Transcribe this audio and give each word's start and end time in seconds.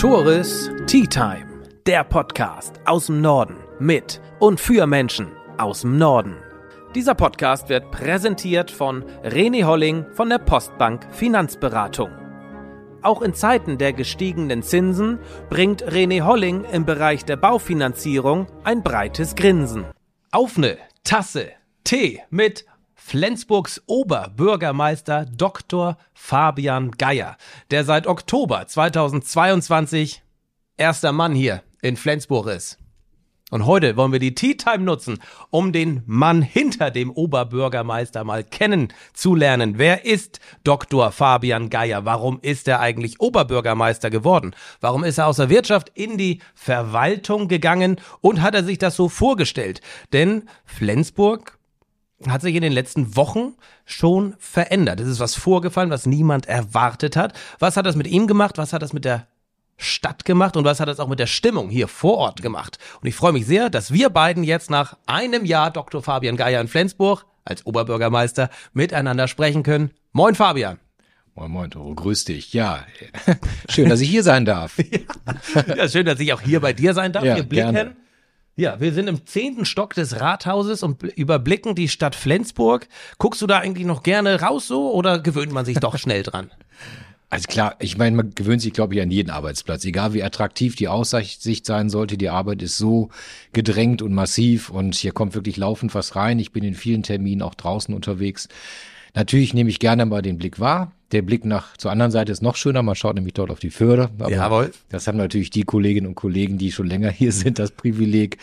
Toris 0.00 0.70
Tea 0.86 1.06
Time, 1.06 1.46
der 1.84 2.04
Podcast 2.04 2.80
aus 2.86 3.08
dem 3.08 3.20
Norden 3.20 3.56
mit 3.78 4.18
und 4.38 4.58
für 4.58 4.86
Menschen 4.86 5.28
aus 5.58 5.82
dem 5.82 5.98
Norden. 5.98 6.36
Dieser 6.94 7.14
Podcast 7.14 7.68
wird 7.68 7.90
präsentiert 7.90 8.70
von 8.70 9.04
René 9.22 9.64
Holling 9.64 10.06
von 10.14 10.30
der 10.30 10.38
Postbank 10.38 11.06
Finanzberatung. 11.14 12.08
Auch 13.02 13.20
in 13.20 13.34
Zeiten 13.34 13.76
der 13.76 13.92
gestiegenen 13.92 14.62
Zinsen 14.62 15.18
bringt 15.50 15.84
René 15.84 16.22
Holling 16.22 16.64
im 16.72 16.86
Bereich 16.86 17.26
der 17.26 17.36
Baufinanzierung 17.36 18.46
ein 18.64 18.82
breites 18.82 19.34
Grinsen. 19.34 19.84
Auf 20.32 20.56
ne 20.56 20.78
Tasse 21.04 21.50
Tee 21.84 22.22
mit 22.30 22.64
Flensburgs 23.02 23.82
Oberbürgermeister 23.86 25.24
Dr. 25.24 25.96
Fabian 26.12 26.92
Geier, 26.92 27.36
der 27.72 27.84
seit 27.84 28.06
Oktober 28.06 28.68
2022 28.68 30.22
erster 30.76 31.10
Mann 31.10 31.34
hier 31.34 31.62
in 31.82 31.96
Flensburg 31.96 32.46
ist. 32.46 32.78
Und 33.50 33.66
heute 33.66 33.96
wollen 33.96 34.12
wir 34.12 34.20
die 34.20 34.34
Tea 34.36 34.54
Time 34.54 34.84
nutzen, 34.84 35.18
um 35.48 35.72
den 35.72 36.04
Mann 36.06 36.40
hinter 36.40 36.92
dem 36.92 37.10
Oberbürgermeister 37.10 38.22
mal 38.22 38.44
kennenzulernen. 38.44 39.74
Wer 39.76 40.04
ist 40.04 40.38
Dr. 40.62 41.10
Fabian 41.10 41.68
Geier? 41.68 42.04
Warum 42.04 42.38
ist 42.42 42.68
er 42.68 42.78
eigentlich 42.78 43.18
Oberbürgermeister 43.18 44.10
geworden? 44.10 44.54
Warum 44.80 45.02
ist 45.02 45.18
er 45.18 45.26
aus 45.26 45.38
der 45.38 45.48
Wirtschaft 45.48 45.90
in 45.94 46.16
die 46.16 46.40
Verwaltung 46.54 47.48
gegangen 47.48 47.96
und 48.20 48.40
hat 48.40 48.54
er 48.54 48.62
sich 48.62 48.78
das 48.78 48.94
so 48.94 49.08
vorgestellt? 49.08 49.80
Denn 50.12 50.48
Flensburg 50.64 51.58
hat 52.28 52.42
sich 52.42 52.54
in 52.54 52.62
den 52.62 52.72
letzten 52.72 53.16
Wochen 53.16 53.54
schon 53.86 54.34
verändert. 54.38 55.00
Es 55.00 55.08
ist 55.08 55.20
was 55.20 55.34
vorgefallen, 55.34 55.90
was 55.90 56.06
niemand 56.06 56.46
erwartet 56.46 57.16
hat. 57.16 57.32
Was 57.58 57.76
hat 57.76 57.86
das 57.86 57.96
mit 57.96 58.06
ihm 58.06 58.26
gemacht? 58.26 58.58
Was 58.58 58.72
hat 58.72 58.82
das 58.82 58.92
mit 58.92 59.04
der 59.04 59.26
Stadt 59.78 60.26
gemacht 60.26 60.56
und 60.58 60.64
was 60.64 60.80
hat 60.80 60.88
das 60.88 61.00
auch 61.00 61.08
mit 61.08 61.18
der 61.18 61.26
Stimmung 61.26 61.70
hier 61.70 61.88
vor 61.88 62.18
Ort 62.18 62.42
gemacht? 62.42 62.78
Und 63.00 63.08
ich 63.08 63.14
freue 63.14 63.32
mich 63.32 63.46
sehr, 63.46 63.70
dass 63.70 63.92
wir 63.92 64.10
beiden 64.10 64.44
jetzt 64.44 64.70
nach 64.70 64.98
einem 65.06 65.46
Jahr 65.46 65.70
Dr. 65.70 66.02
Fabian 66.02 66.36
Geier 66.36 66.60
in 66.60 66.68
Flensburg 66.68 67.24
als 67.44 67.64
Oberbürgermeister 67.64 68.50
miteinander 68.74 69.26
sprechen 69.26 69.62
können. 69.62 69.90
Moin 70.12 70.34
Fabian. 70.34 70.78
Moin 71.34 71.50
Moin, 71.50 71.70
Toro, 71.70 71.94
grüß 71.94 72.24
dich. 72.26 72.52
Ja, 72.52 72.84
schön, 73.70 73.88
dass 73.88 74.00
ich 74.00 74.10
hier 74.10 74.22
sein 74.22 74.44
darf. 74.44 74.76
ja. 75.76 75.88
schön, 75.88 76.04
dass 76.04 76.20
ich 76.20 76.34
auch 76.34 76.42
hier 76.42 76.60
bei 76.60 76.74
dir 76.74 76.92
sein 76.92 77.12
darf. 77.12 77.24
Ja, 77.24 77.36
wir 77.36 77.44
blicken 77.44 77.72
gerne. 77.72 77.96
Ja, 78.60 78.78
wir 78.78 78.92
sind 78.92 79.08
im 79.08 79.24
zehnten 79.24 79.64
Stock 79.64 79.94
des 79.94 80.20
Rathauses 80.20 80.82
und 80.82 81.02
überblicken 81.02 81.74
die 81.74 81.88
Stadt 81.88 82.14
Flensburg. 82.14 82.88
Guckst 83.16 83.40
du 83.40 83.46
da 83.46 83.60
eigentlich 83.60 83.86
noch 83.86 84.02
gerne 84.02 84.38
raus 84.42 84.66
so 84.66 84.92
oder 84.92 85.18
gewöhnt 85.18 85.50
man 85.50 85.64
sich 85.64 85.78
doch 85.78 85.96
schnell 85.98 86.22
dran? 86.22 86.50
Also 87.30 87.46
klar, 87.48 87.76
ich 87.78 87.96
meine, 87.96 88.16
man 88.16 88.34
gewöhnt 88.34 88.60
sich, 88.60 88.74
glaube 88.74 88.94
ich, 88.94 89.00
an 89.00 89.10
jeden 89.10 89.30
Arbeitsplatz. 89.30 89.86
Egal 89.86 90.12
wie 90.12 90.22
attraktiv 90.22 90.76
die 90.76 90.88
Aussicht 90.88 91.64
sein 91.64 91.88
sollte, 91.88 92.18
die 92.18 92.28
Arbeit 92.28 92.60
ist 92.60 92.76
so 92.76 93.08
gedrängt 93.54 94.02
und 94.02 94.12
massiv 94.12 94.68
und 94.68 94.94
hier 94.94 95.12
kommt 95.12 95.34
wirklich 95.34 95.56
laufend 95.56 95.94
was 95.94 96.14
rein. 96.14 96.38
Ich 96.38 96.52
bin 96.52 96.62
in 96.62 96.74
vielen 96.74 97.02
Terminen 97.02 97.40
auch 97.40 97.54
draußen 97.54 97.94
unterwegs. 97.94 98.46
Natürlich 99.14 99.54
nehme 99.54 99.70
ich 99.70 99.78
gerne 99.78 100.06
mal 100.06 100.22
den 100.22 100.38
Blick 100.38 100.60
wahr. 100.60 100.92
Der 101.12 101.22
Blick 101.22 101.44
nach 101.44 101.76
zur 101.76 101.90
anderen 101.90 102.12
Seite 102.12 102.30
ist 102.30 102.42
noch 102.42 102.56
schöner. 102.56 102.82
Man 102.82 102.94
schaut 102.94 103.16
nämlich 103.16 103.34
dort 103.34 103.50
auf 103.50 103.58
die 103.58 103.70
Förde. 103.70 104.10
Aber 104.18 104.30
Jawohl. 104.30 104.72
Das 104.90 105.08
haben 105.08 105.18
natürlich 105.18 105.50
die 105.50 105.64
Kolleginnen 105.64 106.06
und 106.06 106.14
Kollegen, 106.14 106.56
die 106.56 106.70
schon 106.70 106.86
länger 106.86 107.10
hier 107.10 107.32
sind, 107.32 107.58
das 107.58 107.72
Privileg. 107.72 108.38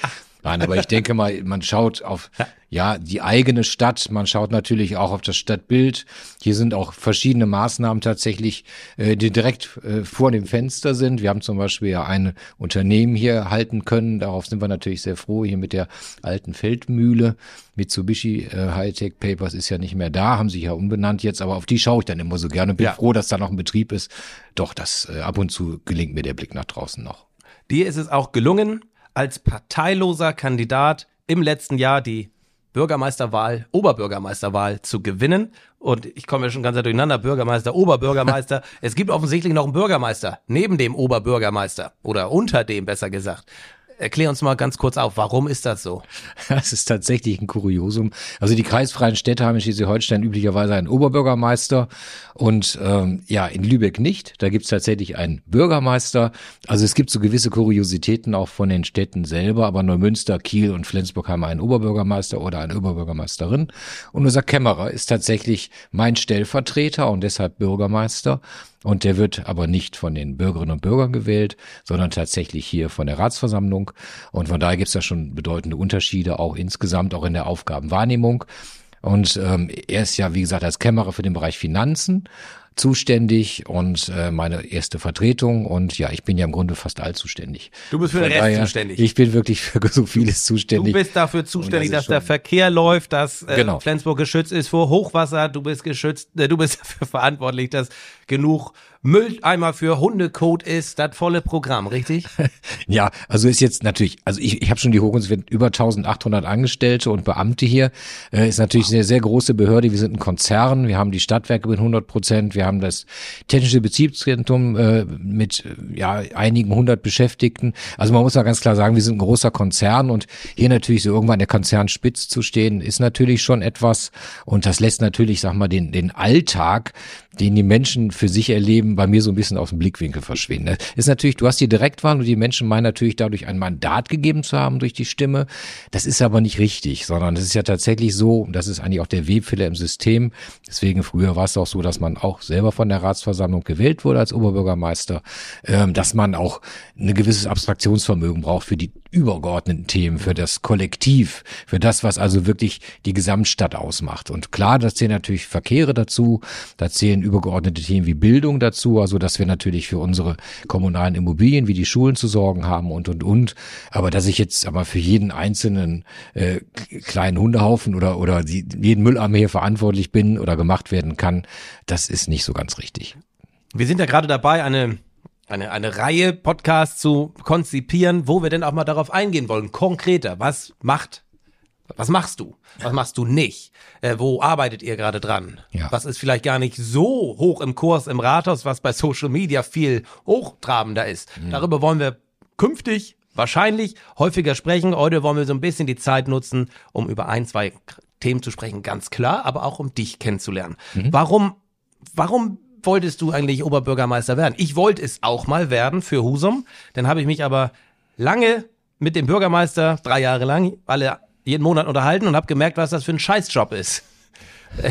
Nein, 0.48 0.62
aber 0.62 0.78
ich 0.78 0.88
denke 0.88 1.14
mal, 1.14 1.44
man 1.44 1.62
schaut 1.62 2.02
auf 2.04 2.32
ja 2.70 2.98
die 2.98 3.22
eigene 3.22 3.64
Stadt, 3.64 4.10
man 4.12 4.28
schaut 4.28 4.52
natürlich 4.52 4.98
auch 4.98 5.12
auf 5.12 5.22
das 5.22 5.36
Stadtbild. 5.36 6.06
Hier 6.42 6.56
sind 6.56 6.74
auch 6.74 6.94
verschiedene 6.94 7.46
Maßnahmen 7.46 8.02
tatsächlich, 8.02 8.64
äh, 8.96 9.18
die 9.18 9.32
direkt 9.32 9.78
äh, 9.84 10.04
vor 10.04 10.32
dem 10.32 10.46
Fenster 10.46 10.96
sind. 10.96 11.22
Wir 11.22 11.30
haben 11.30 11.42
zum 11.42 11.58
Beispiel 11.58 11.90
ja 11.90 12.06
ein 12.06 12.34
Unternehmen 12.58 13.16
hier 13.16 13.50
halten 13.50 13.84
können. 13.84 14.20
Darauf 14.20 14.48
sind 14.48 14.62
wir 14.62 14.70
natürlich 14.70 15.02
sehr 15.02 15.18
froh. 15.18 15.44
Hier 15.44 15.58
mit 15.58 15.74
der 15.74 15.88
alten 16.22 16.54
Feldmühle. 16.54 17.36
Mitsubishi 17.76 18.46
äh, 18.46 18.72
Hightech 18.72 19.20
Papers 19.20 19.54
ist 19.54 19.70
ja 19.70 19.78
nicht 19.78 19.96
mehr 19.96 20.10
da, 20.10 20.38
haben 20.38 20.50
sich 20.50 20.64
ja 20.64 20.72
umbenannt 20.72 21.24
jetzt, 21.24 21.42
aber 21.42 21.56
auf 21.56 21.66
die 21.66 21.80
schaue 21.80 22.00
ich 22.00 22.06
dann 22.06 22.20
immer 22.20 22.38
so 22.38 22.48
gerne. 22.48 22.74
Bin 22.74 22.86
ja. 22.86 22.94
froh, 22.94 23.12
dass 23.12 23.28
da 23.28 23.38
noch 23.38 23.50
ein 23.50 23.58
Betrieb 23.58 23.92
ist. 23.92 24.12
Doch, 24.56 24.74
das 24.74 25.10
äh, 25.14 25.20
ab 25.20 25.38
und 25.38 25.52
zu 25.52 25.82
gelingt 25.86 26.14
mir 26.14 26.24
der 26.24 26.34
Blick 26.34 26.54
nach 26.54 26.66
draußen 26.66 27.04
noch. 27.04 27.28
Dir 27.70 27.86
ist 27.86 27.98
es 27.98 28.08
auch 28.08 28.32
gelungen, 28.32 28.82
als 29.18 29.40
parteiloser 29.40 30.32
Kandidat 30.32 31.08
im 31.26 31.42
letzten 31.42 31.80
Jahr 31.80 32.02
die 32.02 32.30
Bürgermeisterwahl, 32.72 33.66
Oberbürgermeisterwahl 33.72 34.84
zu 34.84 35.02
gewinnen. 35.02 35.54
Und 35.80 36.06
ich 36.06 36.28
komme 36.28 36.46
ja 36.46 36.52
schon 36.52 36.62
ganz 36.62 36.76
durcheinander, 36.76 37.18
Bürgermeister, 37.18 37.74
Oberbürgermeister. 37.74 38.62
es 38.82 38.94
gibt 38.94 39.10
offensichtlich 39.10 39.54
noch 39.54 39.64
einen 39.64 39.74
Bürgermeister 39.74 40.38
neben 40.46 40.78
dem 40.78 40.94
Oberbürgermeister 40.94 41.94
oder 42.04 42.30
unter 42.30 42.64
dem 42.64 42.86
besser 42.86 43.10
gesagt. 43.10 43.46
Erklär 43.98 44.30
uns 44.30 44.44
mal 44.44 44.56
ganz 44.56 44.78
kurz 44.78 44.98
auf, 44.98 45.18
warum 45.18 45.48
ist 45.48 45.66
das 45.66 45.84
so? 45.84 46.04
Das 46.50 46.72
ist 46.72 46.86
tatsächlich 46.86 47.42
ein 47.42 47.48
Kuriosum. 47.48 48.12
Also 48.40 48.56
die 48.56 48.64
kreisfreien 48.64 49.16
Städte 49.16 49.46
haben 49.46 49.56
in 49.56 49.62
Schleswig-Holstein 49.62 50.24
üblicherweise 50.24 50.76
einen 50.76 50.88
Oberbürgermeister 50.88 51.88
und 52.34 52.78
ähm, 52.82 53.24
ja, 53.28 53.48
in 53.48 53.64
Lübeck 53.64 54.00
nicht. 54.00 54.36
Da 54.40 54.50
gibt's 54.50 54.70
tatsächlich 54.70 55.18
einen 55.18 55.42
Bürgermeister. 55.46 56.32
Also 56.68 56.86
es 56.86 56.96
gibt 56.96 57.10
so 57.10 57.20
gewisse 57.20 57.50
Kuriositäten 57.50 58.36
auch 58.36 58.50
von 58.50 58.70
den 58.70 58.84
Städten 58.84 59.26
selber, 59.26 59.66
aber 59.66 59.84
Neumünster, 59.84 60.38
Kiel 60.40 60.72
und 60.72 60.86
Flensburg 60.86 61.28
haben 61.28 61.44
einen 61.44 61.60
Oberbürgermeister 61.60 62.40
oder 62.40 62.60
eine 62.60 62.78
Oberbürgermeisterin. 62.78 63.72
Und 64.12 64.26
unser 64.26 64.44
Kämmerer 64.44 64.92
ist 64.92 65.08
tatsächlich 65.08 65.72
mein 65.92 66.16
Stellvertreter 66.16 67.10
und 67.10 67.22
deshalb 67.22 67.58
Bürgermeister. 67.58 68.42
Und 68.84 69.04
der 69.04 69.18
wird 69.18 69.48
aber 69.48 69.68
nicht 69.68 69.96
von 69.96 70.14
den 70.14 70.38
Bürgerinnen 70.38 70.72
und 70.72 70.82
Bürgern 70.82 71.12
gewählt, 71.12 71.58
sondern 71.84 72.12
tatsächlich 72.12 72.66
hier 72.66 72.90
von 72.90 73.08
der 73.08 73.18
Ratsversammlung. 73.18 73.92
Und 74.32 74.50
von 74.50 74.60
daher 74.60 74.78
gibt 74.78 74.88
es 74.88 74.94
da 74.94 75.02
schon 75.02 75.34
bedeutende 75.36 75.78
Unterschiede, 75.78 76.40
auch 76.40 76.56
insgesamt, 76.56 77.14
auch 77.14 77.24
in 77.24 77.34
der 77.34 77.48
Aufgabenwahrnehmung. 77.48 78.46
Und 79.02 79.38
ähm, 79.44 79.70
er 79.88 80.04
ist 80.04 80.18
ja, 80.18 80.34
wie 80.34 80.42
gesagt, 80.42 80.64
als 80.64 80.80
Kämmerer 80.80 81.14
für 81.14 81.22
den 81.22 81.34
Bereich 81.34 81.58
Finanzen 81.58 82.26
zuständig 82.78 83.64
und 83.68 84.10
äh, 84.16 84.32
meine 84.32 84.66
erste 84.66 85.00
Vertretung 85.00 85.66
und 85.66 85.98
ja, 85.98 86.12
ich 86.12 86.24
bin 86.24 86.38
ja 86.38 86.46
im 86.46 86.52
Grunde 86.52 86.76
fast 86.76 87.00
allzuständig. 87.00 87.72
Du 87.92 88.00
bist 88.00 88.14
für 88.14 88.22
den 88.22 88.32
Rest 88.32 88.62
zuständig. 88.62 89.00
Ich 89.00 89.16
bin 89.16 89.34
wirklich 89.34 89.62
für 89.62 89.80
so 89.90 90.06
vieles 90.06 90.46
zuständig. 90.46 90.94
Du 90.94 91.00
bist 91.00 91.16
dafür 91.16 91.46
zuständig, 91.46 91.92
das 91.92 92.06
dass 92.06 92.08
der 92.08 92.22
Verkehr 92.22 92.70
läuft, 92.70 93.14
dass 93.14 93.44
äh, 93.44 93.56
genau. 93.56 93.80
Flensburg 93.80 94.18
geschützt 94.18 94.52
ist 94.52 94.68
vor 94.68 94.90
Hochwasser. 94.90 95.50
Du 95.50 95.62
bist 95.62 95.84
geschützt, 95.84 96.30
äh, 96.38 96.48
du 96.48 96.58
bist 96.58 96.80
dafür 96.80 97.08
verantwortlich, 97.08 97.70
dass 97.70 97.90
genug 98.28 98.74
Mülleimer 99.08 99.72
für 99.72 100.02
Hundekot 100.02 100.64
ist, 100.64 101.00
das 101.00 101.16
volle 101.16 101.42
Programm, 101.42 101.88
richtig? 101.88 102.26
ja, 102.88 103.10
also 103.30 103.48
ist 103.48 103.62
jetzt 103.62 103.82
natürlich, 103.82 104.18
also 104.26 104.42
ich, 104.42 104.62
ich 104.62 104.70
habe 104.70 104.82
schon 104.82 104.92
die 104.92 105.00
Hochens, 105.00 105.30
über 105.50 105.68
1800 105.68 106.44
Angestellte 106.44 107.10
und 107.10 107.24
Beamte 107.24 107.66
hier. 107.66 107.92
Äh, 108.34 108.50
ist 108.50 108.58
natürlich 108.58 108.88
wow. 108.88 108.96
eine 108.96 109.04
sehr 109.06 109.22
große 109.22 109.54
Behörde. 109.54 109.92
Wir 109.92 109.98
sind 109.98 110.16
ein 110.16 110.20
Konzern. 110.20 110.90
Wir 110.90 110.98
haben 110.98 111.12
die 111.12 111.22
Stadtwerke 111.22 111.70
mit 111.70 111.78
100 111.78 112.06
Prozent. 112.06 112.54
Wir 112.54 112.66
haben 112.66 112.82
das 112.82 113.06
technische 113.48 113.80
Betriebszentrum 113.80 114.76
äh, 114.76 115.06
mit 115.06 115.64
ja 115.96 116.16
einigen 116.36 116.76
hundert 116.76 117.02
Beschäftigten. 117.02 117.76
Also 117.98 118.12
man 118.12 118.24
muss 118.24 118.34
ja 118.34 118.44
ganz 118.44 118.60
klar 118.60 118.76
sagen, 118.76 118.96
wir 118.96 119.04
sind 119.04 119.16
ein 119.16 119.20
großer 119.20 119.52
Konzern 119.52 120.10
und 120.10 120.28
hier 120.56 120.68
natürlich 120.68 121.04
so 121.04 121.14
irgendwann 121.14 121.40
der 121.40 121.48
Konzern 121.48 121.88
spitz 121.88 122.28
zu 122.28 122.42
stehen, 122.42 122.82
ist 122.82 123.00
natürlich 123.00 123.42
schon 123.42 123.62
etwas 123.62 124.12
und 124.44 124.66
das 124.66 124.82
lässt 124.82 125.00
natürlich, 125.00 125.40
sag 125.40 125.54
mal, 125.54 125.70
den 125.70 125.94
den 125.94 126.12
Alltag, 126.12 126.92
den 127.40 127.56
die 127.56 127.64
Menschen 127.64 128.12
für 128.12 128.30
sich 128.30 128.50
erleben, 128.50 128.96
bei 128.96 129.08
mir 129.08 129.22
so 129.22 129.32
ein 129.32 129.36
bisschen 129.36 129.58
aus 129.58 129.70
dem 129.70 129.80
Blickwinkel 129.80 130.22
verschwinden. 130.22 130.78
Das 130.78 130.78
ist 130.96 131.08
natürlich, 131.08 131.38
du 131.38 131.48
hast 131.48 131.60
die 131.60 131.70
Direktwahl 131.70 132.18
und 132.18 132.26
die 132.26 132.36
Menschen 132.36 132.68
meinen 132.68 132.84
natürlich 132.84 133.16
dadurch 133.16 133.48
ein 133.48 133.58
Mandat 133.58 134.10
gegeben 134.10 134.44
zu 134.44 134.58
haben 134.58 134.80
durch 134.80 134.94
die 134.94 135.06
Stimme. 135.06 135.48
Das 135.92 136.06
ist 136.06 136.22
aber 136.22 136.42
nicht 136.42 136.60
richtig, 136.60 137.06
sondern 137.06 137.36
es 137.36 137.44
ist 137.44 137.54
ja 137.54 137.64
tatsächlich 137.64 138.16
so, 138.16 138.42
und 138.42 138.54
das 138.54 138.68
ist 138.68 138.80
eigentlich 138.80 139.02
auch 139.02 139.08
der 139.08 139.28
Webfehler 139.28 139.68
im 139.68 139.76
System. 139.76 140.32
Deswegen 140.68 141.04
früher 141.04 141.36
war 141.36 141.46
es 141.46 141.58
auch 141.58 141.68
so, 141.68 141.82
dass 141.82 142.00
man 142.00 142.18
auch 142.18 142.42
selber 142.42 142.72
von 142.72 142.90
der 142.90 143.04
Ratsversammlung 143.04 143.64
gewählt 143.64 144.06
wurde 144.06 144.20
als 144.20 144.34
Oberbürgermeister, 144.34 145.22
ähm, 145.66 145.94
dass 145.94 146.14
man 146.14 146.36
auch 146.36 146.62
ein 147.00 147.14
gewisses 147.14 147.48
Abstraktionsvermögen 147.48 148.42
braucht 148.42 148.68
für 148.68 148.78
die 148.78 148.92
übergeordneten 149.12 149.88
Themen, 149.88 150.20
für 150.20 150.34
das 150.34 150.62
Kollektiv, 150.62 151.44
für 151.66 151.80
das, 151.80 152.04
was 152.04 152.18
also 152.18 152.46
wirklich 152.46 152.82
die 153.06 153.14
Gesamtstadt 153.14 153.76
ausmacht. 153.76 154.30
Und 154.30 154.52
klar, 154.52 154.80
da 154.80 154.90
zählen 154.94 155.12
natürlich 155.12 155.48
Verkehre 155.48 155.94
dazu, 155.94 156.42
da 156.78 156.90
zählen 156.90 157.22
übergeordnete 157.22 157.82
Themen 157.82 158.06
wie 158.06 158.14
Bildung 158.14 158.60
dazu, 158.60 159.00
also 159.00 159.18
dass 159.18 159.40
wir 159.40 159.46
natürlich 159.46 159.88
für 159.88 160.00
unsere 160.00 160.38
kommunalen 160.68 161.16
Immobilien 161.16 161.68
wie 161.68 161.74
die 161.74 161.86
Schulen 161.86 162.16
zu 162.16 162.28
sorgen 162.28 162.66
haben 162.66 162.92
und 162.92 163.10
und 163.10 163.24
und. 163.24 163.56
Aber 163.92 164.10
dass 164.10 164.28
ich 164.28 164.38
jetzt 164.38 164.68
aber 164.68 164.86
für 164.86 165.00
jeden 165.00 165.32
einzelnen 165.32 166.04
äh, 166.34 166.62
kleinen 167.04 167.38
Hundehaufen 167.38 167.96
oder 167.96 168.18
oder 168.18 168.44
die, 168.44 168.66
jeden 168.82 169.04
Mülleimer 169.04 169.38
hier 169.38 169.50
verantwortlich 169.50 170.12
bin 170.12 170.40
oder 170.40 170.56
gemacht 170.56 170.92
werden 170.92 171.18
kann, 171.18 171.46
das 171.86 172.10
ist 172.10 172.28
nicht 172.28 172.44
so 172.44 172.54
ganz 172.54 172.78
richtig. 172.78 173.18
Wir 173.74 173.86
sind 173.86 174.00
ja 174.00 174.06
gerade 174.06 174.28
dabei, 174.28 174.64
eine 174.64 174.98
eine, 175.48 175.72
eine 175.72 175.98
Reihe 175.98 176.34
Podcasts 176.34 177.02
zu 177.02 177.34
konzipieren, 177.44 178.28
wo 178.28 178.44
wir 178.44 178.50
denn 178.50 178.64
auch 178.64 178.74
mal 178.74 178.84
darauf 178.84 179.12
eingehen 179.12 179.50
wollen. 179.50 179.72
Konkreter, 179.72 180.40
was 180.40 180.74
macht 180.82 181.24
Was 181.96 182.10
machst 182.10 182.42
du? 182.42 182.58
Was 182.80 182.92
machst 182.92 183.18
du 183.18 183.26
nicht? 183.26 183.72
Äh, 184.02 184.16
wo 184.18 184.42
arbeitet 184.42 184.84
ihr 184.84 184.98
gerade 184.98 185.22
dran? 185.22 185.62
Ja. 185.72 185.88
Was 185.90 186.04
ist 186.04 186.18
vielleicht 186.18 186.44
gar 186.44 186.60
nicht 186.60 186.76
so 186.76 187.38
hoch 187.40 187.62
im 187.62 187.76
Kurs 187.76 188.08
im 188.08 188.20
Rathaus, 188.20 188.66
was 188.66 188.82
bei 188.82 188.92
Social 188.92 189.30
Media 189.30 189.64
viel 189.64 190.04
hochtrabender 190.26 191.06
ist? 191.06 191.30
Mhm. 191.38 191.52
Darüber 191.52 191.82
wollen 191.82 192.00
wir 192.00 192.18
künftig 192.58 193.16
wahrscheinlich 193.34 193.96
häufiger 194.20 194.54
sprechen. 194.54 194.96
Heute 194.96 195.24
wollen 195.24 195.38
wir 195.38 195.46
so 195.46 195.54
ein 195.54 195.62
bisschen 195.62 195.88
die 195.88 195.96
Zeit 195.96 196.28
nutzen, 196.28 196.72
um 196.92 197.08
über 197.08 197.30
ein, 197.30 197.46
zwei 197.46 197.72
Themen 198.20 198.42
zu 198.42 198.52
sprechen, 198.52 198.82
ganz 198.82 199.10
klar, 199.10 199.46
aber 199.46 199.64
auch 199.64 199.80
um 199.80 199.94
dich 199.94 200.20
kennenzulernen. 200.20 200.76
Mhm. 200.94 201.14
Warum, 201.14 201.56
warum 202.14 202.60
wolltest 202.84 203.22
du 203.22 203.32
eigentlich 203.32 203.64
Oberbürgermeister 203.64 204.38
werden? 204.38 204.56
Ich 204.58 204.76
wollte 204.76 205.02
es 205.02 205.20
auch 205.22 205.48
mal 205.48 205.70
werden 205.70 206.02
für 206.02 206.24
Husum. 206.24 206.66
Dann 206.94 207.08
habe 207.08 207.22
ich 207.22 207.26
mich 207.26 207.44
aber 207.44 207.72
lange 208.18 208.66
mit 209.00 209.16
dem 209.16 209.26
Bürgermeister, 209.28 210.00
drei 210.04 210.20
Jahre 210.22 210.46
lang, 210.46 210.74
alle 210.86 211.20
jeden 211.44 211.64
Monat 211.64 211.88
unterhalten 211.88 212.28
und 212.28 212.36
habe 212.36 212.48
gemerkt, 212.48 212.78
was 212.78 212.90
das 212.90 213.04
für 213.04 213.12
ein 213.12 213.20
Scheißjob 213.20 213.72
ist. 213.74 214.04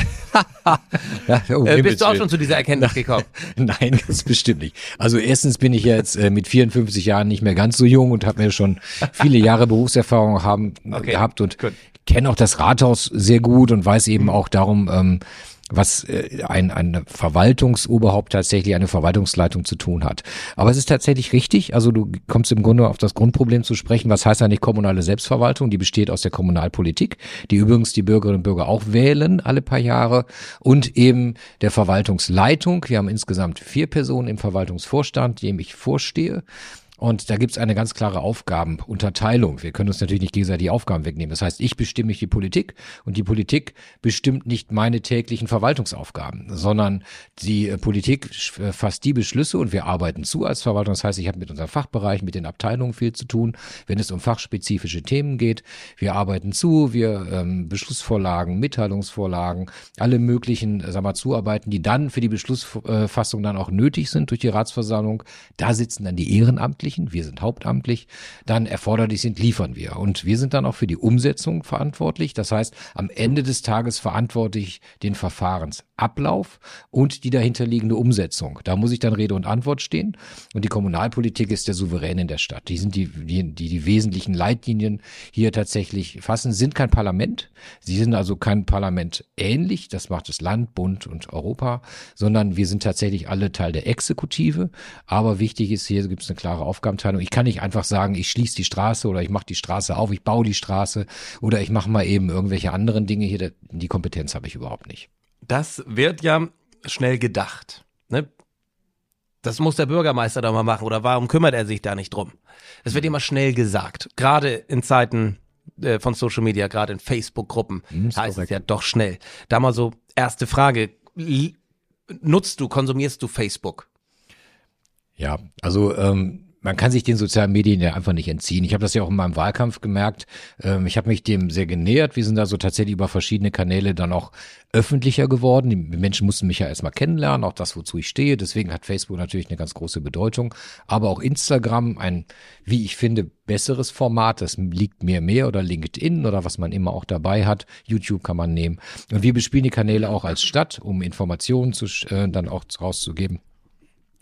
Ja, 1.28 1.56
um 1.56 1.66
Äh, 1.66 1.82
bist 1.82 2.00
du 2.00 2.06
auch 2.06 2.14
schon 2.14 2.28
zu 2.28 2.36
dieser 2.36 2.56
Erkenntnis 2.56 2.94
gekommen? 2.94 3.24
Nein, 3.56 4.00
ganz 4.06 4.22
bestimmt 4.22 4.60
nicht. 4.60 4.76
Also 4.98 5.18
erstens 5.18 5.58
bin 5.58 5.72
ich 5.72 5.84
jetzt 5.84 6.16
äh, 6.16 6.30
mit 6.30 6.48
54 6.48 7.04
Jahren 7.04 7.28
nicht 7.28 7.42
mehr 7.42 7.54
ganz 7.54 7.76
so 7.76 7.84
jung 7.84 8.10
und 8.10 8.26
habe 8.26 8.42
mir 8.42 8.50
schon 8.50 8.78
viele 9.12 9.38
Jahre 9.38 9.66
Berufserfahrung 9.66 10.42
haben, 10.42 10.74
Okay, 10.90 11.12
gehabt 11.12 11.40
und 11.40 11.56
kenne 12.06 12.30
auch 12.30 12.34
das 12.34 12.58
Rathaus 12.58 13.04
sehr 13.04 13.40
gut 13.40 13.70
und 13.70 13.84
weiß 13.84 14.08
eben 14.08 14.28
auch 14.30 14.48
darum, 14.48 14.90
ähm, 14.92 15.20
was 15.70 16.04
äh, 16.04 16.42
ein, 16.46 16.70
ein 16.70 17.02
Verwaltungsoberhaupt 17.06 18.32
tatsächlich 18.32 18.74
eine 18.74 18.88
Verwaltungsleitung 18.88 19.64
zu 19.64 19.76
tun 19.76 20.04
hat. 20.04 20.22
Aber 20.54 20.70
es 20.70 20.76
ist 20.76 20.88
tatsächlich 20.88 21.32
richtig, 21.32 21.74
also 21.74 21.90
du 21.90 22.10
kommst 22.28 22.52
im 22.52 22.62
Grunde 22.62 22.88
auf 22.88 22.98
das 22.98 23.14
Grundproblem 23.14 23.64
zu 23.64 23.74
sprechen, 23.74 24.08
was 24.08 24.24
heißt 24.24 24.42
eigentlich 24.42 24.60
kommunale 24.60 25.02
Selbstverwaltung? 25.02 25.70
Die 25.70 25.78
besteht 25.78 26.10
aus 26.10 26.20
der 26.20 26.30
Kommunalpolitik, 26.30 27.16
die 27.50 27.56
übrigens 27.56 27.92
die 27.92 28.02
Bürgerinnen 28.02 28.38
und 28.38 28.42
Bürger 28.42 28.68
auch 28.68 28.84
wählen 28.86 29.40
alle 29.40 29.62
paar 29.62 29.78
Jahre 29.78 30.26
und 30.60 30.96
eben 30.96 31.34
der 31.60 31.70
Verwaltungsleitung. 31.70 32.84
Wir 32.88 32.98
haben 32.98 33.08
insgesamt 33.08 33.58
vier 33.58 33.88
Personen 33.88 34.28
im 34.28 34.38
Verwaltungsvorstand, 34.38 35.42
dem 35.42 35.58
ich 35.58 35.74
vorstehe. 35.74 36.44
Und 36.96 37.30
da 37.30 37.36
gibt's 37.36 37.58
eine 37.58 37.74
ganz 37.74 37.94
klare 37.94 38.20
Aufgabenunterteilung. 38.20 39.62
Wir 39.62 39.72
können 39.72 39.88
uns 39.88 40.00
natürlich 40.00 40.22
nicht 40.22 40.32
gegenseitig 40.32 40.66
die 40.66 40.70
Aufgaben 40.70 41.04
wegnehmen. 41.04 41.30
Das 41.30 41.42
heißt, 41.42 41.60
ich 41.60 41.76
bestimme 41.76 42.08
nicht 42.08 42.20
die 42.20 42.26
Politik 42.26 42.74
und 43.04 43.16
die 43.16 43.22
Politik 43.22 43.74
bestimmt 44.02 44.46
nicht 44.46 44.72
meine 44.72 45.00
täglichen 45.00 45.48
Verwaltungsaufgaben, 45.48 46.46
sondern 46.48 47.04
die 47.40 47.68
äh, 47.68 47.78
Politik 47.78 48.30
äh, 48.58 48.72
fasst 48.72 49.04
die 49.04 49.12
Beschlüsse 49.12 49.58
und 49.58 49.72
wir 49.72 49.84
arbeiten 49.84 50.24
zu 50.24 50.44
als 50.44 50.62
Verwaltung. 50.62 50.94
Das 50.94 51.04
heißt, 51.04 51.18
ich 51.18 51.28
habe 51.28 51.38
mit 51.38 51.50
unserem 51.50 51.68
Fachbereich, 51.68 52.22
mit 52.22 52.34
den 52.34 52.46
Abteilungen 52.46 52.94
viel 52.94 53.12
zu 53.12 53.26
tun, 53.26 53.56
wenn 53.86 53.98
es 53.98 54.10
um 54.10 54.20
fachspezifische 54.20 55.02
Themen 55.02 55.38
geht. 55.38 55.62
Wir 55.98 56.14
arbeiten 56.14 56.52
zu, 56.52 56.92
wir 56.92 57.26
ähm, 57.30 57.68
Beschlussvorlagen, 57.68 58.58
Mitteilungsvorlagen, 58.58 59.70
alle 59.98 60.18
möglichen, 60.18 60.80
äh, 60.80 60.84
sagen 60.84 60.94
wir 60.94 61.02
mal, 61.02 61.14
Zuarbeiten, 61.14 61.70
die 61.70 61.82
dann 61.82 62.10
für 62.10 62.20
die 62.20 62.28
Beschlussfassung 62.28 63.42
dann 63.42 63.56
auch 63.56 63.70
nötig 63.70 64.10
sind 64.10 64.30
durch 64.30 64.40
die 64.40 64.48
Ratsversammlung. 64.48 65.22
Da 65.56 65.74
sitzen 65.74 66.04
dann 66.04 66.16
die 66.16 66.36
Ehrenamtlichen, 66.38 66.85
wir 66.94 67.24
sind 67.24 67.40
hauptamtlich, 67.40 68.06
dann 68.44 68.66
erforderlich 68.66 69.20
sind, 69.20 69.38
liefern 69.38 69.76
wir. 69.76 69.96
Und 69.96 70.24
wir 70.24 70.38
sind 70.38 70.54
dann 70.54 70.66
auch 70.66 70.74
für 70.74 70.86
die 70.86 70.96
Umsetzung 70.96 71.62
verantwortlich. 71.62 72.34
Das 72.34 72.52
heißt, 72.52 72.74
am 72.94 73.10
Ende 73.10 73.42
des 73.42 73.62
Tages 73.62 73.98
verantworte 73.98 74.58
ich 74.58 74.80
den 75.02 75.14
Verfahrensablauf 75.14 76.60
und 76.90 77.24
die 77.24 77.30
dahinterliegende 77.30 77.96
Umsetzung. 77.96 78.60
Da 78.64 78.76
muss 78.76 78.92
ich 78.92 78.98
dann 78.98 79.12
Rede 79.12 79.34
und 79.34 79.46
Antwort 79.46 79.82
stehen. 79.82 80.16
Und 80.54 80.64
die 80.64 80.68
Kommunalpolitik 80.68 81.50
ist 81.50 81.68
der 81.68 81.74
Souverän 81.74 82.18
in 82.18 82.28
der 82.28 82.38
Stadt. 82.38 82.68
Die 82.68 82.78
sind 82.78 82.94
die, 82.94 83.06
die, 83.06 83.42
die, 83.54 83.68
die 83.68 83.86
wesentlichen 83.86 84.34
Leitlinien 84.34 85.00
hier 85.32 85.52
tatsächlich 85.52 86.18
fassen, 86.20 86.52
sind 86.52 86.74
kein 86.74 86.90
Parlament. 86.90 87.50
Sie 87.80 87.96
sind 87.96 88.14
also 88.14 88.36
kein 88.36 88.66
Parlament 88.66 89.24
ähnlich. 89.36 89.88
Das 89.88 90.08
macht 90.08 90.28
das 90.28 90.40
Land, 90.40 90.74
Bund 90.74 91.06
und 91.06 91.32
Europa, 91.32 91.82
sondern 92.14 92.56
wir 92.56 92.66
sind 92.66 92.82
tatsächlich 92.82 93.28
alle 93.28 93.52
Teil 93.52 93.72
der 93.72 93.86
Exekutive. 93.86 94.70
Aber 95.06 95.38
wichtig 95.38 95.70
ist, 95.70 95.86
hier 95.86 96.06
gibt 96.08 96.22
es 96.22 96.28
eine 96.28 96.36
klare 96.36 96.64
Aufgabenteilung. 96.76 97.20
Ich 97.22 97.30
kann 97.30 97.44
nicht 97.46 97.62
einfach 97.62 97.84
sagen, 97.84 98.14
ich 98.14 98.30
schließe 98.30 98.54
die 98.56 98.64
Straße 98.64 99.08
oder 99.08 99.22
ich 99.22 99.30
mache 99.30 99.46
die 99.46 99.54
Straße 99.54 99.96
auf, 99.96 100.10
ich 100.12 100.22
baue 100.22 100.44
die 100.44 100.52
Straße 100.54 101.06
oder 101.40 101.60
ich 101.62 101.70
mache 101.70 101.88
mal 101.88 102.04
eben 102.04 102.28
irgendwelche 102.28 102.72
anderen 102.72 103.06
Dinge 103.06 103.24
hier. 103.24 103.52
Die 103.70 103.88
Kompetenz 103.88 104.34
habe 104.34 104.46
ich 104.46 104.54
überhaupt 104.54 104.86
nicht. 104.88 105.08
Das 105.40 105.82
wird 105.86 106.22
ja 106.22 106.48
schnell 106.84 107.18
gedacht. 107.18 107.84
Ne? 108.10 108.28
Das 109.40 109.58
muss 109.58 109.76
der 109.76 109.86
Bürgermeister 109.86 110.42
doch 110.42 110.52
mal 110.52 110.62
machen. 110.64 110.84
Oder 110.84 111.02
warum 111.02 111.28
kümmert 111.28 111.54
er 111.54 111.64
sich 111.64 111.80
da 111.80 111.94
nicht 111.94 112.10
drum? 112.10 112.32
Das 112.84 112.92
wird 112.94 113.04
immer 113.04 113.20
schnell 113.20 113.54
gesagt. 113.54 114.10
Gerade 114.16 114.50
in 114.54 114.82
Zeiten 114.82 115.38
äh, 115.80 115.98
von 115.98 116.12
Social 116.14 116.42
Media, 116.42 116.68
gerade 116.68 116.92
in 116.92 116.98
Facebook-Gruppen, 116.98 117.82
Hm, 117.88 118.06
heißt 118.08 118.16
es 118.18 118.34
korrekt. 118.34 118.50
ja 118.50 118.58
doch 118.58 118.82
schnell. 118.82 119.18
Da 119.48 119.60
mal 119.60 119.72
so 119.72 119.92
erste 120.14 120.46
Frage. 120.46 120.90
Nutzt 122.20 122.60
du, 122.60 122.68
konsumierst 122.68 123.22
du 123.22 123.28
Facebook? 123.28 123.88
Ja, 125.16 125.38
also 125.62 125.96
ähm, 125.96 126.45
man 126.66 126.76
kann 126.76 126.90
sich 126.90 127.04
den 127.04 127.16
sozialen 127.16 127.52
Medien 127.52 127.80
ja 127.80 127.94
einfach 127.94 128.12
nicht 128.12 128.26
entziehen. 128.26 128.64
Ich 128.64 128.74
habe 128.74 128.82
das 128.82 128.92
ja 128.92 129.04
auch 129.04 129.08
in 129.08 129.14
meinem 129.14 129.36
Wahlkampf 129.36 129.80
gemerkt. 129.80 130.26
Ähm, 130.60 130.84
ich 130.86 130.96
habe 130.96 131.08
mich 131.08 131.22
dem 131.22 131.48
sehr 131.48 131.64
genähert. 131.64 132.16
Wir 132.16 132.24
sind 132.24 132.34
da 132.34 132.44
so 132.44 132.56
tatsächlich 132.56 132.94
über 132.94 133.06
verschiedene 133.06 133.52
Kanäle 133.52 133.94
dann 133.94 134.12
auch 134.12 134.32
öffentlicher 134.72 135.28
geworden. 135.28 135.70
Die 135.70 135.76
Menschen 135.76 136.26
mussten 136.26 136.48
mich 136.48 136.58
ja 136.58 136.66
erstmal 136.66 136.90
kennenlernen, 136.90 137.44
auch 137.44 137.52
das, 137.52 137.76
wozu 137.76 137.98
ich 137.98 138.08
stehe. 138.08 138.36
Deswegen 138.36 138.72
hat 138.72 138.84
Facebook 138.84 139.16
natürlich 139.16 139.46
eine 139.46 139.56
ganz 139.56 139.74
große 139.74 140.00
Bedeutung. 140.00 140.56
Aber 140.88 141.08
auch 141.08 141.20
Instagram, 141.20 141.98
ein, 141.98 142.24
wie 142.64 142.84
ich 142.84 142.96
finde, 142.96 143.22
besseres 143.22 143.92
Format. 143.92 144.40
Das 144.40 144.56
liegt 144.56 145.04
mir 145.04 145.20
mehr 145.20 145.46
oder 145.46 145.62
LinkedIn 145.62 146.26
oder 146.26 146.44
was 146.44 146.58
man 146.58 146.72
immer 146.72 146.92
auch 146.94 147.04
dabei 147.04 147.46
hat. 147.46 147.66
YouTube 147.84 148.24
kann 148.24 148.36
man 148.36 148.54
nehmen. 148.54 148.80
Und 149.12 149.22
wir 149.22 149.34
bespielen 149.34 149.62
die 149.62 149.70
Kanäle 149.70 150.08
auch 150.08 150.24
als 150.24 150.42
Stadt, 150.42 150.80
um 150.80 151.00
Informationen 151.00 151.74
zu, 151.74 151.86
äh, 152.08 152.28
dann 152.28 152.48
auch 152.48 152.64
rauszugeben 152.80 153.38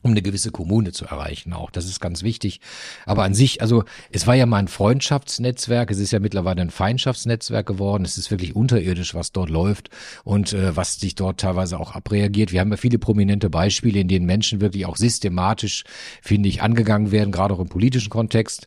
um 0.05 0.11
eine 0.11 0.23
gewisse 0.23 0.51
Kommune 0.51 0.93
zu 0.93 1.07
erreichen 1.07 1.55
auch. 1.55 1.71
Das 1.71 1.87
ist 1.87 1.99
ganz 1.99 2.23
wichtig. 2.23 2.61
Aber 3.07 3.25
an 3.25 3.33
sich, 3.33 3.63
also 3.63 3.85
es 4.13 4.27
war 4.27 4.35
ja 4.35 4.45
mal 4.45 4.59
ein 4.59 4.69
Freundschaftsnetzwerk, 4.69 5.91
es 5.91 5.99
ist 5.99 6.13
ja 6.13 6.21
mittlerweile 6.21 6.61
ein 6.61 6.71
Feindschaftsnetzwerk 6.71 7.67
geworden. 7.67 8.05
Es 8.05 8.19
ist 8.19 8.31
wirklich 8.31 8.55
unterirdisch, 8.55 9.15
was 9.15 9.33
dort 9.33 9.49
läuft 9.49 9.89
und 10.23 10.53
äh, 10.53 10.77
was 10.77 11.01
sich 11.01 11.15
dort 11.15 11.41
teilweise 11.41 11.81
auch 11.81 11.95
abreagiert. 11.95 12.53
Wir 12.53 12.61
haben 12.61 12.71
ja 12.71 12.77
viele 12.77 12.99
prominente 12.99 13.49
Beispiele, 13.49 14.01
in 14.01 14.09
denen 14.09 14.27
Menschen 14.27 14.61
wirklich 14.61 14.85
auch 14.85 14.97
systematisch, 14.97 15.85
finde 16.21 16.51
ich, 16.51 16.61
angegangen 16.61 17.11
werden, 17.11 17.33
gerade 17.33 17.55
auch 17.55 17.61
im 17.61 17.69
politischen 17.69 18.11
Kontext 18.11 18.67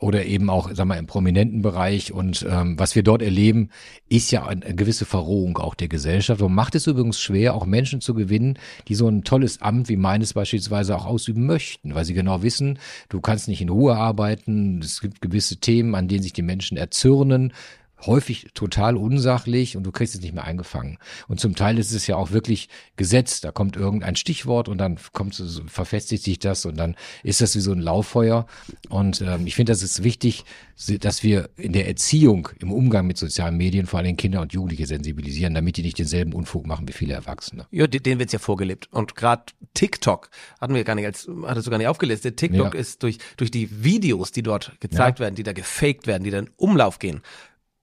oder 0.00 0.24
eben 0.24 0.48
auch, 0.48 0.70
sag 0.72 0.86
mal, 0.86 0.98
im 0.98 1.06
prominenten 1.06 1.60
Bereich. 1.60 2.10
Und 2.12 2.44
ähm, 2.50 2.78
was 2.78 2.94
wir 2.94 3.02
dort 3.02 3.20
erleben, 3.20 3.68
ist 4.08 4.30
ja 4.30 4.46
eine 4.46 4.74
gewisse 4.74 5.04
Verrohung 5.04 5.58
auch 5.58 5.74
der 5.74 5.88
Gesellschaft. 5.88 6.40
Und 6.40 6.54
macht 6.54 6.74
es 6.74 6.86
übrigens 6.86 7.20
schwer, 7.20 7.54
auch 7.54 7.66
Menschen 7.66 8.00
zu 8.00 8.14
gewinnen, 8.14 8.58
die 8.88 8.94
so 8.94 9.06
ein 9.08 9.24
tolles 9.24 9.60
Amt 9.60 9.90
wie 9.90 9.98
meines 9.98 10.32
beispielsweise 10.32 10.96
auch 10.96 11.04
ausüben 11.04 11.44
möchten, 11.44 11.94
weil 11.94 12.06
sie 12.06 12.14
genau 12.14 12.42
wissen, 12.42 12.78
du 13.10 13.20
kannst 13.20 13.46
nicht 13.46 13.60
in 13.60 13.68
Ruhe 13.68 13.94
arbeiten, 13.94 14.80
es 14.80 15.02
gibt 15.02 15.20
gewisse 15.20 15.58
Themen, 15.58 15.94
an 15.94 16.08
denen 16.08 16.22
sich 16.22 16.32
die 16.32 16.42
Menschen 16.42 16.78
erzürnen, 16.78 17.52
häufig 18.06 18.48
total 18.54 18.96
unsachlich 18.96 19.76
und 19.76 19.84
du 19.84 19.92
kriegst 19.92 20.14
es 20.14 20.20
nicht 20.20 20.34
mehr 20.34 20.44
eingefangen. 20.44 20.98
Und 21.28 21.40
zum 21.40 21.54
Teil 21.54 21.78
ist 21.78 21.92
es 21.92 22.06
ja 22.06 22.16
auch 22.16 22.30
wirklich 22.30 22.68
gesetzt. 22.96 23.44
Da 23.44 23.52
kommt 23.52 23.76
irgendein 23.76 24.16
Stichwort 24.16 24.68
und 24.68 24.78
dann 24.78 24.98
kommt 25.12 25.42
verfestigt 25.66 26.24
sich 26.24 26.38
das 26.38 26.64
und 26.64 26.76
dann 26.76 26.96
ist 27.22 27.40
das 27.40 27.54
wie 27.54 27.60
so 27.60 27.72
ein 27.72 27.80
Lauffeuer. 27.80 28.46
Und 28.88 29.20
ähm, 29.20 29.46
ich 29.46 29.54
finde, 29.54 29.72
das 29.72 29.82
ist 29.82 30.02
wichtig, 30.02 30.44
dass 31.00 31.22
wir 31.22 31.50
in 31.56 31.72
der 31.72 31.86
Erziehung, 31.88 32.48
im 32.58 32.72
Umgang 32.72 33.06
mit 33.06 33.18
sozialen 33.18 33.56
Medien 33.56 33.86
vor 33.86 34.00
allem 34.00 34.16
Kinder 34.16 34.40
und 34.40 34.52
Jugendliche 34.52 34.86
sensibilisieren, 34.86 35.54
damit 35.54 35.76
die 35.76 35.82
nicht 35.82 35.98
denselben 35.98 36.32
Unfug 36.32 36.66
machen 36.66 36.88
wie 36.88 36.92
viele 36.92 37.14
Erwachsene. 37.14 37.66
Ja, 37.70 37.86
den, 37.86 38.18
wird's 38.18 38.32
ja 38.32 38.38
vorgelebt. 38.38 38.88
Und 38.90 39.14
gerade 39.14 39.44
TikTok 39.74 40.30
hatten 40.60 40.74
wir 40.74 40.84
gar 40.84 40.94
nicht 40.94 41.06
als, 41.06 41.28
hattest 41.44 41.66
du 41.66 41.70
gar 41.70 41.78
nicht 41.78 41.88
aufgelistet. 41.88 42.36
TikTok 42.38 42.74
Ja. 42.74 42.80
ist 42.80 43.02
durch, 43.02 43.18
durch 43.36 43.50
die 43.50 43.84
Videos, 43.84 44.32
die 44.32 44.42
dort 44.42 44.72
gezeigt 44.80 45.20
werden, 45.20 45.34
die 45.34 45.42
da 45.42 45.52
gefaked 45.52 46.06
werden, 46.06 46.24
die 46.24 46.30
dann 46.30 46.46
in 46.46 46.52
Umlauf 46.56 46.98
gehen 46.98 47.20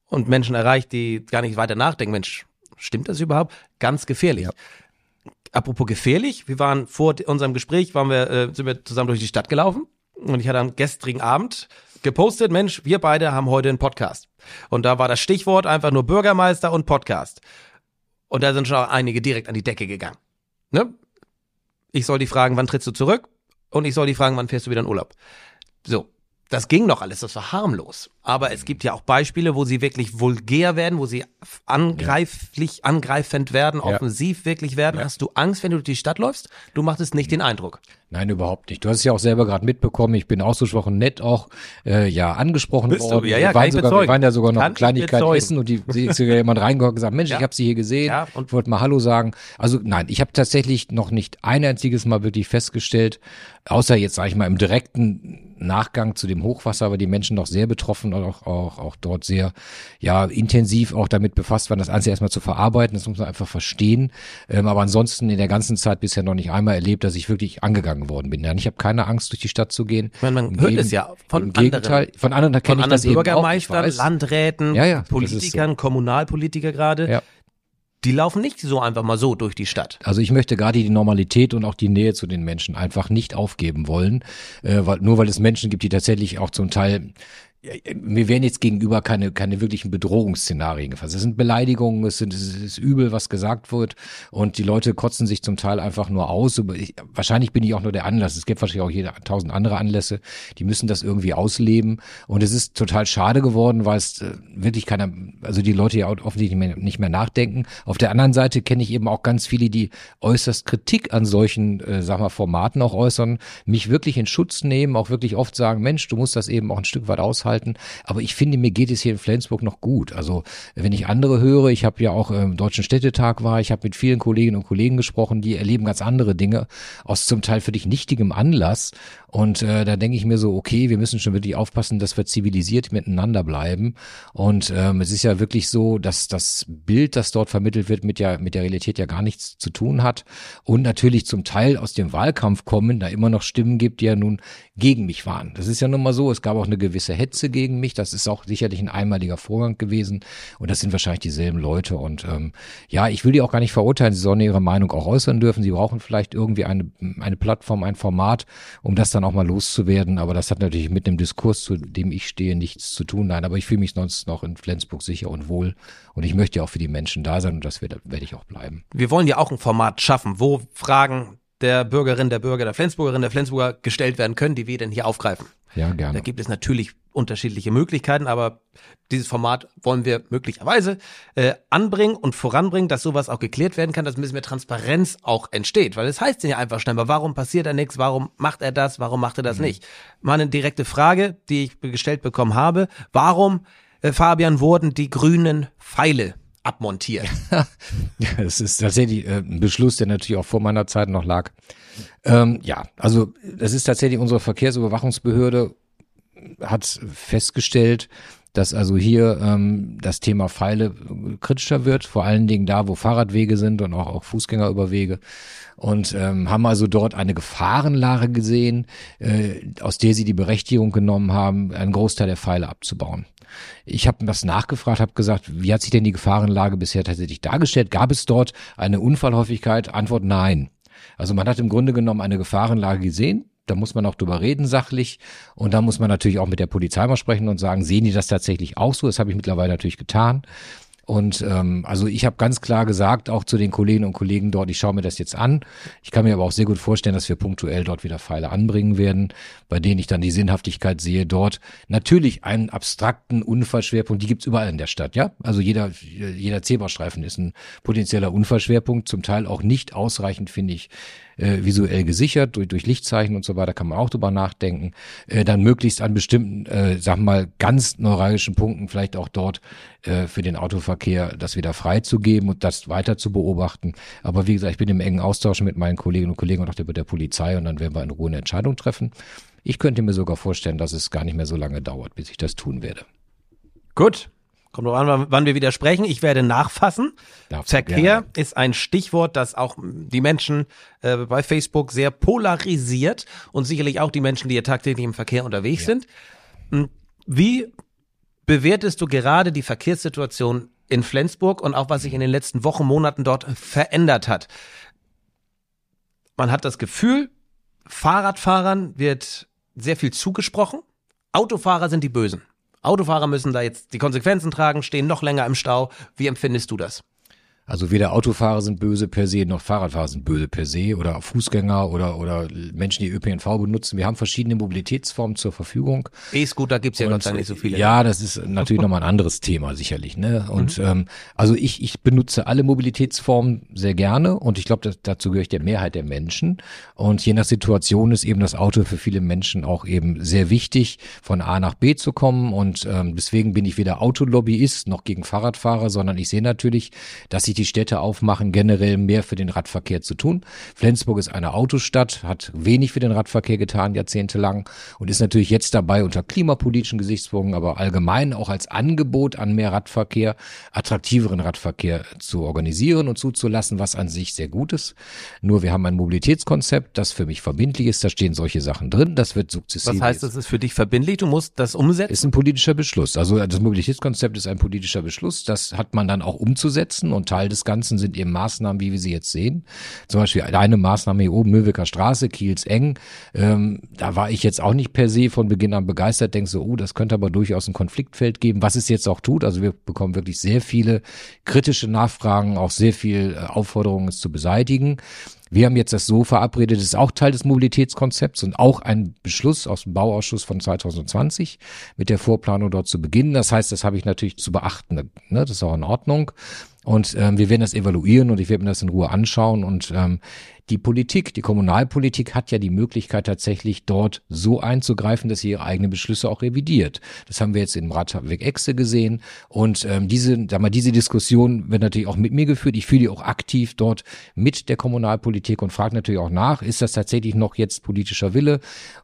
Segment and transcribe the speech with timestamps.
[0.07, 2.11] und Menschen erreicht, die gar nicht weiter nachdenken.
[2.11, 2.45] Mensch,
[2.77, 3.53] stimmt das überhaupt?
[3.79, 4.45] Ganz gefährlich.
[4.45, 4.51] Ja.
[5.51, 9.27] Apropos gefährlich, wir waren vor unserem Gespräch, waren wir, äh, sind wir zusammen durch die
[9.27, 11.67] Stadt gelaufen und ich hatte am gestrigen Abend
[12.03, 14.27] gepostet, Mensch, wir beide haben heute einen Podcast.
[14.69, 17.41] Und da war das Stichwort einfach nur Bürgermeister und Podcast.
[18.27, 20.17] Und da sind schon einige direkt an die Decke gegangen.
[20.71, 20.93] Ne?
[21.91, 23.29] Ich soll die fragen, wann trittst du zurück?
[23.69, 25.13] Und ich soll die fragen, wann fährst du wieder in Urlaub?
[25.85, 26.09] So.
[26.49, 28.09] Das ging noch alles, das war harmlos.
[28.23, 31.23] Aber es gibt ja auch Beispiele, wo sie wirklich vulgär werden, wo sie
[31.65, 33.95] angreiflich, angreifend werden, Ja.
[33.95, 34.97] offensiv wirklich werden.
[34.97, 35.05] Ja.
[35.05, 36.49] Hast du Angst, wenn du durch die Stadt läufst?
[36.73, 37.79] Du machst es nicht den Eindruck.
[38.09, 38.83] Nein, überhaupt nicht.
[38.85, 40.13] Du hast es ja auch selber gerade mitbekommen.
[40.15, 41.49] Ich bin ausgesprochen nett auch
[41.85, 43.15] äh, ja angesprochen Bist du?
[43.15, 43.27] worden.
[43.27, 45.83] Ja, ja, wir, waren sogar, wir waren ja sogar noch Kann Kleinigkeit essen und die
[45.87, 47.37] sie ist sogar jemand reingekommen und gesagt, Mensch, Ja.
[47.37, 49.31] ich habe sie hier gesehen Ja, und- und wollte mal Hallo sagen.
[49.57, 53.19] Also nein, ich habe tatsächlich noch nicht ein einziges Mal wirklich festgestellt,
[53.65, 57.47] außer jetzt sage ich mal im direkten Nachgang zu dem Hochwasser, war die Menschen noch
[57.47, 59.53] sehr betroffen und auch, auch, auch dort sehr
[59.99, 62.95] ja intensiv auch damit befasst waren, das Ganze erstmal zu verarbeiten.
[62.95, 64.11] Das muss man einfach verstehen.
[64.49, 67.63] Ähm, aber ansonsten in der ganzen Zeit bisher noch nicht einmal erlebt, dass ich wirklich
[67.63, 68.43] angegangen worden bin.
[68.57, 70.11] Ich habe keine Angst, durch die Stadt zu gehen.
[70.21, 72.19] Man Im hört Gegen- es ja von Im Gegenteil, anderen.
[72.19, 73.21] von anderen kenne ich das eben auch.
[73.21, 73.91] Ich Bürgermeistern.
[73.95, 77.09] Landräten, Ja, ja, Politikern, Kommunalpolitiker gerade.
[77.09, 77.21] Ja.
[78.07, 79.99] Die laufen nicht so einfach mal so durch die Stadt.
[80.01, 83.35] Also ich möchte gerade die Normalität und auch die Nähe zu den Menschen einfach nicht
[83.35, 84.23] aufgeben wollen,
[84.63, 87.09] äh, weil, nur weil es Menschen gibt, die tatsächlich auch zum Teil
[87.95, 91.15] mir werden jetzt gegenüber keine, keine wirklichen Bedrohungsszenarien gefasst.
[91.15, 93.95] Es sind Beleidigungen, es, sind, es ist übel, was gesagt wird
[94.31, 96.61] und die Leute kotzen sich zum Teil einfach nur aus.
[96.75, 98.37] Ich, wahrscheinlich bin ich auch nur der Anlass.
[98.37, 100.19] Es gibt wahrscheinlich auch jeder, tausend andere Anlässe,
[100.57, 104.85] die müssen das irgendwie ausleben und es ist total schade geworden, weil es äh, wirklich
[104.85, 107.65] keiner, also die Leute ja offensichtlich nicht mehr, nicht mehr nachdenken.
[107.85, 109.89] Auf der anderen Seite kenne ich eben auch ganz viele, die
[110.21, 114.95] äußerst Kritik an solchen, äh, sag mal, Formaten auch äußern, mich wirklich in Schutz nehmen,
[114.95, 117.56] auch wirklich oft sagen, Mensch, du musst das eben auch ein Stück weit aushalten.
[118.03, 120.13] Aber ich finde, mir geht es hier in Flensburg noch gut.
[120.13, 120.43] Also
[120.75, 123.95] wenn ich andere höre, ich habe ja auch im Deutschen Städtetag war, ich habe mit
[123.95, 126.67] vielen Kolleginnen und Kollegen gesprochen, die erleben ganz andere Dinge
[127.03, 128.91] aus zum Teil für dich nichtigem Anlass.
[129.37, 132.25] Und äh, da denke ich mir so, okay, wir müssen schon wirklich aufpassen, dass wir
[132.25, 133.93] zivilisiert miteinander bleiben.
[134.33, 138.17] Und ähm, es ist ja wirklich so, dass das Bild, das dort vermittelt wird, mit
[138.17, 140.25] der, mit der Realität ja gar nichts zu tun hat.
[140.63, 144.15] Und natürlich zum Teil aus dem Wahlkampf kommen, da immer noch Stimmen gibt, die ja
[144.15, 144.41] nun
[144.75, 145.53] gegen mich waren.
[145.53, 147.93] Das ist ja nun mal so, es gab auch eine gewisse Hetze gegen mich.
[147.93, 150.21] Das ist auch sicherlich ein einmaliger Vorgang gewesen.
[150.57, 151.97] Und das sind wahrscheinlich dieselben Leute.
[151.97, 152.53] Und ähm,
[152.89, 154.13] ja, ich will die auch gar nicht verurteilen.
[154.13, 155.61] Sie sollen ihre Meinung auch äußern dürfen.
[155.61, 156.89] Sie brauchen vielleicht irgendwie eine,
[157.19, 158.47] eine Plattform, ein Format,
[158.81, 160.17] um das dann auch mal loszuwerden.
[160.17, 163.27] Aber das hat natürlich mit dem Diskurs, zu dem ich stehe, nichts zu tun.
[163.27, 165.75] Nein, aber ich fühle mich sonst noch in Flensburg sicher und wohl.
[166.13, 168.33] Und ich möchte ja auch für die Menschen da sein und das werde, werde ich
[168.35, 168.83] auch bleiben.
[168.93, 173.21] Wir wollen ja auch ein Format schaffen, wo Fragen der Bürgerin, der Bürger, der Flensburgerin,
[173.21, 175.45] der Flensburger gestellt werden können, die wir denn hier aufgreifen.
[175.75, 176.21] Ja, Da gerne.
[176.21, 178.61] gibt es natürlich unterschiedliche Möglichkeiten, aber
[179.11, 180.99] dieses Format wollen wir möglicherweise
[181.33, 185.17] äh, anbringen und voranbringen, dass sowas auch geklärt werden kann, dass ein bisschen mehr Transparenz
[185.23, 185.95] auch entsteht.
[185.95, 188.99] Weil es heißt ja einfach schnell mal, warum passiert da nichts, warum macht er das,
[188.99, 189.85] warum macht er das nicht?
[190.21, 192.87] Mal eine direkte Frage, die ich gestellt bekommen habe.
[193.11, 193.65] Warum,
[194.01, 197.27] äh, Fabian, wurden die grünen Pfeile abmontiert?
[198.19, 201.51] Ja, das ist tatsächlich äh, ein Beschluss, der natürlich auch vor meiner Zeit noch lag.
[202.23, 205.75] Ähm, ja, also das ist tatsächlich unsere Verkehrsüberwachungsbehörde
[206.61, 208.09] hat festgestellt,
[208.53, 210.93] dass also hier ähm, das Thema Pfeile
[211.39, 215.19] kritischer wird, vor allen Dingen da, wo Fahrradwege sind und auch, auch Fußgängerüberwege.
[215.75, 218.87] Und ähm, haben also dort eine Gefahrenlage gesehen,
[219.19, 223.27] äh, aus der sie die Berechtigung genommen haben, einen Großteil der Pfeile abzubauen.
[223.85, 227.91] Ich habe das nachgefragt, habe gesagt, wie hat sich denn die Gefahrenlage bisher tatsächlich dargestellt?
[227.91, 229.93] Gab es dort eine Unfallhäufigkeit?
[229.93, 230.69] Antwort nein.
[231.15, 233.45] Also man hat im Grunde genommen eine Gefahrenlage gesehen.
[233.67, 235.19] Da muss man auch drüber reden, sachlich.
[235.55, 238.11] Und da muss man natürlich auch mit der Polizei mal sprechen und sagen, sehen die
[238.11, 239.07] das tatsächlich auch so?
[239.07, 240.41] Das habe ich mittlerweile natürlich getan.
[241.07, 244.69] Und ähm, also ich habe ganz klar gesagt, auch zu den Kolleginnen und Kollegen dort,
[244.69, 245.61] ich schaue mir das jetzt an.
[246.03, 248.97] Ich kann mir aber auch sehr gut vorstellen, dass wir punktuell dort wieder Pfeile anbringen
[248.97, 249.29] werden,
[249.69, 254.67] bei denen ich dann die Sinnhaftigkeit sehe, dort natürlich einen abstrakten Unfallschwerpunkt, die gibt's überall
[254.67, 255.31] in der Stadt, ja.
[255.43, 260.89] Also jeder, jeder Zebrastreifen ist ein potenzieller Unfallschwerpunkt, zum Teil auch nicht ausreichend, finde ich,
[261.37, 264.91] äh, visuell gesichert, durch, durch Lichtzeichen und so weiter, kann man auch drüber nachdenken.
[265.27, 269.61] Äh, dann möglichst an bestimmten, äh, sag mal, ganz neuralgischen Punkten vielleicht auch dort
[270.03, 273.93] äh, für den Autoverkehr das wieder freizugeben und das weiter zu beobachten.
[274.23, 276.85] Aber wie gesagt, ich bin im engen Austausch mit meinen Kolleginnen und Kollegen und auch
[276.85, 279.11] mit der Polizei und dann werden wir in Ruhe eine Entscheidung treffen.
[279.63, 282.37] Ich könnte mir sogar vorstellen, dass es gar nicht mehr so lange dauert, bis ich
[282.37, 283.01] das tun werde.
[283.95, 284.29] Gut.
[284.71, 286.05] Kommt drauf an, wann wir wieder sprechen.
[286.05, 287.13] Ich werde nachfassen.
[287.49, 288.27] Darfst du Verkehr gerne.
[288.35, 290.65] ist ein Stichwort, das auch die Menschen
[291.01, 295.45] äh, bei Facebook sehr polarisiert und sicherlich auch die Menschen, die hier tagtäglich im Verkehr
[295.45, 296.05] unterwegs sind.
[296.71, 296.89] Hm,
[297.25, 297.73] Wie
[298.45, 302.85] bewertest du gerade die Verkehrssituation in Flensburg und auch was sich in den letzten Wochen,
[302.85, 304.47] Monaten dort verändert hat?
[306.37, 307.31] Man hat das Gefühl,
[307.87, 310.81] Fahrradfahrern wird sehr viel zugesprochen.
[311.31, 312.41] Autofahrer sind die Bösen.
[312.81, 315.91] Autofahrer müssen da jetzt die Konsequenzen tragen, stehen noch länger im Stau.
[316.15, 317.03] Wie empfindest du das?
[317.69, 321.89] Also weder Autofahrer sind böse per se, noch Fahrradfahrer sind böse per se oder Fußgänger
[321.89, 323.97] oder, oder Menschen, die ÖPNV benutzen.
[323.97, 326.07] Wir haben verschiedene Mobilitätsformen zur Verfügung.
[326.31, 327.77] E-Scooter gibt's ja Gott sei Dank nicht so viele.
[327.77, 330.15] Ja, das ist natürlich nochmal ein anderes Thema sicherlich.
[330.15, 330.45] Ne?
[330.49, 330.85] Und mhm.
[330.85, 331.05] ähm,
[331.35, 335.95] also ich, ich benutze alle Mobilitätsformen sehr gerne und ich glaube, dazu gehört der Mehrheit
[335.95, 336.61] der Menschen.
[336.95, 340.99] Und je nach Situation ist eben das Auto für viele Menschen auch eben sehr wichtig,
[341.21, 342.53] von A nach B zu kommen.
[342.53, 346.91] Und ähm, deswegen bin ich weder Autolobbyist noch gegen Fahrradfahrer, sondern ich sehe natürlich,
[347.27, 350.41] dass sich die Städte aufmachen, generell mehr für den Radverkehr zu tun.
[350.75, 355.73] Flensburg ist eine Autostadt, hat wenig für den Radverkehr getan, jahrzehntelang und ist natürlich jetzt
[355.73, 360.35] dabei unter klimapolitischen Gesichtspunkten, aber allgemein auch als Angebot an mehr Radverkehr,
[360.71, 364.95] attraktiveren Radverkehr zu organisieren und zuzulassen, was an sich sehr gut ist.
[365.41, 369.15] Nur wir haben ein Mobilitätskonzept, das für mich verbindlich ist, da stehen solche Sachen drin,
[369.15, 369.95] das wird sukzessive.
[369.95, 371.17] Was heißt, das ist für dich verbindlich?
[371.17, 372.13] Du musst das umsetzen?
[372.13, 373.17] Ist ein politischer Beschluss.
[373.17, 377.49] Also das Mobilitätskonzept ist ein politischer Beschluss, das hat man dann auch umzusetzen und Teil
[377.49, 379.63] des Ganzen sind eben Maßnahmen, wie wir sie jetzt sehen.
[380.07, 382.99] Zum Beispiel eine Maßnahme hier oben, Möweker Straße, Kiels eng.
[383.33, 386.63] Ähm, da war ich jetzt auch nicht per se von Beginn an begeistert, denke so,
[386.63, 389.43] oh, das könnte aber durchaus ein Konfliktfeld geben, was es jetzt auch tut.
[389.43, 391.01] Also wir bekommen wirklich sehr viele
[391.45, 394.97] kritische Nachfragen, auch sehr viel äh, Aufforderungen, es zu beseitigen.
[395.49, 399.15] Wir haben jetzt das so verabredet, das ist auch Teil des Mobilitätskonzepts und auch ein
[399.23, 401.59] Beschluss aus dem Bauausschuss von 2020
[401.95, 403.33] mit der Vorplanung dort zu beginnen.
[403.33, 404.95] Das heißt, das habe ich natürlich zu beachten.
[405.29, 405.39] Ne?
[405.41, 406.31] Das ist auch in Ordnung.
[406.83, 409.65] Und ähm, wir werden das evaluieren und ich werde mir das in Ruhe anschauen.
[409.65, 410.19] Und ähm,
[410.69, 415.63] die Politik, die Kommunalpolitik hat ja die Möglichkeit tatsächlich dort so einzugreifen, dass sie ihre
[415.63, 417.01] eigenen Beschlüsse auch revidiert.
[417.27, 419.21] Das haben wir jetzt in Radweg Exe gesehen.
[419.49, 422.75] Und ähm, diese, sag mal, diese Diskussion wird natürlich auch mit mir geführt.
[422.75, 424.03] Ich fühle die auch aktiv dort
[424.35, 428.59] mit der Kommunalpolitik und frage natürlich auch nach, ist das tatsächlich noch jetzt politischer Wille?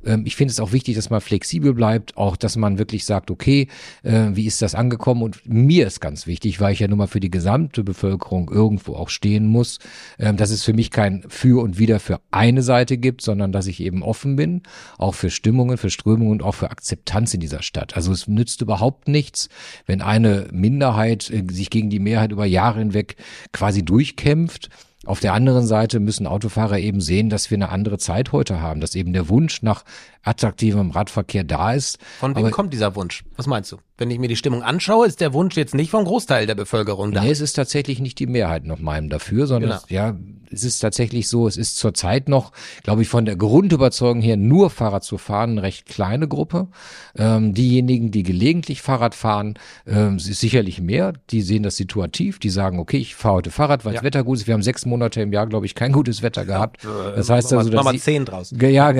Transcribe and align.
Ähm, 0.06 0.24
ich 0.26 0.36
finde 0.36 0.52
es 0.52 0.60
auch 0.60 0.72
wichtig, 0.72 0.96
dass 0.96 1.10
man 1.10 1.22
flexibel 1.22 1.74
bleibt, 1.74 2.18
auch 2.18 2.36
dass 2.36 2.56
man 2.56 2.78
wirklich 2.78 3.06
sagt, 3.06 3.32
okay, 3.32 3.68
äh, 4.04 4.30
wie 4.34 4.46
ist 4.46 4.62
das 4.62 4.76
angekommen? 4.76 5.22
Und 5.22 5.48
mir 5.48 5.88
ist 5.88 6.02
ganz 6.02 6.28
wichtig, 6.28 6.60
weil 6.60 6.74
ich 6.74 6.80
ja 6.80 6.88
nun 6.88 6.98
mal 6.98 7.08
für 7.08 7.20
die 7.20 7.32
gesamte 7.32 7.64
gesamte 7.64 7.84
Bevölkerung 7.84 8.50
irgendwo 8.50 8.96
auch 8.96 9.10
stehen 9.10 9.46
muss, 9.46 9.80
ähm, 10.20 10.38
dass 10.38 10.50
es 10.50 10.64
für 10.64 10.74
mich 10.74 10.92
kein 10.92 11.24
Für 11.28 11.53
und 11.62 11.78
Wider 11.78 12.00
für 12.00 12.20
eine 12.32 12.62
Seite 12.62 12.98
gibt, 12.98 13.22
sondern 13.22 13.52
dass 13.52 13.68
ich 13.68 13.80
eben 13.80 14.04
offen 14.04 14.36
bin, 14.36 14.64
auch 14.98 15.14
für 15.14 15.30
Stimmungen, 15.30 15.78
für 15.78 15.90
Strömungen 15.90 16.32
und 16.32 16.44
auch 16.44 16.56
für 16.56 16.72
Akzeptanz 16.72 17.34
in 17.34 17.40
dieser 17.40 17.62
Stadt. 17.62 17.96
Also 17.96 18.12
es 18.12 18.28
nützt 18.28 18.62
überhaupt 18.62 19.08
nichts, 19.08 19.50
wenn 19.86 20.02
eine 20.02 20.48
Minderheit 20.52 21.30
äh, 21.30 21.44
sich 21.50 21.70
gegen 21.70 21.90
die 21.90 22.00
Mehrheit 22.00 22.32
über 22.32 22.46
Jahre 22.46 22.80
hinweg 22.80 23.18
quasi 23.52 23.84
durchkämpft 23.84 24.70
auf 25.06 25.20
der 25.20 25.34
anderen 25.34 25.68
Seite 25.68 26.00
müssen 26.00 26.28
Autofahrer 26.28 26.80
eben 26.80 27.02
sehen, 27.02 27.30
dass 27.30 27.52
wir 27.52 27.58
eine 27.58 27.70
andere 27.70 27.98
Zeit 27.98 28.32
heute 28.32 28.62
haben, 28.62 28.80
dass 28.80 28.96
eben 28.96 29.12
der 29.12 29.28
Wunsch 29.28 29.62
nach 29.62 29.84
attraktivem 30.24 30.92
Radverkehr 30.92 31.44
da 31.44 31.74
ist. 31.74 32.00
Von 32.20 32.36
wem 32.36 32.50
kommt 32.52 32.74
dieser 32.74 32.96
Wunsch? 32.96 33.24
Was 33.36 33.48
meinst 33.48 33.72
du? 33.72 33.78
Wenn 33.98 34.10
ich 34.10 34.20
mir 34.20 34.28
die 34.28 34.36
Stimmung 34.36 34.64
anschaue, 34.64 35.06
ist 35.06 35.22
der 35.22 35.34
Wunsch 35.34 35.56
jetzt 35.56 35.76
nicht 35.76 35.92
vom 35.92 36.06
Großteil 36.06 36.48
der 36.48 36.56
Bevölkerung 36.56 37.12
da. 37.12 37.24
Nee, 37.24 37.32
es 37.32 37.42
ist 37.42 37.54
tatsächlich 37.54 38.00
nicht 38.00 38.18
die 38.20 38.26
Mehrheit 38.26 38.66
noch 38.66 38.80
meinem 38.80 39.10
dafür, 39.10 39.46
sondern 39.46 39.70
genau. 39.72 39.82
es, 39.84 39.90
ja, 39.90 40.16
es 40.54 40.64
ist 40.64 40.80
tatsächlich 40.80 41.28
so, 41.28 41.48
es 41.48 41.58
ist 41.58 41.78
zurzeit 41.78 42.30
noch, 42.30 42.52
glaube 42.84 43.02
ich, 43.02 43.10
von 43.10 43.26
der 43.26 43.36
Grundüberzeugung 43.36 44.22
her 44.22 44.38
nur 44.38 44.70
Fahrrad 44.70 45.04
zu 45.04 45.18
fahren, 45.18 45.52
eine 45.52 45.64
recht 45.64 45.86
kleine 45.86 46.28
Gruppe. 46.28 46.68
Ähm, 47.16 47.54
diejenigen, 47.54 48.12
die 48.12 48.24
gelegentlich 48.24 48.82
Fahrrad 48.82 49.16
fahren, 49.16 49.56
ähm, 49.86 50.18
ist 50.18 50.40
sicherlich 50.40 50.82
mehr. 50.82 51.14
Die 51.30 51.42
sehen 51.42 51.64
das 51.64 51.76
situativ, 51.76 52.40
die 52.40 52.50
sagen, 52.50 52.80
okay, 52.80 52.98
ich 52.98 53.16
fahre 53.16 53.36
heute 53.36 53.52
Fahrrad, 53.52 53.86
weil 53.86 53.94
ja. 53.94 54.00
das 54.00 54.06
Wetter 54.06 54.24
gut 54.24 54.38
ist. 54.38 54.48
Wir 54.48 54.54
haben 54.54 54.64
sechs 54.64 54.86
Monate 54.86 55.22
im 55.22 55.34
Jahr, 55.34 55.48
glaube 55.48 55.66
ich, 55.66 55.76
kein 55.76 55.92
gutes 55.92 56.22
Wetter 56.22 56.46
gehabt. 56.46 56.84
Äh, 56.84 57.16
das 57.16 57.30
heißt 57.30 57.54
also, 57.54 57.70
dass 57.70 57.84
mal 57.84 57.98
zehn 57.98 58.26
draußen. 58.26 58.60
Ja, 58.74 58.92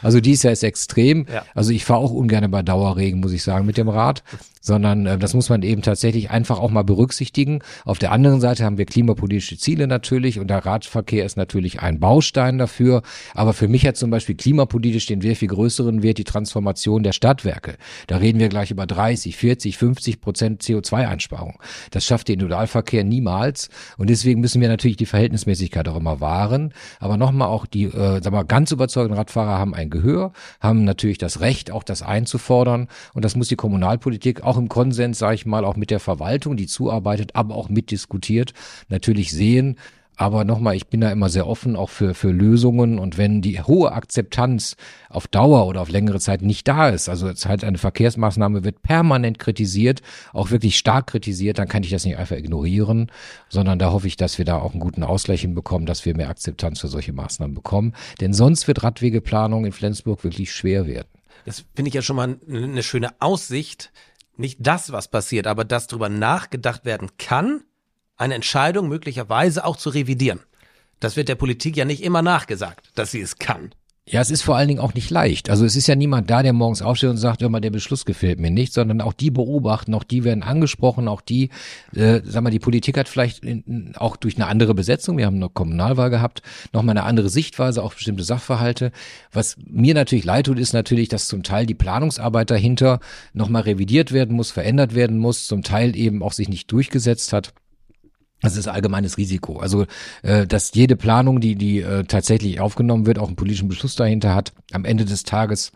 also 0.00 0.20
dies 0.20 0.42
Ist 0.52 0.62
extrem. 0.62 1.26
Ja. 1.32 1.44
Also 1.54 1.72
ich 1.72 1.84
fahre 1.84 2.00
auch 2.00 2.10
ungern 2.10 2.50
bei 2.50 2.62
Dauerregen, 2.62 3.20
muss 3.20 3.32
ich 3.32 3.42
sagen, 3.42 3.66
mit 3.66 3.76
dem 3.76 3.88
Rad 3.88 4.22
sondern 4.62 5.04
äh, 5.04 5.18
das 5.18 5.34
muss 5.34 5.50
man 5.50 5.62
eben 5.62 5.82
tatsächlich 5.82 6.30
einfach 6.30 6.58
auch 6.58 6.70
mal 6.70 6.84
berücksichtigen. 6.84 7.60
Auf 7.84 7.98
der 7.98 8.12
anderen 8.12 8.40
Seite 8.40 8.64
haben 8.64 8.78
wir 8.78 8.86
klimapolitische 8.86 9.58
Ziele 9.58 9.86
natürlich 9.86 10.38
und 10.38 10.48
der 10.48 10.64
Radverkehr 10.64 11.26
ist 11.26 11.36
natürlich 11.36 11.82
ein 11.82 12.00
Baustein 12.00 12.56
dafür. 12.56 13.02
Aber 13.34 13.52
für 13.52 13.68
mich 13.68 13.86
hat 13.86 13.96
zum 13.96 14.10
Beispiel 14.10 14.36
klimapolitisch 14.36 15.06
den 15.06 15.20
sehr 15.20 15.36
viel 15.36 15.48
größeren 15.48 16.02
Wert 16.02 16.18
die 16.18 16.24
Transformation 16.24 17.02
der 17.02 17.12
Stadtwerke. 17.12 17.74
Da 18.06 18.16
reden 18.18 18.38
wir 18.38 18.48
gleich 18.48 18.70
über 18.70 18.86
30, 18.86 19.36
40, 19.36 19.76
50 19.76 20.20
Prozent 20.20 20.62
CO2-Einsparung. 20.62 21.58
Das 21.90 22.04
schafft 22.04 22.28
der 22.28 22.34
Individualverkehr 22.34 23.04
niemals 23.04 23.68
und 23.98 24.08
deswegen 24.08 24.40
müssen 24.40 24.60
wir 24.60 24.68
natürlich 24.68 24.96
die 24.96 25.06
Verhältnismäßigkeit 25.06 25.88
auch 25.88 25.96
immer 25.96 26.20
wahren. 26.20 26.72
Aber 27.00 27.16
nochmal 27.16 27.48
auch 27.48 27.66
die, 27.66 27.84
äh, 27.84 28.22
sagen 28.22 28.32
wir, 28.32 28.44
ganz 28.44 28.70
überzeugten 28.70 29.14
Radfahrer 29.14 29.58
haben 29.58 29.74
ein 29.74 29.90
Gehör, 29.90 30.32
haben 30.60 30.84
natürlich 30.84 31.18
das 31.18 31.40
Recht, 31.40 31.72
auch 31.72 31.82
das 31.82 32.02
einzufordern 32.02 32.88
und 33.12 33.24
das 33.24 33.34
muss 33.34 33.48
die 33.48 33.56
Kommunalpolitik 33.56 34.42
auch 34.42 34.51
auch 34.52 34.58
im 34.58 34.68
Konsens, 34.68 35.18
sage 35.18 35.34
ich 35.34 35.46
mal, 35.46 35.64
auch 35.64 35.76
mit 35.76 35.90
der 35.90 36.00
Verwaltung, 36.00 36.56
die 36.56 36.66
zuarbeitet, 36.66 37.34
aber 37.34 37.54
auch 37.54 37.70
mitdiskutiert, 37.70 38.52
natürlich 38.88 39.32
sehen. 39.32 39.76
Aber 40.16 40.44
nochmal, 40.44 40.76
ich 40.76 40.88
bin 40.88 41.00
da 41.00 41.10
immer 41.10 41.30
sehr 41.30 41.46
offen 41.46 41.74
auch 41.74 41.88
für, 41.88 42.12
für 42.12 42.30
Lösungen. 42.30 42.98
Und 42.98 43.16
wenn 43.16 43.40
die 43.40 43.62
hohe 43.62 43.92
Akzeptanz 43.92 44.76
auf 45.08 45.26
Dauer 45.26 45.66
oder 45.66 45.80
auf 45.80 45.88
längere 45.88 46.20
Zeit 46.20 46.42
nicht 46.42 46.68
da 46.68 46.90
ist, 46.90 47.08
also 47.08 47.28
es 47.28 47.46
halt 47.46 47.64
eine 47.64 47.78
Verkehrsmaßnahme 47.78 48.62
wird 48.62 48.82
permanent 48.82 49.38
kritisiert, 49.38 50.02
auch 50.34 50.50
wirklich 50.50 50.76
stark 50.76 51.06
kritisiert, 51.06 51.58
dann 51.58 51.66
kann 51.66 51.82
ich 51.82 51.90
das 51.90 52.04
nicht 52.04 52.18
einfach 52.18 52.36
ignorieren, 52.36 53.10
sondern 53.48 53.78
da 53.78 53.90
hoffe 53.90 54.06
ich, 54.06 54.16
dass 54.16 54.36
wir 54.36 54.44
da 54.44 54.58
auch 54.58 54.72
einen 54.72 54.80
guten 54.80 55.02
Ausgleich 55.02 55.40
hinbekommen, 55.40 55.86
dass 55.86 56.04
wir 56.04 56.14
mehr 56.14 56.28
Akzeptanz 56.28 56.80
für 56.80 56.88
solche 56.88 57.14
Maßnahmen 57.14 57.54
bekommen. 57.54 57.94
Denn 58.20 58.34
sonst 58.34 58.68
wird 58.68 58.82
Radwegeplanung 58.82 59.64
in 59.64 59.72
Flensburg 59.72 60.22
wirklich 60.24 60.52
schwer 60.52 60.86
werden. 60.86 61.08
Das 61.44 61.64
finde 61.74 61.88
ich 61.88 61.94
ja 61.94 62.02
schon 62.02 62.16
mal 62.16 62.38
eine 62.48 62.82
schöne 62.82 63.10
Aussicht, 63.20 63.90
nicht 64.36 64.58
das, 64.60 64.92
was 64.92 65.08
passiert, 65.08 65.46
aber 65.46 65.64
dass 65.64 65.86
darüber 65.86 66.08
nachgedacht 66.08 66.84
werden 66.84 67.10
kann, 67.18 67.64
eine 68.16 68.34
Entscheidung 68.34 68.88
möglicherweise 68.88 69.64
auch 69.64 69.76
zu 69.76 69.90
revidieren. 69.90 70.40
Das 71.00 71.16
wird 71.16 71.28
der 71.28 71.34
Politik 71.34 71.76
ja 71.76 71.84
nicht 71.84 72.02
immer 72.02 72.22
nachgesagt, 72.22 72.90
dass 72.94 73.10
sie 73.10 73.20
es 73.20 73.38
kann. 73.38 73.74
Ja, 74.04 74.20
es 74.20 74.32
ist 74.32 74.42
vor 74.42 74.56
allen 74.56 74.66
Dingen 74.66 74.80
auch 74.80 74.94
nicht 74.94 75.10
leicht. 75.10 75.48
Also 75.48 75.64
es 75.64 75.76
ist 75.76 75.86
ja 75.86 75.94
niemand 75.94 76.28
da, 76.28 76.42
der 76.42 76.52
morgens 76.52 76.82
aufsteht 76.82 77.10
und 77.10 77.18
sagt, 77.18 77.40
mal, 77.40 77.60
der 77.60 77.70
Beschluss 77.70 78.04
gefällt 78.04 78.40
mir 78.40 78.50
nicht, 78.50 78.72
sondern 78.72 79.00
auch 79.00 79.12
die 79.12 79.30
beobachten, 79.30 79.94
auch 79.94 80.02
die 80.02 80.24
werden 80.24 80.42
angesprochen, 80.42 81.06
auch 81.06 81.20
die, 81.20 81.50
äh, 81.94 82.20
sag 82.24 82.42
mal, 82.42 82.50
die 82.50 82.58
Politik 82.58 82.98
hat 82.98 83.08
vielleicht 83.08 83.44
in, 83.44 83.94
auch 83.96 84.16
durch 84.16 84.34
eine 84.34 84.48
andere 84.48 84.74
Besetzung, 84.74 85.18
wir 85.18 85.26
haben 85.26 85.36
eine 85.36 85.48
Kommunalwahl 85.48 86.10
gehabt, 86.10 86.42
nochmal 86.72 86.96
eine 86.96 87.06
andere 87.06 87.28
Sichtweise 87.28 87.80
auf 87.84 87.94
bestimmte 87.94 88.24
Sachverhalte. 88.24 88.90
Was 89.30 89.56
mir 89.64 89.94
natürlich 89.94 90.24
leid 90.24 90.46
tut, 90.46 90.58
ist 90.58 90.72
natürlich, 90.72 91.08
dass 91.08 91.28
zum 91.28 91.44
Teil 91.44 91.64
die 91.66 91.74
Planungsarbeit 91.74 92.50
dahinter 92.50 92.98
nochmal 93.34 93.62
revidiert 93.62 94.10
werden 94.10 94.34
muss, 94.34 94.50
verändert 94.50 94.96
werden 94.96 95.18
muss, 95.18 95.46
zum 95.46 95.62
Teil 95.62 95.94
eben 95.94 96.24
auch 96.24 96.32
sich 96.32 96.48
nicht 96.48 96.72
durchgesetzt 96.72 97.32
hat. 97.32 97.54
Das 98.42 98.56
ist 98.56 98.66
allgemeines 98.66 99.16
Risiko. 99.16 99.58
Also, 99.58 99.86
äh, 100.22 100.46
dass 100.46 100.74
jede 100.74 100.96
Planung, 100.96 101.40
die, 101.40 101.54
die 101.54 101.80
äh, 101.80 102.04
tatsächlich 102.04 102.60
aufgenommen 102.60 103.06
wird, 103.06 103.18
auch 103.18 103.28
einen 103.28 103.36
politischen 103.36 103.68
Beschluss 103.68 103.94
dahinter 103.94 104.34
hat, 104.34 104.52
am 104.72 104.84
Ende 104.84 105.04
des 105.04 105.22
Tages 105.22 105.72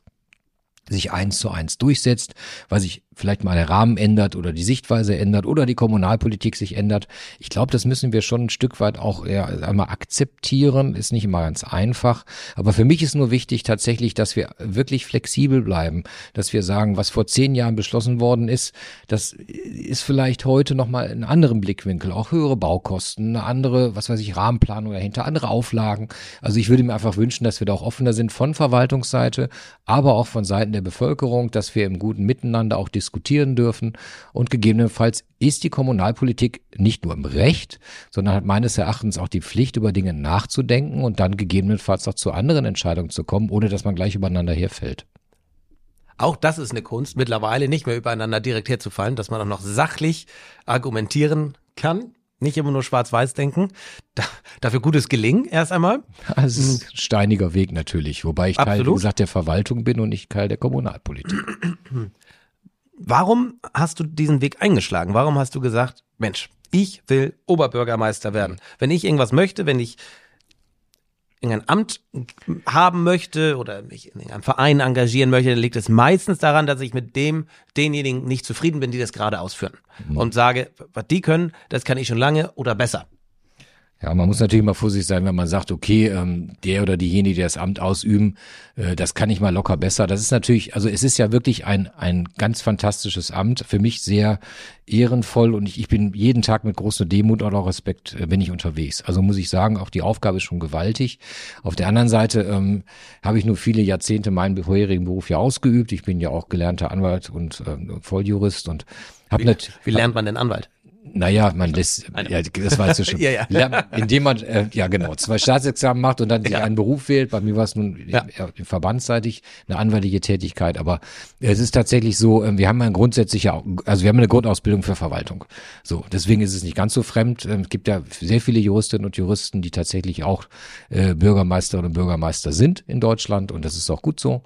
sich 0.89 1.13
eins 1.13 1.39
zu 1.39 1.51
eins 1.51 1.79
durchsetzt, 1.79 2.35
weil 2.69 2.81
sich 2.81 3.03
vielleicht 3.17 3.45
mal 3.45 3.57
der 3.57 3.71
Rahmen 3.71 3.97
ändert 3.97 4.37
oder 4.37 4.53
die 4.53 4.63
Sichtweise 4.63 5.17
ändert 5.17 5.47
oder 5.47 5.65
die 5.65 5.75
Kommunalpolitik 5.75 6.55
sich 6.55 6.77
ändert. 6.77 7.09
Ich 7.39 7.49
glaube, 7.49 7.73
das 7.73 7.87
müssen 7.87 8.13
wir 8.13 8.21
schon 8.21 8.45
ein 8.45 8.51
Stück 8.51 8.79
weit 8.79 8.99
auch 8.99 9.27
ja, 9.27 9.47
einmal 9.47 9.89
akzeptieren. 9.89 10.95
Ist 10.95 11.13
nicht 11.13 11.25
immer 11.25 11.41
ganz 11.41 11.65
einfach. 11.65 12.27
Aber 12.57 12.75
für 12.75 12.85
mich 12.85 13.03
ist 13.03 13.15
nur 13.15 13.31
wichtig 13.31 13.63
tatsächlich, 13.63 14.13
dass 14.13 14.37
wir 14.37 14.51
wirklich 14.59 15.07
flexibel 15.07 15.63
bleiben, 15.63 16.05
dass 16.35 16.53
wir 16.53 16.63
sagen, 16.63 16.99
was 16.99 17.09
vor 17.09 17.27
zehn 17.27 17.55
Jahren 17.55 17.75
beschlossen 17.75 18.21
worden 18.21 18.49
ist, 18.49 18.75
das 19.09 19.33
ist 19.33 20.03
vielleicht 20.03 20.45
heute 20.45 20.75
nochmal 20.75 21.09
einen 21.09 21.25
anderen 21.25 21.63
Blickwinkel, 21.63 22.13
auch 22.13 22.33
höhere 22.33 22.57
Baukosten, 22.57 23.35
eine 23.35 23.45
andere, 23.45 23.97
was 23.97 24.11
weiß 24.11 24.21
ich, 24.21 24.37
Rahmenplanung 24.37 24.93
dahinter, 24.93 25.25
andere 25.25 25.49
Auflagen. 25.49 26.09
Also 26.43 26.61
ich 26.61 26.69
würde 26.69 26.83
mir 26.83 26.93
einfach 26.93 27.17
wünschen, 27.17 27.45
dass 27.45 27.61
wir 27.61 27.65
da 27.65 27.73
auch 27.73 27.83
offener 27.83 28.13
sind 28.13 28.31
von 28.31 28.53
Verwaltungsseite, 28.53 29.49
aber 29.87 30.17
auch 30.17 30.27
von 30.27 30.45
Seiten 30.45 30.73
der 30.73 30.83
Bevölkerung, 30.83 31.51
dass 31.51 31.75
wir 31.75 31.87
im 31.87 31.99
guten 31.99 32.25
Miteinander 32.25 32.77
auch 32.77 32.91
diskutieren 32.91 33.06
dürfen 33.13 33.93
und 34.33 34.51
gegebenenfalls 34.51 35.25
ist 35.39 35.65
die 35.65 35.71
Kommunalpolitik 35.71 36.63
nicht 36.77 37.05
nur 37.05 37.15
im 37.15 37.25
Recht, 37.25 37.79
sondern 38.11 38.35
hat 38.35 38.45
meines 38.45 38.79
Erachtens 38.79 39.19
auch 39.19 39.29
die 39.29 39.41
Pflicht, 39.41 39.77
über 39.77 39.93
Dinge 39.93 40.13
nachzudenken 40.13 41.03
und 41.03 41.21
dann 41.21 41.37
gegebenenfalls 41.37 42.09
auch 42.09 42.15
zu 42.15 42.33
anderen 42.33 42.65
Entscheidungen 42.65 43.11
zu 43.11 43.25
kommen, 43.25 43.51
ohne 43.51 43.69
dass 43.69 43.85
man 43.85 43.95
gleich 43.95 44.15
übereinander 44.15 44.55
herfällt. 44.55 45.07
Auch 46.19 46.37
das 46.37 46.59
ist 46.59 46.71
eine 46.71 46.83
Kunst, 46.83 47.17
mittlerweile 47.17 47.69
nicht 47.69 47.87
mehr 47.87 47.97
übereinander 47.97 48.41
direkt 48.41 48.69
herzufallen, 48.69 49.17
dass 49.17 49.31
man 49.31 49.41
auch 49.41 49.47
noch 49.47 49.61
sachlich 49.61 50.27
argumentieren 50.65 51.59
kann 51.77 52.17
nicht 52.39 52.57
immer 52.57 52.71
nur 52.71 52.83
schwarz-weiß 52.83 53.35
denken. 53.35 53.69
Da, 54.15 54.25
dafür 54.61 54.81
gutes 54.81 55.09
Gelingen 55.09 55.47
erst 55.47 55.73
einmal. 55.73 56.03
Das 56.35 56.57
ist 56.57 56.83
ein 56.83 56.97
steiniger 56.97 57.55
Weg 57.55 57.73
natürlich, 57.73 58.25
wobei 58.25 58.51
ich 58.51 58.59
Absolut. 58.59 58.79
Teil, 58.79 58.87
wie 58.87 58.95
gesagt, 58.95 59.19
der 59.21 59.27
Verwaltung 59.27 59.85
bin 59.85 60.01
und 60.01 60.11
nicht 60.11 60.31
Teil 60.31 60.49
der 60.49 60.59
Kommunalpolitik. 60.59 61.45
Warum 62.99 63.61
hast 63.75 64.01
du 64.01 64.05
diesen 64.05 64.41
Weg 64.41 64.63
eingeschlagen? 64.63 65.15
Warum 65.15 65.39
hast 65.39 65.55
du 65.55 65.61
gesagt, 65.61 66.03
Mensch, 66.19 66.49
ich 66.71 67.03
will 67.07 67.35
Oberbürgermeister 67.47 68.33
werden? 68.33 68.57
Wenn 68.79 68.91
ich 68.91 69.05
irgendwas 69.05 69.33
möchte, 69.33 69.67
wenn 69.67 69.79
ich 69.79 69.99
irgendein 71.41 71.69
Amt 71.69 72.01
haben 72.67 73.05
möchte 73.05 73.59
oder 73.59 73.83
mich 73.83 74.15
in 74.15 74.31
einem 74.31 74.43
Verein 74.43 74.81
engagieren 74.81 75.31
möchte, 75.31 75.51
dann 75.51 75.59
liegt 75.59 75.77
es 75.77 75.89
meistens 75.89 76.39
daran, 76.39 76.67
dass 76.67 76.81
ich 76.81 76.95
mit 76.95 77.15
dem, 77.15 77.47
denjenigen 77.77 78.25
nicht 78.25 78.47
zufrieden 78.47 78.81
bin, 78.81 78.91
die 78.91 78.99
das 78.99 79.13
gerade 79.13 79.41
ausführen. 79.41 79.75
Mhm. 80.09 80.17
Und 80.17 80.35
sage, 80.35 80.71
was 80.93 81.07
die 81.09 81.21
können, 81.21 81.53
das 81.69 81.85
kann 81.85 81.99
ich 81.99 82.09
schon 82.09 82.19
lange 82.19 82.53
oder 82.53 82.75
besser. 82.75 83.07
Ja, 84.03 84.15
man 84.15 84.29
muss 84.29 84.41
natürlich 84.41 84.65
mal 84.65 84.75
vorsichtig 84.75 85.07
sein, 85.07 85.25
wenn 85.25 85.35
man 85.35 85.47
sagt, 85.47 85.73
okay, 85.73 86.09
ähm, 86.09 86.53
der 86.65 86.83
oder 86.83 86.99
diejenige, 86.99 87.37
die 87.37 87.41
das 87.41 87.57
Amt 87.57 87.81
ausüben, 87.81 88.37
äh, 88.77 88.95
das 88.95 89.15
kann 89.15 89.31
ich 89.31 89.41
mal 89.41 89.55
locker 89.55 89.79
besser. 89.79 90.07
Das 90.07 90.21
ist 90.21 90.31
natürlich, 90.31 90.75
also 90.75 90.87
es 90.87 91.03
ist 91.03 91.17
ja 91.17 91.33
wirklich 91.33 91.65
ein, 91.65 91.89
ein 91.97 92.29
ganz 92.37 92.61
fantastisches 92.61 93.31
Amt, 93.31 93.65
für 93.67 93.79
mich 93.79 94.03
sehr 94.03 94.39
ehrenvoll 94.87 95.55
und 95.55 95.67
ich, 95.67 95.81
ich 95.81 95.89
bin 95.89 96.13
jeden 96.13 96.43
Tag 96.43 96.65
mit 96.65 96.77
großer 96.77 97.07
Demut 97.07 97.41
und 97.41 97.55
auch 97.55 97.67
Respekt 97.67 98.15
äh, 98.21 98.27
bin 98.27 98.43
ich 98.43 98.51
unterwegs. 98.51 99.01
Also 99.01 99.23
muss 99.23 99.39
ich 99.39 99.49
sagen, 99.49 99.79
auch 99.79 99.89
die 99.89 100.03
Aufgabe 100.03 100.37
ist 100.37 100.45
schon 100.45 100.61
gewaltig. 100.61 101.19
Auf 101.63 101.75
der 101.75 101.89
anderen 101.89 102.11
Seite 102.11 102.43
ähm, 102.43 102.85
habe 103.23 103.39
ich 103.39 103.47
nur 103.47 103.57
viele 103.57 103.81
Jahrzehnte 103.81 104.31
meinen 104.31 104.63
vorherigen 104.63 105.07
Beruf 105.07 105.31
ja 105.31 105.39
ausgeübt. 105.39 105.91
Ich 105.93 106.03
bin 106.03 106.21
ja 106.21 106.29
auch 106.29 106.51
gelernter 106.51 106.91
Anwalt 106.91 107.31
und 107.31 107.61
äh, 107.61 107.79
Volljurist 108.03 108.69
und 108.69 108.85
habe 109.31 109.47
nicht. 109.47 109.73
Wie 109.85 109.91
lernt 109.91 110.15
man 110.15 110.27
denn 110.27 110.37
Anwalt? 110.37 110.69
Naja, 111.15 111.53
man 111.55 111.73
lässt, 111.73 112.07
ja, 112.29 112.43
das 112.43 112.79
weißt 112.79 112.99
du 112.99 113.05
schon. 113.05 113.21
ja, 113.21 113.47
ja. 113.49 113.67
Indem 113.93 114.25
man, 114.25 114.39
äh, 114.43 114.69
ja 114.73 114.87
genau, 114.89 115.15
zwei 115.15 115.39
Staatsexamen 115.39 116.01
macht 116.01 116.21
und 116.21 116.29
dann 116.29 116.45
ja. 116.45 116.63
einen 116.63 116.75
Beruf 116.75 117.09
wählt. 117.09 117.31
Bei 117.31 117.41
mir 117.41 117.57
war 117.57 117.65
es 117.65 117.77
nun 117.77 117.99
ja. 118.09 118.27
verbandsseitig 118.63 119.43
eine 119.69 119.79
anwaltliche 119.79 120.21
Tätigkeit. 120.21 120.79
Aber 120.79 121.01
es 121.41 121.59
ist 121.59 121.73
tatsächlich 121.73 122.19
so, 122.19 122.45
äh, 122.45 122.57
wir 122.57 122.69
haben 122.69 122.81
eine 122.83 122.93
grundsätzliche, 122.93 123.53
also 123.85 124.03
wir 124.03 124.09
haben 124.09 124.19
eine 124.19 124.29
Grundausbildung 124.29 124.83
für 124.83 124.97
Verwaltung. 124.97 125.45
So, 125.83 126.05
deswegen 126.13 126.43
ist 126.43 126.55
es 126.55 126.63
nicht 126.63 126.77
ganz 126.77 126.95
so 126.95 127.03
fremd. 127.03 127.45
Ähm, 127.47 127.63
es 127.63 127.69
gibt 127.69 127.89
ja 127.89 128.03
sehr 128.21 128.41
viele 128.41 128.61
Juristinnen 128.61 129.05
und 129.05 129.17
Juristen, 129.17 129.63
die 129.63 129.71
tatsächlich 129.71 130.25
auch 130.25 130.45
äh, 130.91 131.15
Bürgermeisterinnen 131.15 131.91
und 131.91 131.95
Bürgermeister 131.95 132.53
sind 132.53 132.85
in 132.87 133.01
Deutschland 133.01 133.53
und 133.53 133.65
das 133.65 133.77
ist 133.77 133.91
auch 133.91 134.03
gut 134.03 134.21
so 134.21 134.43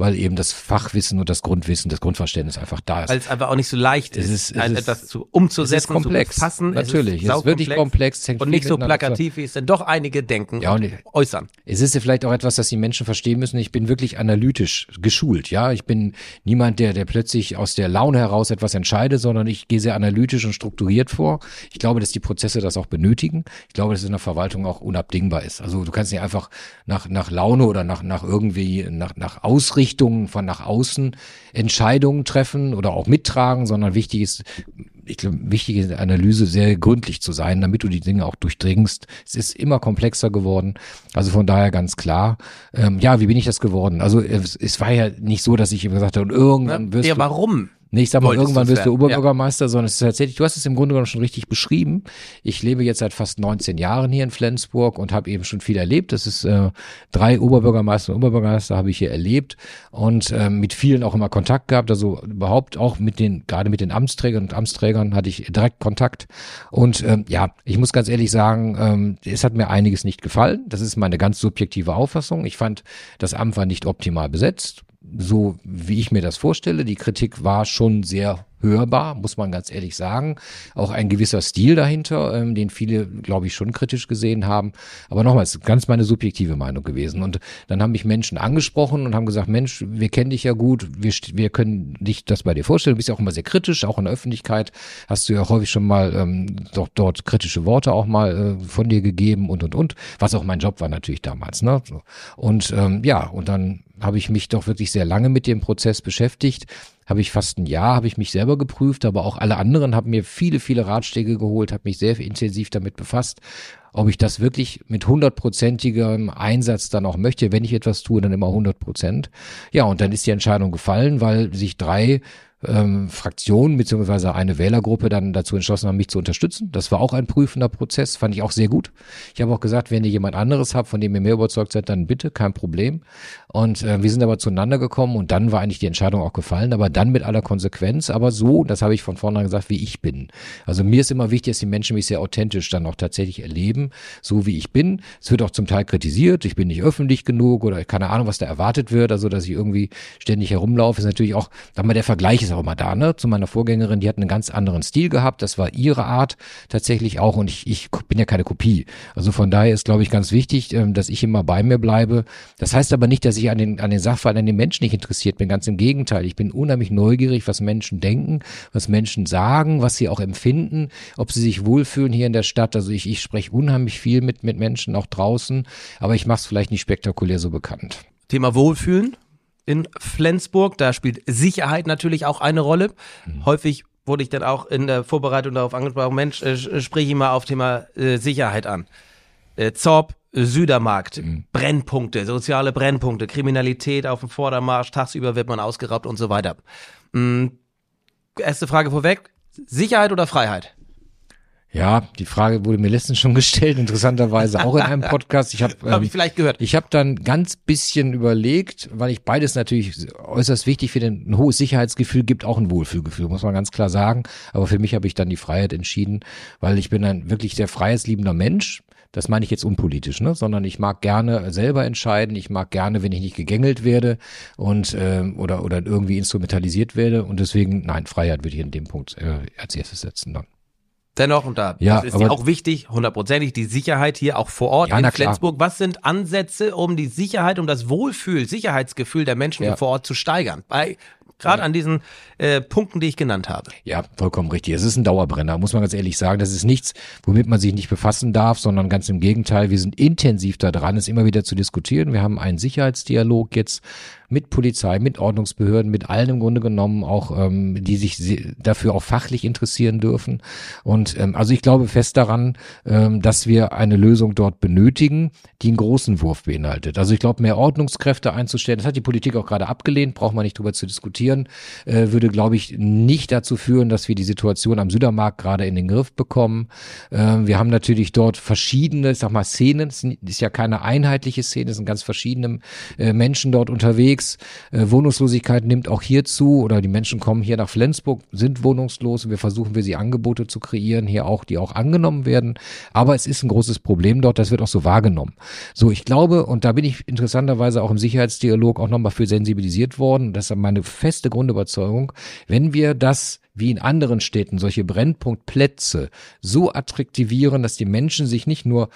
weil 0.00 0.16
eben 0.16 0.34
das 0.34 0.50
Fachwissen 0.50 1.20
und 1.20 1.28
das 1.28 1.42
Grundwissen, 1.42 1.90
das 1.90 2.00
Grundverständnis 2.00 2.56
einfach 2.56 2.80
da 2.80 3.04
ist. 3.04 3.10
Weil 3.10 3.18
es 3.18 3.28
einfach 3.28 3.48
auch 3.48 3.54
nicht 3.54 3.68
so 3.68 3.76
leicht 3.76 4.16
ist, 4.16 4.24
es 4.24 4.50
ist, 4.50 4.56
es 4.56 4.72
etwas 4.72 5.06
zu, 5.06 5.28
umzusetzen, 5.30 5.74
es 5.76 5.84
ist 5.84 5.88
komplex. 5.88 6.34
zu 6.36 6.40
fassen. 6.40 6.70
Natürlich, 6.70 7.16
es 7.16 7.22
ist, 7.24 7.28
es 7.28 7.36
ist 7.36 7.44
wirklich 7.44 7.76
komplex. 7.76 8.28
und 8.30 8.48
nicht 8.48 8.66
so 8.66 8.78
plakativ, 8.78 9.36
wie 9.36 9.44
es 9.44 9.52
denn 9.52 9.66
doch 9.66 9.82
einige 9.82 10.22
denken 10.22 10.62
ja, 10.62 10.72
und 10.72 10.90
äußern. 11.12 11.48
Es 11.66 11.82
ist 11.82 11.94
ja 11.94 12.00
vielleicht 12.00 12.24
auch 12.24 12.32
etwas, 12.32 12.54
das 12.54 12.70
die 12.70 12.78
Menschen 12.78 13.04
verstehen 13.04 13.38
müssen. 13.38 13.58
Ich 13.58 13.72
bin 13.72 13.88
wirklich 13.88 14.18
analytisch 14.18 14.88
geschult, 15.02 15.50
ja. 15.50 15.70
Ich 15.70 15.84
bin 15.84 16.14
niemand, 16.44 16.78
der, 16.78 16.94
der 16.94 17.04
plötzlich 17.04 17.58
aus 17.58 17.74
der 17.74 17.88
Laune 17.88 18.20
heraus 18.20 18.50
etwas 18.50 18.72
entscheidet, 18.72 19.20
sondern 19.20 19.46
ich 19.46 19.68
gehe 19.68 19.80
sehr 19.80 19.94
analytisch 19.94 20.46
und 20.46 20.54
strukturiert 20.54 21.10
vor. 21.10 21.40
Ich 21.72 21.78
glaube, 21.78 22.00
dass 22.00 22.10
die 22.10 22.20
Prozesse 22.20 22.62
das 22.62 22.78
auch 22.78 22.86
benötigen. 22.86 23.44
Ich 23.68 23.74
glaube, 23.74 23.92
dass 23.92 24.00
es 24.00 24.06
in 24.06 24.12
der 24.12 24.18
Verwaltung 24.18 24.64
auch 24.64 24.80
unabdingbar 24.80 25.42
ist. 25.42 25.60
Also 25.60 25.84
du 25.84 25.92
kannst 25.92 26.10
nicht 26.10 26.22
einfach 26.22 26.48
nach, 26.86 27.06
nach 27.06 27.30
Laune 27.30 27.66
oder 27.66 27.84
nach, 27.84 28.02
nach 28.02 28.22
irgendwie, 28.22 28.86
nach, 28.88 29.14
nach 29.16 29.44
Ausrichtung 29.44 29.89
Richtungen 29.90 30.28
von 30.28 30.44
nach 30.44 30.64
außen 30.64 31.16
Entscheidungen 31.52 32.24
treffen 32.24 32.74
oder 32.74 32.92
auch 32.92 33.06
mittragen, 33.06 33.66
sondern 33.66 33.94
wichtig 33.94 34.20
ist, 34.20 34.44
ich 35.04 35.16
glaube, 35.16 35.38
wichtig 35.42 35.78
ist 35.78 35.92
Analyse 35.92 36.46
sehr 36.46 36.76
gründlich 36.76 37.20
zu 37.20 37.32
sein, 37.32 37.60
damit 37.60 37.82
du 37.82 37.88
die 37.88 37.98
Dinge 37.98 38.24
auch 38.24 38.36
durchdringst. 38.36 39.08
Es 39.26 39.34
ist 39.34 39.56
immer 39.56 39.80
komplexer 39.80 40.30
geworden. 40.30 40.74
Also 41.14 41.32
von 41.32 41.46
daher 41.46 41.72
ganz 41.72 41.96
klar. 41.96 42.38
Ähm, 42.72 43.00
ja, 43.00 43.18
wie 43.18 43.26
bin 43.26 43.36
ich 43.36 43.44
das 43.44 43.58
geworden? 43.58 44.00
Also 44.00 44.20
es, 44.20 44.54
es 44.54 44.80
war 44.80 44.92
ja 44.92 45.10
nicht 45.18 45.42
so, 45.42 45.56
dass 45.56 45.72
ich 45.72 45.84
immer 45.84 45.94
gesagt 45.94 46.16
habe, 46.16 46.26
und 46.26 46.32
irgendwann 46.32 46.92
wirst 46.92 47.08
ja, 47.08 47.14
du. 47.14 47.20
Ja, 47.20 47.24
warum? 47.24 47.70
Nee, 47.92 48.02
ich 48.02 48.10
sag 48.10 48.22
mal, 48.22 48.36
irgendwann 48.36 48.68
wirst 48.68 48.86
du 48.86 48.92
Oberbürgermeister, 48.92 49.64
ja. 49.64 49.68
sondern 49.68 49.86
es 49.86 49.94
ist 49.94 49.98
tatsächlich, 49.98 50.36
du 50.36 50.44
hast 50.44 50.56
es 50.56 50.64
im 50.64 50.76
Grunde 50.76 50.92
genommen 50.92 51.06
schon 51.06 51.20
richtig 51.20 51.48
beschrieben. 51.48 52.04
Ich 52.44 52.62
lebe 52.62 52.84
jetzt 52.84 52.98
seit 52.98 53.12
fast 53.12 53.40
19 53.40 53.78
Jahren 53.78 54.12
hier 54.12 54.22
in 54.22 54.30
Flensburg 54.30 54.96
und 54.96 55.12
habe 55.12 55.28
eben 55.28 55.42
schon 55.42 55.60
viel 55.60 55.76
erlebt. 55.76 56.12
Das 56.12 56.26
ist 56.26 56.44
äh, 56.44 56.70
drei 57.10 57.40
Oberbürgermeister 57.40 58.12
und 58.12 58.18
Oberbürgermeister 58.18 58.76
habe 58.76 58.90
ich 58.90 58.98
hier 58.98 59.10
erlebt 59.10 59.56
und 59.90 60.30
äh, 60.30 60.50
mit 60.50 60.72
vielen 60.72 61.02
auch 61.02 61.14
immer 61.14 61.28
Kontakt 61.28 61.66
gehabt. 61.66 61.90
Also 61.90 62.22
überhaupt 62.22 62.76
auch 62.76 63.00
mit 63.00 63.18
den, 63.18 63.42
gerade 63.48 63.70
mit 63.70 63.80
den 63.80 63.90
Amtsträgern 63.90 64.44
und 64.44 64.54
Amtsträgern 64.54 65.14
hatte 65.16 65.28
ich 65.28 65.46
direkt 65.50 65.80
Kontakt. 65.80 66.28
Und 66.70 67.02
ähm, 67.02 67.24
ja, 67.28 67.54
ich 67.64 67.76
muss 67.76 67.92
ganz 67.92 68.08
ehrlich 68.08 68.30
sagen, 68.30 68.76
ähm, 68.78 69.18
es 69.24 69.42
hat 69.42 69.54
mir 69.54 69.68
einiges 69.68 70.04
nicht 70.04 70.22
gefallen. 70.22 70.64
Das 70.68 70.80
ist 70.80 70.96
meine 70.96 71.18
ganz 71.18 71.40
subjektive 71.40 71.94
Auffassung. 71.94 72.44
Ich 72.46 72.56
fand, 72.56 72.84
das 73.18 73.34
Amt 73.34 73.56
war 73.56 73.66
nicht 73.66 73.84
optimal 73.84 74.28
besetzt 74.28 74.84
so 75.16 75.58
wie 75.64 76.00
ich 76.00 76.12
mir 76.12 76.22
das 76.22 76.36
vorstelle. 76.36 76.84
Die 76.84 76.96
Kritik 76.96 77.42
war 77.44 77.64
schon 77.64 78.02
sehr 78.02 78.44
hörbar, 78.60 79.14
muss 79.14 79.36
man 79.36 79.50
ganz 79.50 79.72
ehrlich 79.72 79.96
sagen. 79.96 80.36
Auch 80.74 80.90
ein 80.90 81.08
gewisser 81.08 81.40
Stil 81.40 81.74
dahinter, 81.74 82.34
ähm, 82.34 82.54
den 82.54 82.70
viele, 82.70 83.06
glaube 83.06 83.46
ich, 83.46 83.54
schon 83.54 83.72
kritisch 83.72 84.06
gesehen 84.06 84.46
haben. 84.46 84.72
Aber 85.08 85.24
nochmals, 85.24 85.60
ganz 85.60 85.88
meine 85.88 86.04
subjektive 86.04 86.56
Meinung 86.56 86.84
gewesen. 86.84 87.22
Und 87.22 87.40
dann 87.68 87.82
haben 87.82 87.92
mich 87.92 88.04
Menschen 88.04 88.38
angesprochen 88.38 89.06
und 89.06 89.14
haben 89.14 89.26
gesagt, 89.26 89.48
Mensch, 89.48 89.84
wir 89.86 90.08
kennen 90.08 90.30
dich 90.30 90.44
ja 90.44 90.52
gut, 90.52 90.88
wir, 90.98 91.12
wir 91.34 91.50
können 91.50 91.96
dich 92.00 92.24
das 92.24 92.42
bei 92.42 92.54
dir 92.54 92.64
vorstellen. 92.64 92.94
Du 92.94 92.98
bist 92.98 93.08
ja 93.08 93.14
auch 93.14 93.20
immer 93.20 93.32
sehr 93.32 93.42
kritisch, 93.42 93.84
auch 93.84 93.98
in 93.98 94.04
der 94.04 94.12
Öffentlichkeit 94.12 94.72
hast 95.08 95.28
du 95.28 95.32
ja 95.32 95.48
häufig 95.48 95.70
schon 95.70 95.86
mal 95.86 96.14
ähm, 96.14 96.46
doch 96.74 96.88
dort 96.94 97.24
kritische 97.24 97.64
Worte 97.64 97.92
auch 97.92 98.06
mal 98.06 98.58
äh, 98.60 98.64
von 98.64 98.88
dir 98.88 99.00
gegeben 99.00 99.48
und 99.50 99.62
und 99.62 99.74
und. 99.74 99.94
Was 100.18 100.34
auch 100.34 100.44
mein 100.44 100.58
Job 100.58 100.80
war 100.80 100.88
natürlich 100.88 101.22
damals. 101.22 101.62
Ne? 101.62 101.82
Und 102.36 102.72
ähm, 102.76 103.02
ja, 103.04 103.26
und 103.26 103.48
dann 103.48 103.80
habe 104.00 104.18
ich 104.18 104.30
mich 104.30 104.48
doch 104.48 104.66
wirklich 104.66 104.90
sehr 104.90 105.04
lange 105.04 105.28
mit 105.28 105.46
dem 105.46 105.60
Prozess 105.60 106.02
beschäftigt 106.02 106.66
habe 107.10 107.20
ich 107.20 107.32
fast 107.32 107.58
ein 107.58 107.66
Jahr, 107.66 107.96
habe 107.96 108.06
ich 108.06 108.18
mich 108.18 108.30
selber 108.30 108.56
geprüft, 108.56 109.04
aber 109.04 109.26
auch 109.26 109.36
alle 109.36 109.56
anderen 109.56 109.96
haben 109.96 110.10
mir 110.10 110.22
viele, 110.22 110.60
viele 110.60 110.86
Ratschläge 110.86 111.38
geholt, 111.38 111.72
habe 111.72 111.82
mich 111.84 111.98
sehr 111.98 112.16
intensiv 112.20 112.70
damit 112.70 112.94
befasst, 112.94 113.40
ob 113.92 114.08
ich 114.08 114.16
das 114.16 114.38
wirklich 114.38 114.82
mit 114.86 115.08
hundertprozentigem 115.08 116.30
Einsatz 116.30 116.88
dann 116.88 117.04
auch 117.04 117.16
möchte. 117.16 117.50
Wenn 117.50 117.64
ich 117.64 117.72
etwas 117.72 118.04
tue, 118.04 118.20
dann 118.20 118.32
immer 118.32 118.46
hundert 118.46 118.78
Prozent. 118.78 119.28
Ja, 119.72 119.84
und 119.84 120.00
dann 120.00 120.12
ist 120.12 120.24
die 120.24 120.30
Entscheidung 120.30 120.70
gefallen, 120.70 121.20
weil 121.20 121.52
sich 121.52 121.76
drei 121.76 122.20
ähm, 122.64 123.08
Fraktion 123.08 123.76
beziehungsweise 123.76 124.34
eine 124.34 124.58
Wählergruppe 124.58 125.08
dann 125.08 125.32
dazu 125.32 125.56
entschlossen 125.56 125.88
haben, 125.88 125.96
mich 125.96 126.08
zu 126.08 126.18
unterstützen. 126.18 126.70
Das 126.72 126.92
war 126.92 127.00
auch 127.00 127.12
ein 127.12 127.26
prüfender 127.26 127.68
Prozess, 127.68 128.16
fand 128.16 128.34
ich 128.34 128.42
auch 128.42 128.50
sehr 128.50 128.68
gut. 128.68 128.92
Ich 129.34 129.40
habe 129.40 129.52
auch 129.52 129.60
gesagt, 129.60 129.90
wenn 129.90 130.04
ihr 130.04 130.10
jemand 130.10 130.36
anderes 130.36 130.74
habt, 130.74 130.88
von 130.88 131.00
dem 131.00 131.14
ihr 131.14 131.20
mehr 131.20 131.32
überzeugt 131.32 131.72
seid, 131.72 131.88
dann 131.88 132.06
bitte, 132.06 132.30
kein 132.30 132.52
Problem. 132.52 133.00
Und 133.52 133.82
äh, 133.82 134.02
wir 134.02 134.10
sind 134.10 134.22
aber 134.22 134.38
zueinander 134.38 134.78
gekommen 134.78 135.16
und 135.16 135.30
dann 135.30 135.52
war 135.52 135.60
eigentlich 135.60 135.78
die 135.78 135.86
Entscheidung 135.86 136.22
auch 136.22 136.32
gefallen, 136.32 136.72
aber 136.72 136.88
dann 136.88 137.10
mit 137.10 137.22
aller 137.22 137.42
Konsequenz, 137.42 138.10
aber 138.10 138.30
so, 138.30 138.64
das 138.64 138.82
habe 138.82 138.94
ich 138.94 139.02
von 139.02 139.16
vornherein 139.16 139.46
gesagt, 139.46 139.70
wie 139.70 139.82
ich 139.82 140.00
bin. 140.00 140.28
Also 140.66 140.84
mir 140.84 141.00
ist 141.00 141.10
immer 141.10 141.30
wichtig, 141.30 141.52
dass 141.52 141.58
die 141.60 141.66
Menschen 141.66 141.94
mich 141.94 142.06
sehr 142.06 142.20
authentisch 142.20 142.68
dann 142.70 142.86
auch 142.86 142.94
tatsächlich 142.94 143.42
erleben, 143.42 143.90
so 144.22 144.46
wie 144.46 144.56
ich 144.56 144.72
bin. 144.72 145.02
Es 145.20 145.30
wird 145.30 145.42
auch 145.42 145.50
zum 145.50 145.66
Teil 145.66 145.84
kritisiert, 145.84 146.44
ich 146.44 146.54
bin 146.54 146.68
nicht 146.68 146.82
öffentlich 146.82 147.24
genug 147.24 147.64
oder 147.64 147.84
keine 147.84 148.10
Ahnung, 148.10 148.26
was 148.26 148.38
da 148.38 148.46
erwartet 148.46 148.92
wird, 148.92 149.12
also 149.12 149.28
dass 149.28 149.44
ich 149.44 149.50
irgendwie 149.50 149.90
ständig 150.18 150.50
herumlaufe, 150.50 151.00
ist 151.00 151.06
natürlich 151.06 151.34
auch, 151.34 151.50
sag 151.74 151.84
mal, 151.84 151.94
der 151.94 152.04
Vergleich 152.04 152.42
ist 152.42 152.52
auch 152.52 152.60
immer 152.60 152.76
da, 152.76 152.94
ne? 152.94 153.16
Zu 153.16 153.28
meiner 153.28 153.46
Vorgängerin, 153.46 154.00
die 154.00 154.08
hat 154.08 154.16
einen 154.16 154.28
ganz 154.28 154.50
anderen 154.50 154.82
Stil 154.82 155.08
gehabt. 155.08 155.42
Das 155.42 155.58
war 155.58 155.74
ihre 155.74 156.04
Art 156.04 156.36
tatsächlich 156.68 157.18
auch. 157.20 157.36
Und 157.36 157.50
ich, 157.50 157.66
ich 157.66 157.90
bin 158.08 158.18
ja 158.18 158.24
keine 158.24 158.44
Kopie. 158.44 158.86
Also 159.14 159.32
von 159.32 159.50
daher 159.50 159.74
ist, 159.74 159.84
glaube 159.84 160.02
ich, 160.02 160.10
ganz 160.10 160.32
wichtig, 160.32 160.72
ähm, 160.72 160.94
dass 160.94 161.08
ich 161.08 161.22
immer 161.22 161.42
bei 161.42 161.62
mir 161.62 161.78
bleibe. 161.78 162.24
Das 162.58 162.74
heißt 162.74 162.92
aber 162.92 163.06
nicht, 163.06 163.24
dass 163.24 163.36
ich 163.36 163.39
an 163.48 163.58
den, 163.58 163.80
an 163.80 163.90
den 163.90 164.00
Sachverhalt, 164.00 164.36
an 164.36 164.46
den 164.46 164.56
Menschen 164.56 164.84
nicht 164.84 164.92
interessiert 164.92 165.38
bin. 165.38 165.48
Ganz 165.48 165.66
im 165.66 165.76
Gegenteil. 165.76 166.26
Ich 166.26 166.36
bin 166.36 166.50
unheimlich 166.50 166.90
neugierig, 166.90 167.48
was 167.48 167.60
Menschen 167.60 168.00
denken, 168.00 168.40
was 168.72 168.88
Menschen 168.88 169.24
sagen, 169.24 169.80
was 169.80 169.96
sie 169.96 170.08
auch 170.08 170.20
empfinden, 170.20 170.88
ob 171.16 171.32
sie 171.32 171.40
sich 171.40 171.64
wohlfühlen 171.64 172.12
hier 172.12 172.26
in 172.26 172.32
der 172.32 172.42
Stadt. 172.42 172.76
Also 172.76 172.90
ich, 172.90 173.08
ich 173.08 173.22
spreche 173.22 173.52
unheimlich 173.52 174.00
viel 174.00 174.20
mit, 174.20 174.44
mit 174.44 174.58
Menschen, 174.58 174.96
auch 174.96 175.06
draußen. 175.06 175.66
Aber 176.00 176.14
ich 176.14 176.26
mache 176.26 176.40
es 176.40 176.46
vielleicht 176.46 176.70
nicht 176.70 176.82
spektakulär 176.82 177.38
so 177.38 177.50
bekannt. 177.50 178.00
Thema 178.28 178.54
Wohlfühlen 178.54 179.16
in 179.66 179.88
Flensburg. 179.98 180.76
Da 180.76 180.92
spielt 180.92 181.22
Sicherheit 181.26 181.86
natürlich 181.86 182.26
auch 182.26 182.40
eine 182.40 182.60
Rolle. 182.60 182.92
Mhm. 183.24 183.46
Häufig 183.46 183.84
wurde 184.04 184.22
ich 184.22 184.28
dann 184.28 184.42
auch 184.42 184.66
in 184.66 184.86
der 184.86 185.04
Vorbereitung 185.04 185.54
darauf 185.54 185.74
angesprochen, 185.74 186.14
Mensch, 186.14 186.42
äh, 186.42 186.80
sprich 186.80 187.08
ich 187.08 187.14
mal 187.14 187.32
auf 187.32 187.44
Thema 187.44 187.86
äh, 187.96 188.16
Sicherheit 188.16 188.66
an. 188.66 188.86
Äh, 189.56 189.72
Zorb, 189.72 190.14
Südermarkt, 190.32 191.18
mhm. 191.18 191.44
Brennpunkte, 191.52 192.24
soziale 192.24 192.72
Brennpunkte, 192.72 193.26
Kriminalität 193.26 194.06
auf 194.06 194.20
dem 194.20 194.28
Vordermarsch, 194.28 194.90
tagsüber 194.90 195.34
wird 195.34 195.48
man 195.48 195.60
ausgeraubt 195.60 196.06
und 196.06 196.16
so 196.16 196.28
weiter. 196.28 196.56
Mhm. 197.12 197.58
Erste 198.38 198.66
Frage 198.66 198.90
vorweg, 198.90 199.30
Sicherheit 199.66 200.12
oder 200.12 200.26
Freiheit? 200.26 200.76
Ja, 201.72 202.08
die 202.18 202.24
Frage 202.24 202.64
wurde 202.64 202.78
mir 202.78 202.88
letztens 202.88 203.20
schon 203.20 203.34
gestellt, 203.36 203.78
interessanterweise 203.78 204.64
auch 204.64 204.74
in 204.74 204.82
einem 204.82 205.02
Podcast. 205.02 205.54
Ich 205.54 205.62
habe 205.62 205.74
ähm, 205.84 205.90
hab 205.90 206.02
ich 206.02 206.10
vielleicht 206.10 206.36
gehört. 206.36 206.60
Ich 206.60 206.74
habe 206.74 206.86
dann 206.90 207.16
ganz 207.16 207.56
bisschen 207.56 208.12
überlegt, 208.12 208.88
weil 208.92 209.10
ich 209.10 209.22
beides 209.22 209.54
natürlich 209.54 210.12
äußerst 210.18 210.66
wichtig 210.66 210.90
finde. 210.90 211.08
Ein 211.08 211.36
hohes 211.36 211.58
Sicherheitsgefühl 211.58 212.24
gibt 212.24 212.44
auch 212.44 212.58
ein 212.58 212.70
Wohlfühlgefühl, 212.70 213.28
muss 213.28 213.42
man 213.42 213.54
ganz 213.54 213.70
klar 213.70 213.88
sagen. 213.88 214.24
Aber 214.52 214.66
für 214.66 214.78
mich 214.78 214.94
habe 214.94 215.06
ich 215.06 215.14
dann 215.14 215.28
die 215.28 215.36
Freiheit 215.36 215.72
entschieden, 215.72 216.20
weil 216.58 216.78
ich 216.78 216.90
bin 216.90 217.04
ein 217.04 217.30
wirklich 217.30 217.54
sehr 217.54 217.68
freiheitsliebender 217.68 218.34
Mensch. 218.34 218.82
Das 219.12 219.28
meine 219.28 219.44
ich 219.44 219.50
jetzt 219.50 219.64
unpolitisch, 219.64 220.20
ne? 220.20 220.34
sondern 220.34 220.62
ich 220.64 220.78
mag 220.78 221.00
gerne 221.00 221.52
selber 221.52 221.84
entscheiden. 221.84 222.36
Ich 222.36 222.48
mag 222.48 222.70
gerne, 222.70 223.02
wenn 223.02 223.10
ich 223.10 223.20
nicht 223.20 223.36
gegängelt 223.36 223.82
werde 223.82 224.18
und 224.56 224.96
ähm, 224.98 225.38
oder 225.38 225.64
oder 225.64 225.84
irgendwie 225.84 226.18
instrumentalisiert 226.18 226.94
werde. 226.94 227.24
Und 227.24 227.40
deswegen, 227.40 227.84
nein, 227.86 228.06
Freiheit 228.06 228.44
würde 228.44 228.56
ich 228.56 228.62
in 228.62 228.70
dem 228.70 228.84
Punkt 228.84 229.16
äh, 229.18 229.40
als 229.58 229.74
erstes 229.74 230.02
setzen 230.02 230.34
dann. 230.34 230.46
Dennoch, 231.18 231.44
und 231.44 231.58
da 231.58 231.76
ja, 231.80 231.98
ist 231.98 232.18
ja 232.18 232.30
auch 232.30 232.46
wichtig, 232.46 232.88
hundertprozentig, 232.88 233.52
die 233.52 233.64
Sicherheit 233.64 234.16
hier 234.16 234.38
auch 234.38 234.48
vor 234.48 234.70
Ort 234.70 234.90
ja, 234.90 234.98
in 234.98 235.10
Flensburg. 235.10 235.56
Was 235.58 235.76
sind 235.76 236.04
Ansätze, 236.04 236.74
um 236.74 236.96
die 236.96 237.08
Sicherheit, 237.08 237.58
um 237.58 237.66
das 237.66 237.88
Wohlfühl, 237.88 238.48
Sicherheitsgefühl 238.48 239.24
der 239.24 239.34
Menschen 239.34 239.64
ja. 239.64 239.70
hier 239.70 239.76
vor 239.76 239.88
Ort 239.88 240.06
zu 240.06 240.14
steigern? 240.14 240.62
Bei 240.68 240.96
Gerade 241.38 241.62
an 241.62 241.72
diesen 241.72 242.00
äh, 242.38 242.60
Punkten, 242.60 243.00
die 243.00 243.08
ich 243.08 243.16
genannt 243.16 243.48
habe. 243.48 243.70
Ja, 243.84 244.04
vollkommen 244.16 244.50
richtig. 244.50 244.74
Es 244.74 244.82
ist 244.82 244.96
ein 244.96 245.04
Dauerbrenner, 245.04 245.58
muss 245.58 245.72
man 245.72 245.82
ganz 245.82 245.94
ehrlich 245.94 246.18
sagen. 246.18 246.38
Das 246.38 246.52
ist 246.52 246.64
nichts, 246.64 246.94
womit 247.24 247.46
man 247.46 247.60
sich 247.60 247.74
nicht 247.74 247.88
befassen 247.88 248.32
darf, 248.32 248.58
sondern 248.58 248.88
ganz 248.88 249.08
im 249.08 249.20
Gegenteil. 249.20 249.70
Wir 249.70 249.78
sind 249.78 249.98
intensiv 249.98 250.58
da 250.58 250.72
dran, 250.72 250.96
es 250.96 251.08
immer 251.08 251.24
wieder 251.24 251.44
zu 251.44 251.54
diskutieren. 251.54 252.12
Wir 252.12 252.22
haben 252.22 252.38
einen 252.38 252.58
Sicherheitsdialog 252.58 253.56
jetzt 253.56 253.82
mit 254.30 254.48
Polizei, 254.48 254.98
mit 254.98 255.18
Ordnungsbehörden, 255.18 255.90
mit 255.90 256.08
allen 256.08 256.30
im 256.30 256.40
Grunde 256.40 256.60
genommen 256.60 257.04
auch, 257.04 257.36
ähm, 257.36 257.82
die 257.82 257.96
sich 257.96 258.46
dafür 258.58 258.94
auch 258.94 259.02
fachlich 259.02 259.44
interessieren 259.44 260.00
dürfen. 260.00 260.40
Und 260.84 261.18
ähm, 261.18 261.34
also 261.34 261.52
ich 261.52 261.62
glaube 261.62 261.88
fest 261.88 262.16
daran, 262.16 262.56
ähm, 262.86 263.20
dass 263.20 263.46
wir 263.46 263.72
eine 263.72 263.96
Lösung 263.96 264.34
dort 264.34 264.60
benötigen, 264.60 265.32
die 265.62 265.68
einen 265.68 265.76
großen 265.76 266.22
Wurf 266.22 266.44
beinhaltet. 266.44 266.96
Also 266.96 267.12
ich 267.12 267.20
glaube, 267.20 267.42
mehr 267.42 267.58
Ordnungskräfte 267.58 268.32
einzustellen, 268.32 268.78
das 268.78 268.86
hat 268.86 268.96
die 268.96 269.00
Politik 269.00 269.34
auch 269.36 269.46
gerade 269.46 269.68
abgelehnt, 269.68 270.14
braucht 270.14 270.34
man 270.34 270.44
nicht 270.44 270.58
drüber 270.58 270.72
zu 270.72 270.86
diskutieren, 270.86 271.19
äh, 271.28 272.12
würde, 272.12 272.28
glaube 272.28 272.56
ich, 272.56 272.76
nicht 272.78 273.32
dazu 273.32 273.56
führen, 273.56 273.88
dass 273.88 274.08
wir 274.08 274.14
die 274.14 274.24
Situation 274.24 274.78
am 274.78 274.90
Südermarkt 274.90 275.38
gerade 275.38 275.66
in 275.66 275.74
den 275.74 275.88
Griff 275.88 276.12
bekommen. 276.12 276.68
Äh, 277.10 277.18
wir 277.18 277.58
haben 277.58 277.70
natürlich 277.70 278.12
dort 278.12 278.36
verschiedene, 278.36 279.10
ich 279.10 279.18
sag 279.18 279.30
mal, 279.30 279.44
Szenen, 279.44 279.88
es 279.88 280.04
ist 280.04 280.40
ja 280.40 280.50
keine 280.50 280.82
einheitliche 280.82 281.42
Szene, 281.42 281.70
es 281.70 281.76
sind 281.76 281.86
ganz 281.86 282.02
verschiedene 282.02 282.60
äh, 282.98 283.12
Menschen 283.12 283.52
dort 283.52 283.70
unterwegs 283.70 283.90
unterwegs. 283.90 284.38
Äh, 284.70 284.90
Wohnungslosigkeit 284.90 285.64
nimmt 285.64 285.88
auch 285.88 286.02
hier 286.02 286.24
zu 286.24 286.60
oder 286.62 286.80
die 286.80 286.88
Menschen 286.88 287.20
kommen 287.20 287.42
hier 287.42 287.56
nach 287.56 287.68
Flensburg, 287.68 288.22
sind 288.32 288.62
wohnungslos 288.62 289.24
und 289.24 289.30
wir 289.30 289.38
versuchen 289.38 289.74
wir 289.74 289.82
sie 289.82 289.96
Angebote 289.96 290.46
zu 290.46 290.60
kreieren, 290.60 291.06
hier 291.06 291.26
auch, 291.26 291.44
die 291.44 291.58
auch 291.58 291.74
angenommen 291.74 292.24
werden. 292.24 292.54
Aber 292.92 293.14
es 293.14 293.26
ist 293.26 293.42
ein 293.42 293.48
großes 293.48 293.80
Problem 293.80 294.20
dort, 294.20 294.38
das 294.38 294.50
wird 294.50 294.62
auch 294.62 294.68
so 294.68 294.84
wahrgenommen. 294.84 295.34
So, 295.74 295.90
ich 295.90 296.04
glaube, 296.04 296.46
und 296.46 296.64
da 296.64 296.72
bin 296.72 296.84
ich 296.84 297.06
interessanterweise 297.06 297.82
auch 297.82 297.90
im 297.90 297.98
Sicherheitsdialog 297.98 298.80
auch 298.80 298.88
nochmal 298.88 299.12
für 299.12 299.26
sensibilisiert 299.26 299.98
worden, 299.98 300.32
das 300.32 300.50
ist 300.50 300.56
meine 300.56 300.82
feste 300.82 301.09
Grundüberzeugung, 301.30 302.12
wenn 302.46 302.72
wir 302.72 302.94
das 302.94 303.40
wie 303.54 303.70
in 303.70 303.78
anderen 303.78 304.20
Städten 304.20 304.58
solche 304.58 304.84
Brennpunktplätze 304.84 306.10
so 306.40 306.72
attraktivieren, 306.72 307.62
dass 307.62 307.76
die 307.76 307.84
Menschen 307.84 308.26
sich 308.26 308.46
nicht 308.46 308.64
nur 308.64 308.88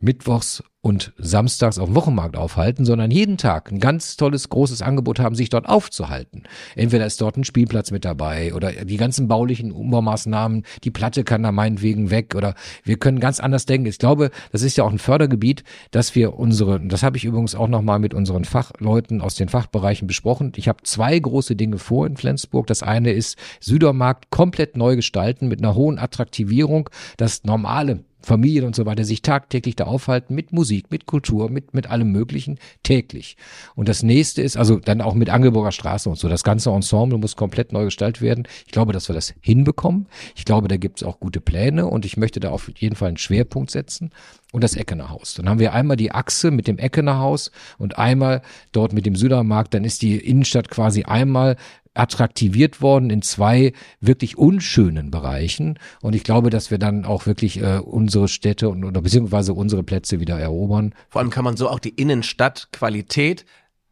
mittwochs 0.00 0.62
und 0.82 1.12
samstags 1.18 1.78
auf 1.78 1.90
dem 1.90 1.94
Wochenmarkt 1.94 2.36
aufhalten, 2.36 2.86
sondern 2.86 3.10
jeden 3.10 3.36
Tag 3.36 3.70
ein 3.70 3.80
ganz 3.80 4.16
tolles, 4.16 4.48
großes 4.48 4.80
Angebot 4.80 5.20
haben, 5.20 5.34
sich 5.34 5.50
dort 5.50 5.68
aufzuhalten. 5.68 6.44
Entweder 6.74 7.04
ist 7.04 7.20
dort 7.20 7.36
ein 7.36 7.44
Spielplatz 7.44 7.90
mit 7.90 8.06
dabei 8.06 8.54
oder 8.54 8.72
die 8.72 8.96
ganzen 8.96 9.28
baulichen 9.28 9.72
Umbaumaßnahmen, 9.72 10.64
die 10.82 10.90
Platte 10.90 11.22
kann 11.22 11.42
da 11.42 11.52
meinetwegen 11.52 12.10
weg 12.10 12.34
oder 12.34 12.54
wir 12.82 12.98
können 12.98 13.20
ganz 13.20 13.40
anders 13.40 13.66
denken. 13.66 13.88
Ich 13.88 13.98
glaube, 13.98 14.30
das 14.52 14.62
ist 14.62 14.76
ja 14.78 14.84
auch 14.84 14.90
ein 14.90 14.98
Fördergebiet, 14.98 15.64
dass 15.90 16.14
wir 16.14 16.38
unsere, 16.38 16.80
das 16.80 17.02
habe 17.02 17.18
ich 17.18 17.26
übrigens 17.26 17.54
auch 17.54 17.68
nochmal 17.68 17.98
mit 17.98 18.14
unseren 18.14 18.44
Fachleuten 18.44 19.20
aus 19.20 19.34
den 19.34 19.50
Fachbereichen 19.50 20.08
besprochen. 20.08 20.52
Ich 20.56 20.66
habe 20.66 20.82
zwei 20.84 21.18
große 21.18 21.56
Dinge 21.56 21.76
vor 21.76 22.06
in 22.06 22.16
Flensburg. 22.16 22.66
Das 22.66 22.82
eine 22.82 23.12
ist 23.12 23.36
Südermarkt 23.60 24.30
komplett 24.30 24.78
neu 24.78 24.96
gestalten 24.96 25.48
mit 25.48 25.58
einer 25.58 25.74
hohen 25.74 25.98
Attraktivierung, 25.98 26.88
das 27.18 27.44
normale 27.44 28.04
Familien 28.22 28.66
und 28.66 28.76
so 28.76 28.86
weiter 28.86 29.04
sich 29.04 29.22
tagtäglich 29.22 29.76
da 29.76 29.84
aufhalten 29.84 30.34
mit 30.34 30.52
Musik, 30.52 30.90
mit 30.90 31.06
Kultur, 31.06 31.50
mit, 31.50 31.74
mit 31.74 31.88
allem 31.88 32.12
Möglichen 32.12 32.58
täglich. 32.82 33.36
Und 33.74 33.88
das 33.88 34.02
nächste 34.02 34.42
ist, 34.42 34.56
also 34.56 34.78
dann 34.78 35.00
auch 35.00 35.14
mit 35.14 35.30
Angelburger 35.30 35.72
Straße 35.72 36.08
und 36.08 36.18
so. 36.18 36.28
Das 36.28 36.44
ganze 36.44 36.70
Ensemble 36.70 37.18
muss 37.18 37.36
komplett 37.36 37.72
neu 37.72 37.84
gestaltet 37.84 38.22
werden. 38.22 38.46
Ich 38.66 38.72
glaube, 38.72 38.92
dass 38.92 39.08
wir 39.08 39.14
das 39.14 39.34
hinbekommen. 39.40 40.06
Ich 40.36 40.44
glaube, 40.44 40.68
da 40.68 40.76
gibt 40.76 41.00
es 41.00 41.06
auch 41.06 41.20
gute 41.20 41.40
Pläne 41.40 41.86
und 41.86 42.04
ich 42.04 42.16
möchte 42.16 42.40
da 42.40 42.50
auf 42.50 42.70
jeden 42.76 42.96
Fall 42.96 43.08
einen 43.08 43.16
Schwerpunkt 43.16 43.70
setzen. 43.70 44.10
Und 44.52 44.64
das 44.64 44.74
Eckener 44.74 45.10
Haus. 45.10 45.34
Dann 45.34 45.48
haben 45.48 45.60
wir 45.60 45.72
einmal 45.74 45.96
die 45.96 46.10
Achse 46.10 46.50
mit 46.50 46.66
dem 46.66 46.78
Eckener 46.78 47.20
Haus 47.20 47.52
und 47.78 47.98
einmal 47.98 48.42
dort 48.72 48.92
mit 48.92 49.06
dem 49.06 49.14
Südermarkt. 49.14 49.74
Dann 49.74 49.84
ist 49.84 50.02
die 50.02 50.16
Innenstadt 50.16 50.68
quasi 50.70 51.04
einmal 51.04 51.56
attraktiviert 52.00 52.80
worden 52.80 53.10
in 53.10 53.20
zwei 53.20 53.74
wirklich 54.00 54.38
unschönen 54.38 55.10
Bereichen. 55.10 55.78
Und 56.00 56.14
ich 56.14 56.24
glaube, 56.24 56.48
dass 56.48 56.70
wir 56.70 56.78
dann 56.78 57.04
auch 57.04 57.26
wirklich 57.26 57.60
äh, 57.60 57.78
unsere 57.78 58.26
Städte 58.26 58.70
und, 58.70 58.84
oder 58.84 59.02
beziehungsweise 59.02 59.52
unsere 59.52 59.82
Plätze 59.82 60.18
wieder 60.18 60.38
erobern. 60.38 60.94
Vor 61.10 61.20
allem 61.20 61.30
kann 61.30 61.44
man 61.44 61.56
so 61.56 61.68
auch 61.68 61.78
die 61.78 61.90
Innenstadtqualität, 61.90 63.44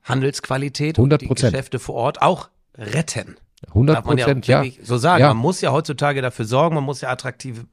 Handelsqualität 0.03 0.99
100 0.99 1.23
und 1.23 1.39
die 1.39 1.43
Geschäfte 1.45 1.79
vor 1.79 1.97
Ort 1.97 2.23
auch 2.23 2.49
retten. 2.77 3.37
100 3.69 4.05
Prozent, 4.05 4.47
ja, 4.47 4.63
ja. 4.63 4.73
So 4.83 4.97
sagen, 4.97 5.21
ja. 5.21 5.29
man 5.29 5.37
muss 5.37 5.61
ja 5.61 5.73
heutzutage 5.73 6.23
dafür 6.23 6.47
sorgen, 6.47 6.77
man 6.77 6.85
muss 6.85 7.01
ja 7.03 7.11
attraktive 7.11 7.67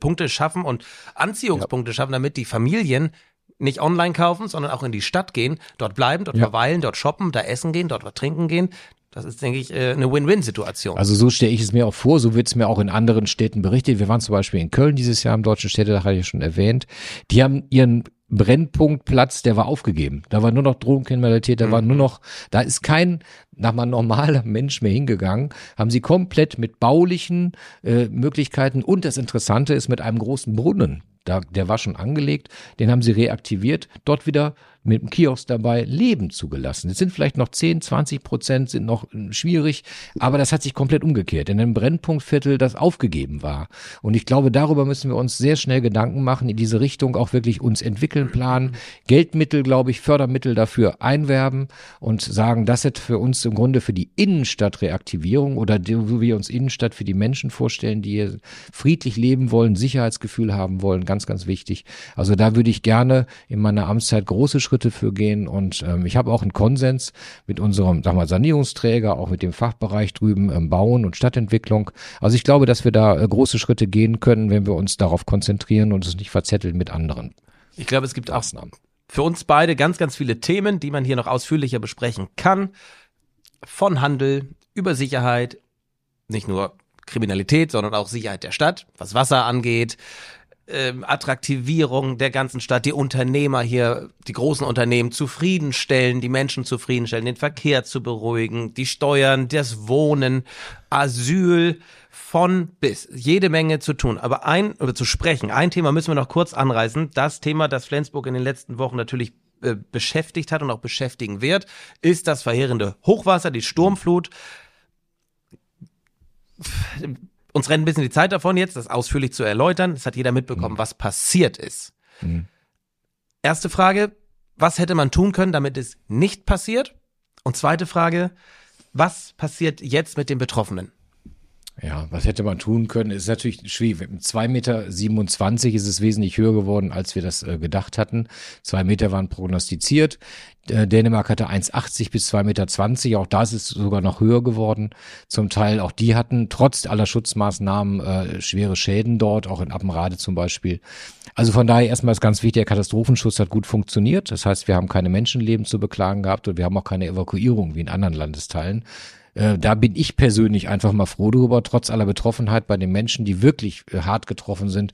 Punkte 0.00 0.28
schaffen 0.28 0.64
und 0.64 0.84
Anziehungspunkte 1.14 1.90
ja. 1.90 1.94
schaffen, 1.94 2.12
damit 2.12 2.36
die 2.36 2.44
Familien 2.44 3.10
nicht 3.58 3.80
online 3.80 4.12
kaufen, 4.12 4.48
sondern 4.48 4.72
auch 4.72 4.82
in 4.82 4.92
die 4.92 5.02
Stadt 5.02 5.34
gehen, 5.34 5.58
dort 5.78 5.94
bleiben, 5.94 6.24
dort 6.24 6.38
verweilen, 6.38 6.80
dort 6.80 6.96
shoppen, 6.96 7.32
da 7.32 7.40
essen 7.40 7.72
gehen, 7.72 7.88
dort 7.88 8.04
was 8.04 8.14
trinken 8.14 8.48
gehen. 8.48 8.70
Das 9.12 9.26
ist, 9.26 9.42
denke 9.42 9.58
ich, 9.58 9.72
äh, 9.72 9.92
eine 9.92 10.10
Win-Win-Situation. 10.10 10.96
Also 10.96 11.14
so 11.14 11.28
stelle 11.28 11.52
ich 11.52 11.60
es 11.60 11.72
mir 11.72 11.86
auch 11.86 11.94
vor, 11.94 12.18
so 12.18 12.34
wird 12.34 12.48
es 12.48 12.54
mir 12.54 12.66
auch 12.66 12.78
in 12.78 12.88
anderen 12.88 13.26
Städten 13.26 13.60
berichtet. 13.60 13.98
Wir 13.98 14.08
waren 14.08 14.22
zum 14.22 14.32
Beispiel 14.32 14.58
in 14.58 14.70
Köln 14.70 14.96
dieses 14.96 15.22
Jahr 15.22 15.34
im 15.34 15.42
Deutschen 15.42 15.68
Städtetag, 15.68 16.04
hatte 16.04 16.16
ich 16.16 16.26
schon 16.26 16.40
erwähnt. 16.40 16.86
Die 17.30 17.42
haben 17.42 17.64
ihren 17.68 18.04
Brennpunktplatz, 18.30 19.42
der 19.42 19.56
war 19.56 19.66
aufgegeben. 19.66 20.22
Da 20.30 20.42
war 20.42 20.50
nur 20.50 20.62
noch 20.62 20.76
Drogenkriminalität, 20.76 21.60
da 21.60 21.66
mhm. 21.66 21.72
war 21.72 21.82
nur 21.82 21.96
noch, 21.96 22.20
da 22.50 22.62
ist 22.62 22.82
kein, 22.82 23.20
nach 23.54 23.74
mal 23.74 23.84
normaler 23.84 24.42
Mensch 24.44 24.80
mehr 24.80 24.92
hingegangen, 24.92 25.50
haben 25.76 25.90
sie 25.90 26.00
komplett 26.00 26.56
mit 26.56 26.80
baulichen 26.80 27.52
äh, 27.84 28.06
Möglichkeiten 28.06 28.82
und 28.82 29.04
das 29.04 29.18
Interessante 29.18 29.74
ist 29.74 29.88
mit 29.88 30.00
einem 30.00 30.18
großen 30.18 30.56
Brunnen, 30.56 31.02
da, 31.24 31.40
der 31.40 31.68
war 31.68 31.76
schon 31.76 31.96
angelegt, 31.96 32.48
den 32.80 32.90
haben 32.90 33.02
sie 33.02 33.12
reaktiviert, 33.12 33.88
dort 34.06 34.26
wieder 34.26 34.54
mit 34.84 35.02
dem 35.02 35.10
Kiosk 35.10 35.46
dabei 35.46 35.82
Leben 35.82 36.30
zugelassen. 36.30 36.90
Es 36.90 36.98
sind 36.98 37.12
vielleicht 37.12 37.36
noch 37.36 37.48
10, 37.48 37.80
20 37.80 38.22
Prozent, 38.22 38.70
sind 38.70 38.84
noch 38.84 39.04
äh, 39.12 39.32
schwierig, 39.32 39.84
aber 40.18 40.38
das 40.38 40.52
hat 40.52 40.62
sich 40.62 40.74
komplett 40.74 41.04
umgekehrt. 41.04 41.48
In 41.48 41.60
einem 41.60 41.74
Brennpunktviertel, 41.74 42.58
das 42.58 42.74
aufgegeben 42.74 43.42
war. 43.42 43.68
Und 44.02 44.14
ich 44.14 44.26
glaube, 44.26 44.50
darüber 44.50 44.84
müssen 44.84 45.10
wir 45.10 45.16
uns 45.16 45.38
sehr 45.38 45.56
schnell 45.56 45.80
Gedanken 45.80 46.22
machen, 46.22 46.48
in 46.48 46.56
diese 46.56 46.80
Richtung 46.80 47.16
auch 47.16 47.32
wirklich 47.32 47.60
uns 47.60 47.82
entwickeln, 47.82 48.30
planen, 48.30 48.72
Geldmittel, 49.06 49.62
glaube 49.62 49.90
ich, 49.90 50.00
Fördermittel 50.00 50.54
dafür 50.54 51.00
einwerben 51.00 51.68
und 52.00 52.20
sagen, 52.20 52.66
das 52.66 52.84
ist 52.84 52.98
für 52.98 53.18
uns 53.18 53.44
im 53.44 53.54
Grunde 53.54 53.80
für 53.80 53.92
die 53.92 54.10
Innenstadtreaktivierung 54.16 55.56
oder 55.56 55.78
wo 55.78 56.20
wir 56.20 56.36
uns 56.36 56.50
Innenstadt 56.50 56.94
für 56.94 57.04
die 57.04 57.14
Menschen 57.14 57.50
vorstellen, 57.50 58.02
die 58.02 58.10
hier 58.10 58.38
friedlich 58.72 59.16
leben 59.16 59.50
wollen, 59.50 59.76
Sicherheitsgefühl 59.76 60.54
haben 60.54 60.82
wollen, 60.82 61.04
ganz, 61.04 61.26
ganz 61.26 61.46
wichtig. 61.46 61.84
Also 62.16 62.34
da 62.34 62.56
würde 62.56 62.70
ich 62.70 62.82
gerne 62.82 63.26
in 63.48 63.60
meiner 63.60 63.86
Amtszeit 63.86 64.26
große 64.26 64.60
Schritte 64.60 64.71
Schritte 64.72 64.90
für 64.90 65.12
gehen. 65.12 65.48
Und 65.48 65.84
ähm, 65.86 66.06
ich 66.06 66.16
habe 66.16 66.32
auch 66.32 66.40
einen 66.40 66.54
Konsens 66.54 67.12
mit 67.46 67.60
unserem, 67.60 68.02
sag 68.02 68.14
mal, 68.14 68.26
Sanierungsträger, 68.26 69.18
auch 69.18 69.28
mit 69.28 69.42
dem 69.42 69.52
Fachbereich 69.52 70.14
drüben 70.14 70.50
ähm, 70.50 70.70
Bauen 70.70 71.04
und 71.04 71.14
Stadtentwicklung. 71.14 71.90
Also 72.22 72.36
ich 72.36 72.42
glaube, 72.42 72.64
dass 72.64 72.84
wir 72.84 72.90
da 72.90 73.20
äh, 73.20 73.28
große 73.28 73.58
Schritte 73.58 73.86
gehen 73.86 74.20
können, 74.20 74.48
wenn 74.48 74.64
wir 74.64 74.72
uns 74.72 74.96
darauf 74.96 75.26
konzentrieren 75.26 75.92
und 75.92 76.06
es 76.06 76.16
nicht 76.16 76.30
verzetteln 76.30 76.78
mit 76.78 76.90
anderen. 76.90 77.34
Ich 77.76 77.86
glaube, 77.86 78.06
es 78.06 78.14
gibt 78.14 78.30
auch 78.30 78.42
für 79.08 79.22
uns 79.22 79.44
beide 79.44 79.76
ganz, 79.76 79.98
ganz 79.98 80.16
viele 80.16 80.40
Themen, 80.40 80.80
die 80.80 80.90
man 80.90 81.04
hier 81.04 81.16
noch 81.16 81.26
ausführlicher 81.26 81.78
besprechen 81.78 82.28
kann. 82.36 82.70
Von 83.62 84.00
Handel 84.00 84.48
über 84.72 84.94
Sicherheit, 84.94 85.58
nicht 86.28 86.48
nur 86.48 86.78
Kriminalität, 87.04 87.70
sondern 87.70 87.94
auch 87.94 88.08
Sicherheit 88.08 88.42
der 88.42 88.52
Stadt, 88.52 88.86
was 88.96 89.12
Wasser 89.12 89.44
angeht, 89.44 89.98
ähm, 90.68 91.04
Attraktivierung 91.06 92.18
der 92.18 92.30
ganzen 92.30 92.60
Stadt, 92.60 92.84
die 92.84 92.92
Unternehmer 92.92 93.62
hier, 93.62 94.10
die 94.28 94.32
großen 94.32 94.66
Unternehmen 94.66 95.12
zufriedenstellen, 95.12 96.20
die 96.20 96.28
Menschen 96.28 96.64
zufriedenstellen, 96.64 97.24
den 97.24 97.36
Verkehr 97.36 97.84
zu 97.84 98.02
beruhigen, 98.02 98.74
die 98.74 98.86
Steuern, 98.86 99.48
das 99.48 99.88
Wohnen, 99.88 100.44
Asyl, 100.90 101.80
von 102.10 102.68
bis 102.80 103.08
jede 103.12 103.48
Menge 103.48 103.78
zu 103.78 103.94
tun. 103.94 104.18
Aber 104.18 104.46
ein 104.46 104.72
oder 104.74 104.94
zu 104.94 105.04
sprechen, 105.04 105.50
ein 105.50 105.70
Thema 105.70 105.92
müssen 105.92 106.08
wir 106.08 106.14
noch 106.14 106.28
kurz 106.28 106.54
anreißen. 106.54 107.10
Das 107.14 107.40
Thema, 107.40 107.68
das 107.68 107.86
Flensburg 107.86 108.26
in 108.26 108.34
den 108.34 108.42
letzten 108.42 108.78
Wochen 108.78 108.96
natürlich 108.96 109.32
äh, 109.62 109.76
beschäftigt 109.90 110.52
hat 110.52 110.62
und 110.62 110.70
auch 110.70 110.80
beschäftigen 110.80 111.40
wird, 111.40 111.66
ist 112.00 112.26
das 112.28 112.42
verheerende 112.42 112.96
Hochwasser, 113.04 113.50
die 113.50 113.62
Sturmflut 113.62 114.30
uns 117.52 117.70
rennt 117.70 117.82
ein 117.82 117.84
bisschen 117.84 118.02
die 118.02 118.10
Zeit 118.10 118.32
davon 118.32 118.56
jetzt, 118.56 118.76
das 118.76 118.88
ausführlich 118.88 119.32
zu 119.32 119.44
erläutern. 119.44 119.92
Es 119.92 120.06
hat 120.06 120.16
jeder 120.16 120.32
mitbekommen, 120.32 120.74
mhm. 120.74 120.78
was 120.78 120.94
passiert 120.94 121.58
ist. 121.58 121.92
Mhm. 122.20 122.46
Erste 123.42 123.68
Frage, 123.68 124.16
was 124.56 124.78
hätte 124.78 124.94
man 124.94 125.10
tun 125.10 125.32
können, 125.32 125.52
damit 125.52 125.76
es 125.76 125.96
nicht 126.08 126.46
passiert? 126.46 126.94
Und 127.44 127.56
zweite 127.56 127.86
Frage, 127.86 128.30
was 128.92 129.32
passiert 129.34 129.80
jetzt 129.80 130.16
mit 130.16 130.30
den 130.30 130.38
Betroffenen? 130.38 130.92
Ja, 131.82 132.06
was 132.10 132.26
hätte 132.26 132.44
man 132.44 132.60
tun 132.60 132.86
können, 132.86 133.10
ist 133.10 133.26
natürlich 133.26 133.60
schwierig. 133.72 134.08
Mit 134.08 134.22
2,27 134.22 134.48
Meter 134.48 134.86
ist 134.86 135.88
es 135.88 136.00
wesentlich 136.00 136.38
höher 136.38 136.52
geworden, 136.52 136.92
als 136.92 137.16
wir 137.16 137.22
das 137.22 137.42
äh, 137.42 137.58
gedacht 137.58 137.98
hatten. 137.98 138.28
Zwei 138.62 138.84
Meter 138.84 139.10
waren 139.10 139.28
prognostiziert. 139.28 140.20
Äh, 140.68 140.86
Dänemark 140.86 141.28
hatte 141.28 141.48
1,80 141.48 142.12
bis 142.12 142.32
2,20 142.32 142.44
Meter. 142.44 143.18
Auch 143.18 143.26
da 143.26 143.42
ist 143.42 143.66
sogar 143.66 144.00
noch 144.00 144.20
höher 144.20 144.44
geworden. 144.44 144.90
Zum 145.26 145.48
Teil 145.48 145.80
auch 145.80 145.90
die 145.90 146.14
hatten 146.14 146.48
trotz 146.48 146.86
aller 146.86 147.06
Schutzmaßnahmen 147.06 147.98
äh, 147.98 148.40
schwere 148.40 148.76
Schäden 148.76 149.18
dort, 149.18 149.48
auch 149.48 149.60
in 149.60 149.72
Appenrade 149.72 150.16
zum 150.18 150.36
Beispiel. 150.36 150.80
Also 151.34 151.50
von 151.50 151.66
daher 151.66 151.88
erstmal 151.88 152.12
ist 152.12 152.20
ganz 152.20 152.44
wichtig, 152.44 152.60
der 152.60 152.64
Katastrophenschutz 152.64 153.40
hat 153.40 153.48
gut 153.48 153.66
funktioniert. 153.66 154.30
Das 154.30 154.46
heißt, 154.46 154.68
wir 154.68 154.76
haben 154.76 154.88
keine 154.88 155.08
Menschenleben 155.08 155.66
zu 155.66 155.80
beklagen 155.80 156.22
gehabt 156.22 156.46
und 156.46 156.58
wir 156.58 156.64
haben 156.64 156.76
auch 156.76 156.84
keine 156.84 157.06
Evakuierung 157.08 157.74
wie 157.74 157.80
in 157.80 157.88
anderen 157.88 158.14
Landesteilen. 158.14 158.84
Äh, 159.34 159.58
da 159.58 159.74
bin 159.74 159.96
ich 159.96 160.16
persönlich 160.16 160.68
einfach 160.68 160.92
mal 160.92 161.06
froh 161.06 161.30
darüber, 161.30 161.62
trotz 161.62 161.90
aller 161.90 162.06
Betroffenheit 162.06 162.66
bei 162.66 162.76
den 162.76 162.92
Menschen, 162.92 163.24
die 163.24 163.42
wirklich 163.42 163.84
äh, 163.92 164.00
hart 164.00 164.26
getroffen 164.26 164.68
sind, 164.68 164.92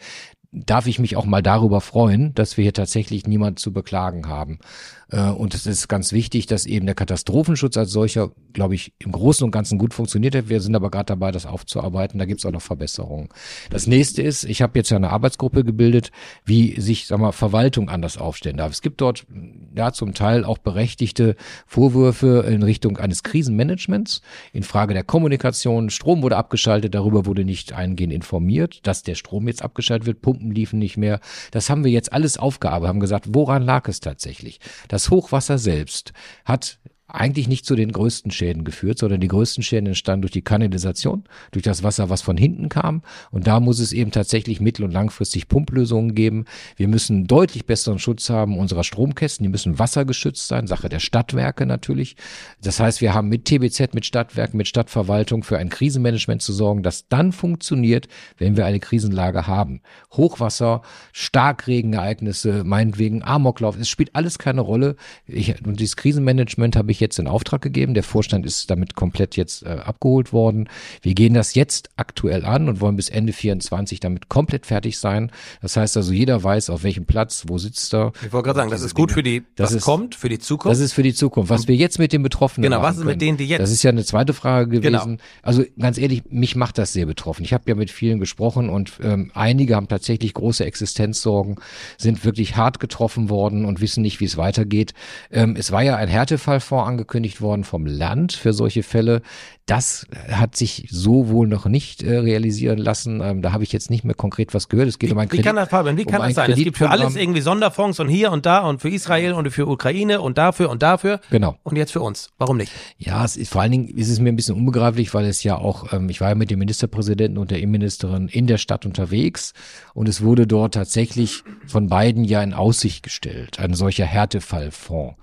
darf 0.51 0.87
ich 0.87 0.99
mich 0.99 1.17
auch 1.17 1.27
mal 1.27 1.43
darüber 1.43 1.81
freuen, 1.81 2.35
dass 2.35 2.57
wir 2.57 2.63
hier 2.63 2.73
tatsächlich 2.73 3.27
niemand 3.27 3.59
zu 3.59 3.73
beklagen 3.73 4.29
haben. 4.29 4.59
Äh, 5.11 5.31
und 5.31 5.55
es 5.55 5.67
ist 5.67 5.89
ganz 5.89 6.13
wichtig, 6.13 6.47
dass 6.47 6.67
eben 6.67 6.87
der 6.87 6.95
Katastrophenschutz 6.95 7.77
als 7.77 7.91
solcher, 7.91 8.31
glaube 8.53 8.75
ich, 8.75 8.93
im 8.99 9.13
Großen 9.13 9.45
und 9.45 9.51
Ganzen 9.51 9.79
gut 9.79 9.95
funktioniert 9.95 10.35
hat. 10.35 10.49
Wir 10.49 10.61
sind 10.61 10.75
aber 10.75 10.91
gerade 10.91 11.07
dabei, 11.07 11.33
das 11.33 11.47
aufzuarbeiten. 11.47 12.19
Da 12.19 12.25
gibt 12.25 12.41
es 12.41 12.47
auch 12.47 12.53
noch 12.53 12.63
Verbesserungen. 12.63 13.29
Das 13.71 13.87
nächste 13.87 14.23
ist, 14.23 14.45
ich 14.45 14.63
habe 14.63 14.79
jetzt 14.79 14.91
ja 14.91 14.97
eine 14.97 15.11
Arbeitsgruppe 15.11 15.65
gebildet, 15.65 16.13
wie 16.45 16.81
sich, 16.81 17.07
sag 17.07 17.19
mal, 17.19 17.33
Verwaltung 17.33 17.91
anders 17.91 18.17
aufstellen 18.17 18.57
darf. 18.57 18.73
Es 18.73 18.83
gibt 18.83 19.01
dort 19.01 19.27
ja 19.75 19.93
zum 19.93 20.15
Teil 20.15 20.45
auch 20.45 20.59
berechtigte 20.59 21.37
Vorwürfe 21.67 22.47
in 22.49 22.63
Richtung 22.63 22.97
eines 22.97 23.23
Krisenmanagements, 23.23 24.23
in 24.53 24.63
Frage 24.63 24.95
der 24.95 25.05
Kommunikation. 25.05 25.91
Strom 25.91 26.23
wurde 26.23 26.37
abgeschaltet, 26.37 26.95
darüber 26.95 27.27
wurde 27.27 27.45
nicht 27.45 27.73
eingehend 27.73 28.13
informiert, 28.13 28.81
dass 28.87 29.03
der 29.03 29.15
Strom 29.15 29.47
jetzt 29.49 29.63
abgeschaltet 29.63 30.07
wird, 30.07 30.23
Pumpen 30.23 30.38
liefen 30.41 30.79
nicht 30.79 30.97
mehr. 30.97 31.21
Das 31.51 31.71
haben 31.71 31.85
wir 31.85 31.91
jetzt 31.91 32.13
alles 32.13 32.37
aufgearbeitet, 32.37 32.89
haben 32.89 33.01
gesagt, 33.01 33.27
woran 33.29 33.63
lag 33.63 33.89
es 33.89 34.01
tatsächlich? 34.01 34.61
Das 34.89 35.11
Hochwasser 35.11 35.59
selbst 35.59 36.13
hat 36.45 36.79
eigentlich 37.09 37.49
nicht 37.49 37.65
zu 37.65 37.75
den 37.75 37.91
größten 37.91 38.31
Schäden 38.31 38.65
geführt, 38.65 38.99
sondern 38.99 39.21
die 39.21 39.29
größten 39.29 39.63
Schäden 39.63 39.87
entstanden 39.87 40.23
durch 40.23 40.33
die 40.33 40.43
Kanalisation, 40.43 41.25
durch 41.53 41.63
das 41.63 41.83
Wasser, 41.83 42.11
was 42.11 42.21
von 42.21 42.37
hinten 42.37 42.69
kam. 42.69 43.03
Und 43.31 43.47
da 43.47 43.61
muss 43.61 43.79
es 43.79 43.93
eben 43.93 44.11
tatsächlich 44.11 44.61
mittel- 44.61 44.85
und 44.85 44.93
langfristig 44.93 45.49
Pumplösungen 45.49 46.15
geben. 46.15 46.45
Wir 46.77 46.87
müssen 46.87 47.27
deutlich 47.27 47.65
besseren 47.65 47.99
Schutz 47.99 48.29
haben 48.29 48.59
unserer 48.59 48.85
Stromkästen. 48.85 49.43
Die 49.43 49.49
müssen 49.49 49.79
wassergeschützt 49.79 50.47
sein, 50.49 50.67
Sache 50.67 50.91
der 50.91 51.01
Stadtwerke 51.01 51.65
natürlich. 51.65 52.17
Das 52.61 52.79
heißt, 52.79 53.01
wir 53.01 53.15
haben 53.15 53.31
mit 53.31 53.47
TBZ, 53.47 53.95
mit 53.95 54.05
Stadtwerken, 54.05 54.59
mit 54.59 54.69
Stadtverwaltung 54.69 55.43
für 55.45 55.57
ein 55.57 55.71
Krisenmanagement 55.71 56.43
zu 56.43 56.53
sorgen, 56.53 56.83
das 56.83 57.09
dann 57.09 57.33
funktioniert, 57.33 58.09
wenn 58.37 58.59
wir 58.59 58.67
eine 58.67 58.81
Krisenlage 58.81 59.47
haben. 59.47 59.81
Hochwasser, 60.13 60.83
Starkregenereignisse, 61.13 62.65
meinetwegen 62.65 63.23
Amoklauf, 63.23 63.79
es 63.79 63.89
spielt 63.89 64.15
alles 64.15 64.39
keine 64.39 64.61
Rolle. 64.61 64.97
Ich, 65.27 65.65
und 65.65 65.81
dieses 65.81 65.97
Krisenmanagement 65.97 66.77
habe 66.77 66.93
ich 66.93 66.98
ich 66.99 67.01
jetzt 67.01 67.19
in 67.19 67.29
Auftrag 67.29 67.63
gegeben. 67.63 67.95
Der 67.95 68.03
Vorstand 68.03 68.45
ist 68.45 68.71
damit 68.71 68.97
komplett 68.97 69.37
jetzt 69.37 69.65
äh, 69.65 69.69
abgeholt 69.69 70.33
worden. 70.33 70.69
Wir 71.03 71.15
gehen 71.15 71.35
das 71.35 71.55
jetzt 71.55 71.91
aktuell 71.97 72.45
an 72.45 72.69
und 72.69 72.81
wollen 72.81 72.97
bis 72.97 73.09
Ende 73.09 73.33
24 73.33 74.01
damit 74.01 74.29
komplett 74.29 74.67
fertig 74.67 74.99
sein. 74.99 75.31
Das 75.63 75.77
heißt 75.77 75.97
also, 75.97 76.13
jeder 76.13 76.43
weiß, 76.43 76.71
auf 76.71 76.83
welchem 76.83 77.07
Platz, 77.07 77.45
wo 77.47 77.59
sitzt 77.59 77.95
er. 77.95 78.13
Ich 78.25 78.33
wollte 78.33 78.47
gerade 78.47 78.59
sagen, 78.59 78.71
das 78.71 78.83
ist 78.83 78.95
gut 78.95 79.13
für 79.13 79.23
die, 79.23 79.45
das 79.55 79.73
ist, 79.73 79.85
kommt, 79.85 80.15
für 80.15 80.29
die 80.29 80.39
Zukunft. 80.39 80.73
Das 80.73 80.81
ist 80.81 80.93
für 80.93 81.03
die 81.03 81.15
Zukunft. 81.15 81.51
Was 81.51 81.69
wir 81.69 81.77
jetzt 81.77 81.99
mit 81.99 82.13
den 82.13 82.23
Betroffenen 82.23 82.71
Genau, 82.71 82.83
was 82.83 82.99
ist 82.99 83.05
mit 83.05 83.21
denen, 83.21 83.39
die 83.39 83.47
jetzt? 83.47 83.61
Das 83.61 83.71
ist 83.71 83.83
ja 83.83 83.91
eine 83.91 84.05
zweite 84.05 84.35
Frage 84.35 84.69
gewesen. 84.81 85.19
Genau. 85.19 85.23
Also 85.43 85.65
ganz 85.79 85.99
ehrlich, 85.99 86.25
mich 86.31 86.57
macht 86.57 86.79
das 86.79 86.93
sehr 86.93 87.07
betroffen. 87.07 87.45
Ich 87.45 87.53
habe 87.53 87.65
ja 87.67 87.75
mit 87.75 87.91
vielen 87.91 88.19
gesprochen 88.19 88.69
und 88.69 88.93
ähm, 89.03 89.31
einige 89.35 89.77
haben 89.77 89.89
tatsächlich 89.89 90.35
große 90.35 90.65
Existenzsorgen, 90.65 91.57
sind 91.97 92.25
wirklich 92.25 92.57
hart 92.57 92.81
getroffen 92.81 93.31
worden 93.31 93.65
und 93.65 93.81
wissen 93.81 94.03
nicht, 94.03 94.21
wie 94.21 94.25
es 94.25 94.37
weitergeht. 94.37 94.95
Ähm, 95.31 95.55
es 95.57 95.71
war 95.71 95.83
ja 95.83 95.97
ein 95.97 96.09
Härtefallfonds 96.09 96.88
angekündigt 96.89 97.41
worden 97.41 97.65
vom 97.65 97.87
Land 97.87 98.33
für 98.33 98.53
solche 98.53 98.83
Fälle. 98.83 99.23
Das 99.67 100.07
hat 100.31 100.57
sich 100.57 100.89
so 100.91 101.29
wohl 101.29 101.47
noch 101.47 101.67
nicht 101.67 102.03
äh, 102.03 102.19
realisieren 102.19 102.79
lassen. 102.79 103.21
Ähm, 103.23 103.43
da 103.43 103.53
habe 103.53 103.65
ich 103.65 103.73
jetzt 103.73 103.91
nicht 103.91 104.03
mehr 104.03 104.15
konkret 104.15 104.55
was 104.55 104.69
gehört. 104.69 104.89
Es 104.89 104.99
geht 104.99 105.11
wie, 105.11 105.13
um 105.13 105.19
ein 105.19 105.29
Kredit. 105.29 105.45
Wie 105.45 105.47
kann 105.47 105.57
das, 105.57 105.69
Fabian, 105.69 105.99
wie 105.99 106.05
kann 106.05 106.23
um 106.23 106.27
das 106.27 106.35
sein? 106.35 106.51
Es 106.51 106.57
gibt 106.57 106.79
für 106.79 106.89
alles 106.89 107.17
irgendwie 107.17 107.43
Sonderfonds 107.43 108.01
und 108.01 108.09
hier 108.09 108.33
und 108.33 108.47
da 108.47 108.61
und 108.61 108.81
für 108.81 108.89
Israel 108.89 109.35
und 109.35 109.51
für 109.51 109.69
Ukraine 109.69 110.23
und 110.23 110.39
dafür 110.39 110.71
und 110.71 110.83
dafür. 110.83 111.21
Genau. 111.31 111.59
Und 111.65 111.77
jetzt 111.77 111.93
für 111.93 112.01
uns. 112.01 112.31
Warum 112.39 112.57
nicht? 112.57 112.73
Ja, 112.97 113.25
es 113.25 113.37
ist, 113.37 113.53
vor 113.53 113.61
allen 113.61 113.73
Dingen 113.73 113.89
ist 113.89 114.09
es 114.09 114.21
mir 114.21 114.31
ein 114.31 114.37
bisschen 114.37 114.57
unbegreiflich, 114.57 115.13
weil 115.13 115.27
es 115.27 115.43
ja 115.43 115.57
auch, 115.57 115.93
ähm, 115.93 116.09
ich 116.09 116.23
war 116.23 116.31
ja 116.31 116.35
mit 116.35 116.51
dem 116.51 116.59
Ministerpräsidenten 116.59 117.37
und 117.37 117.51
der 117.51 117.59
Innenministerin 117.59 118.29
in 118.29 118.47
der 118.47 118.57
Stadt 118.59 118.87
unterwegs 118.87 119.53
und 119.93 120.09
es 120.09 120.23
wurde 120.23 120.47
dort 120.47 120.75
tatsächlich 120.75 121.43
von 121.67 121.89
beiden 121.89 122.25
ja 122.25 122.43
in 122.43 122.55
Aussicht 122.55 123.03
gestellt, 123.03 123.61
ein 123.61 123.75
solcher 123.75 124.07
Härtefallfonds. 124.07 125.17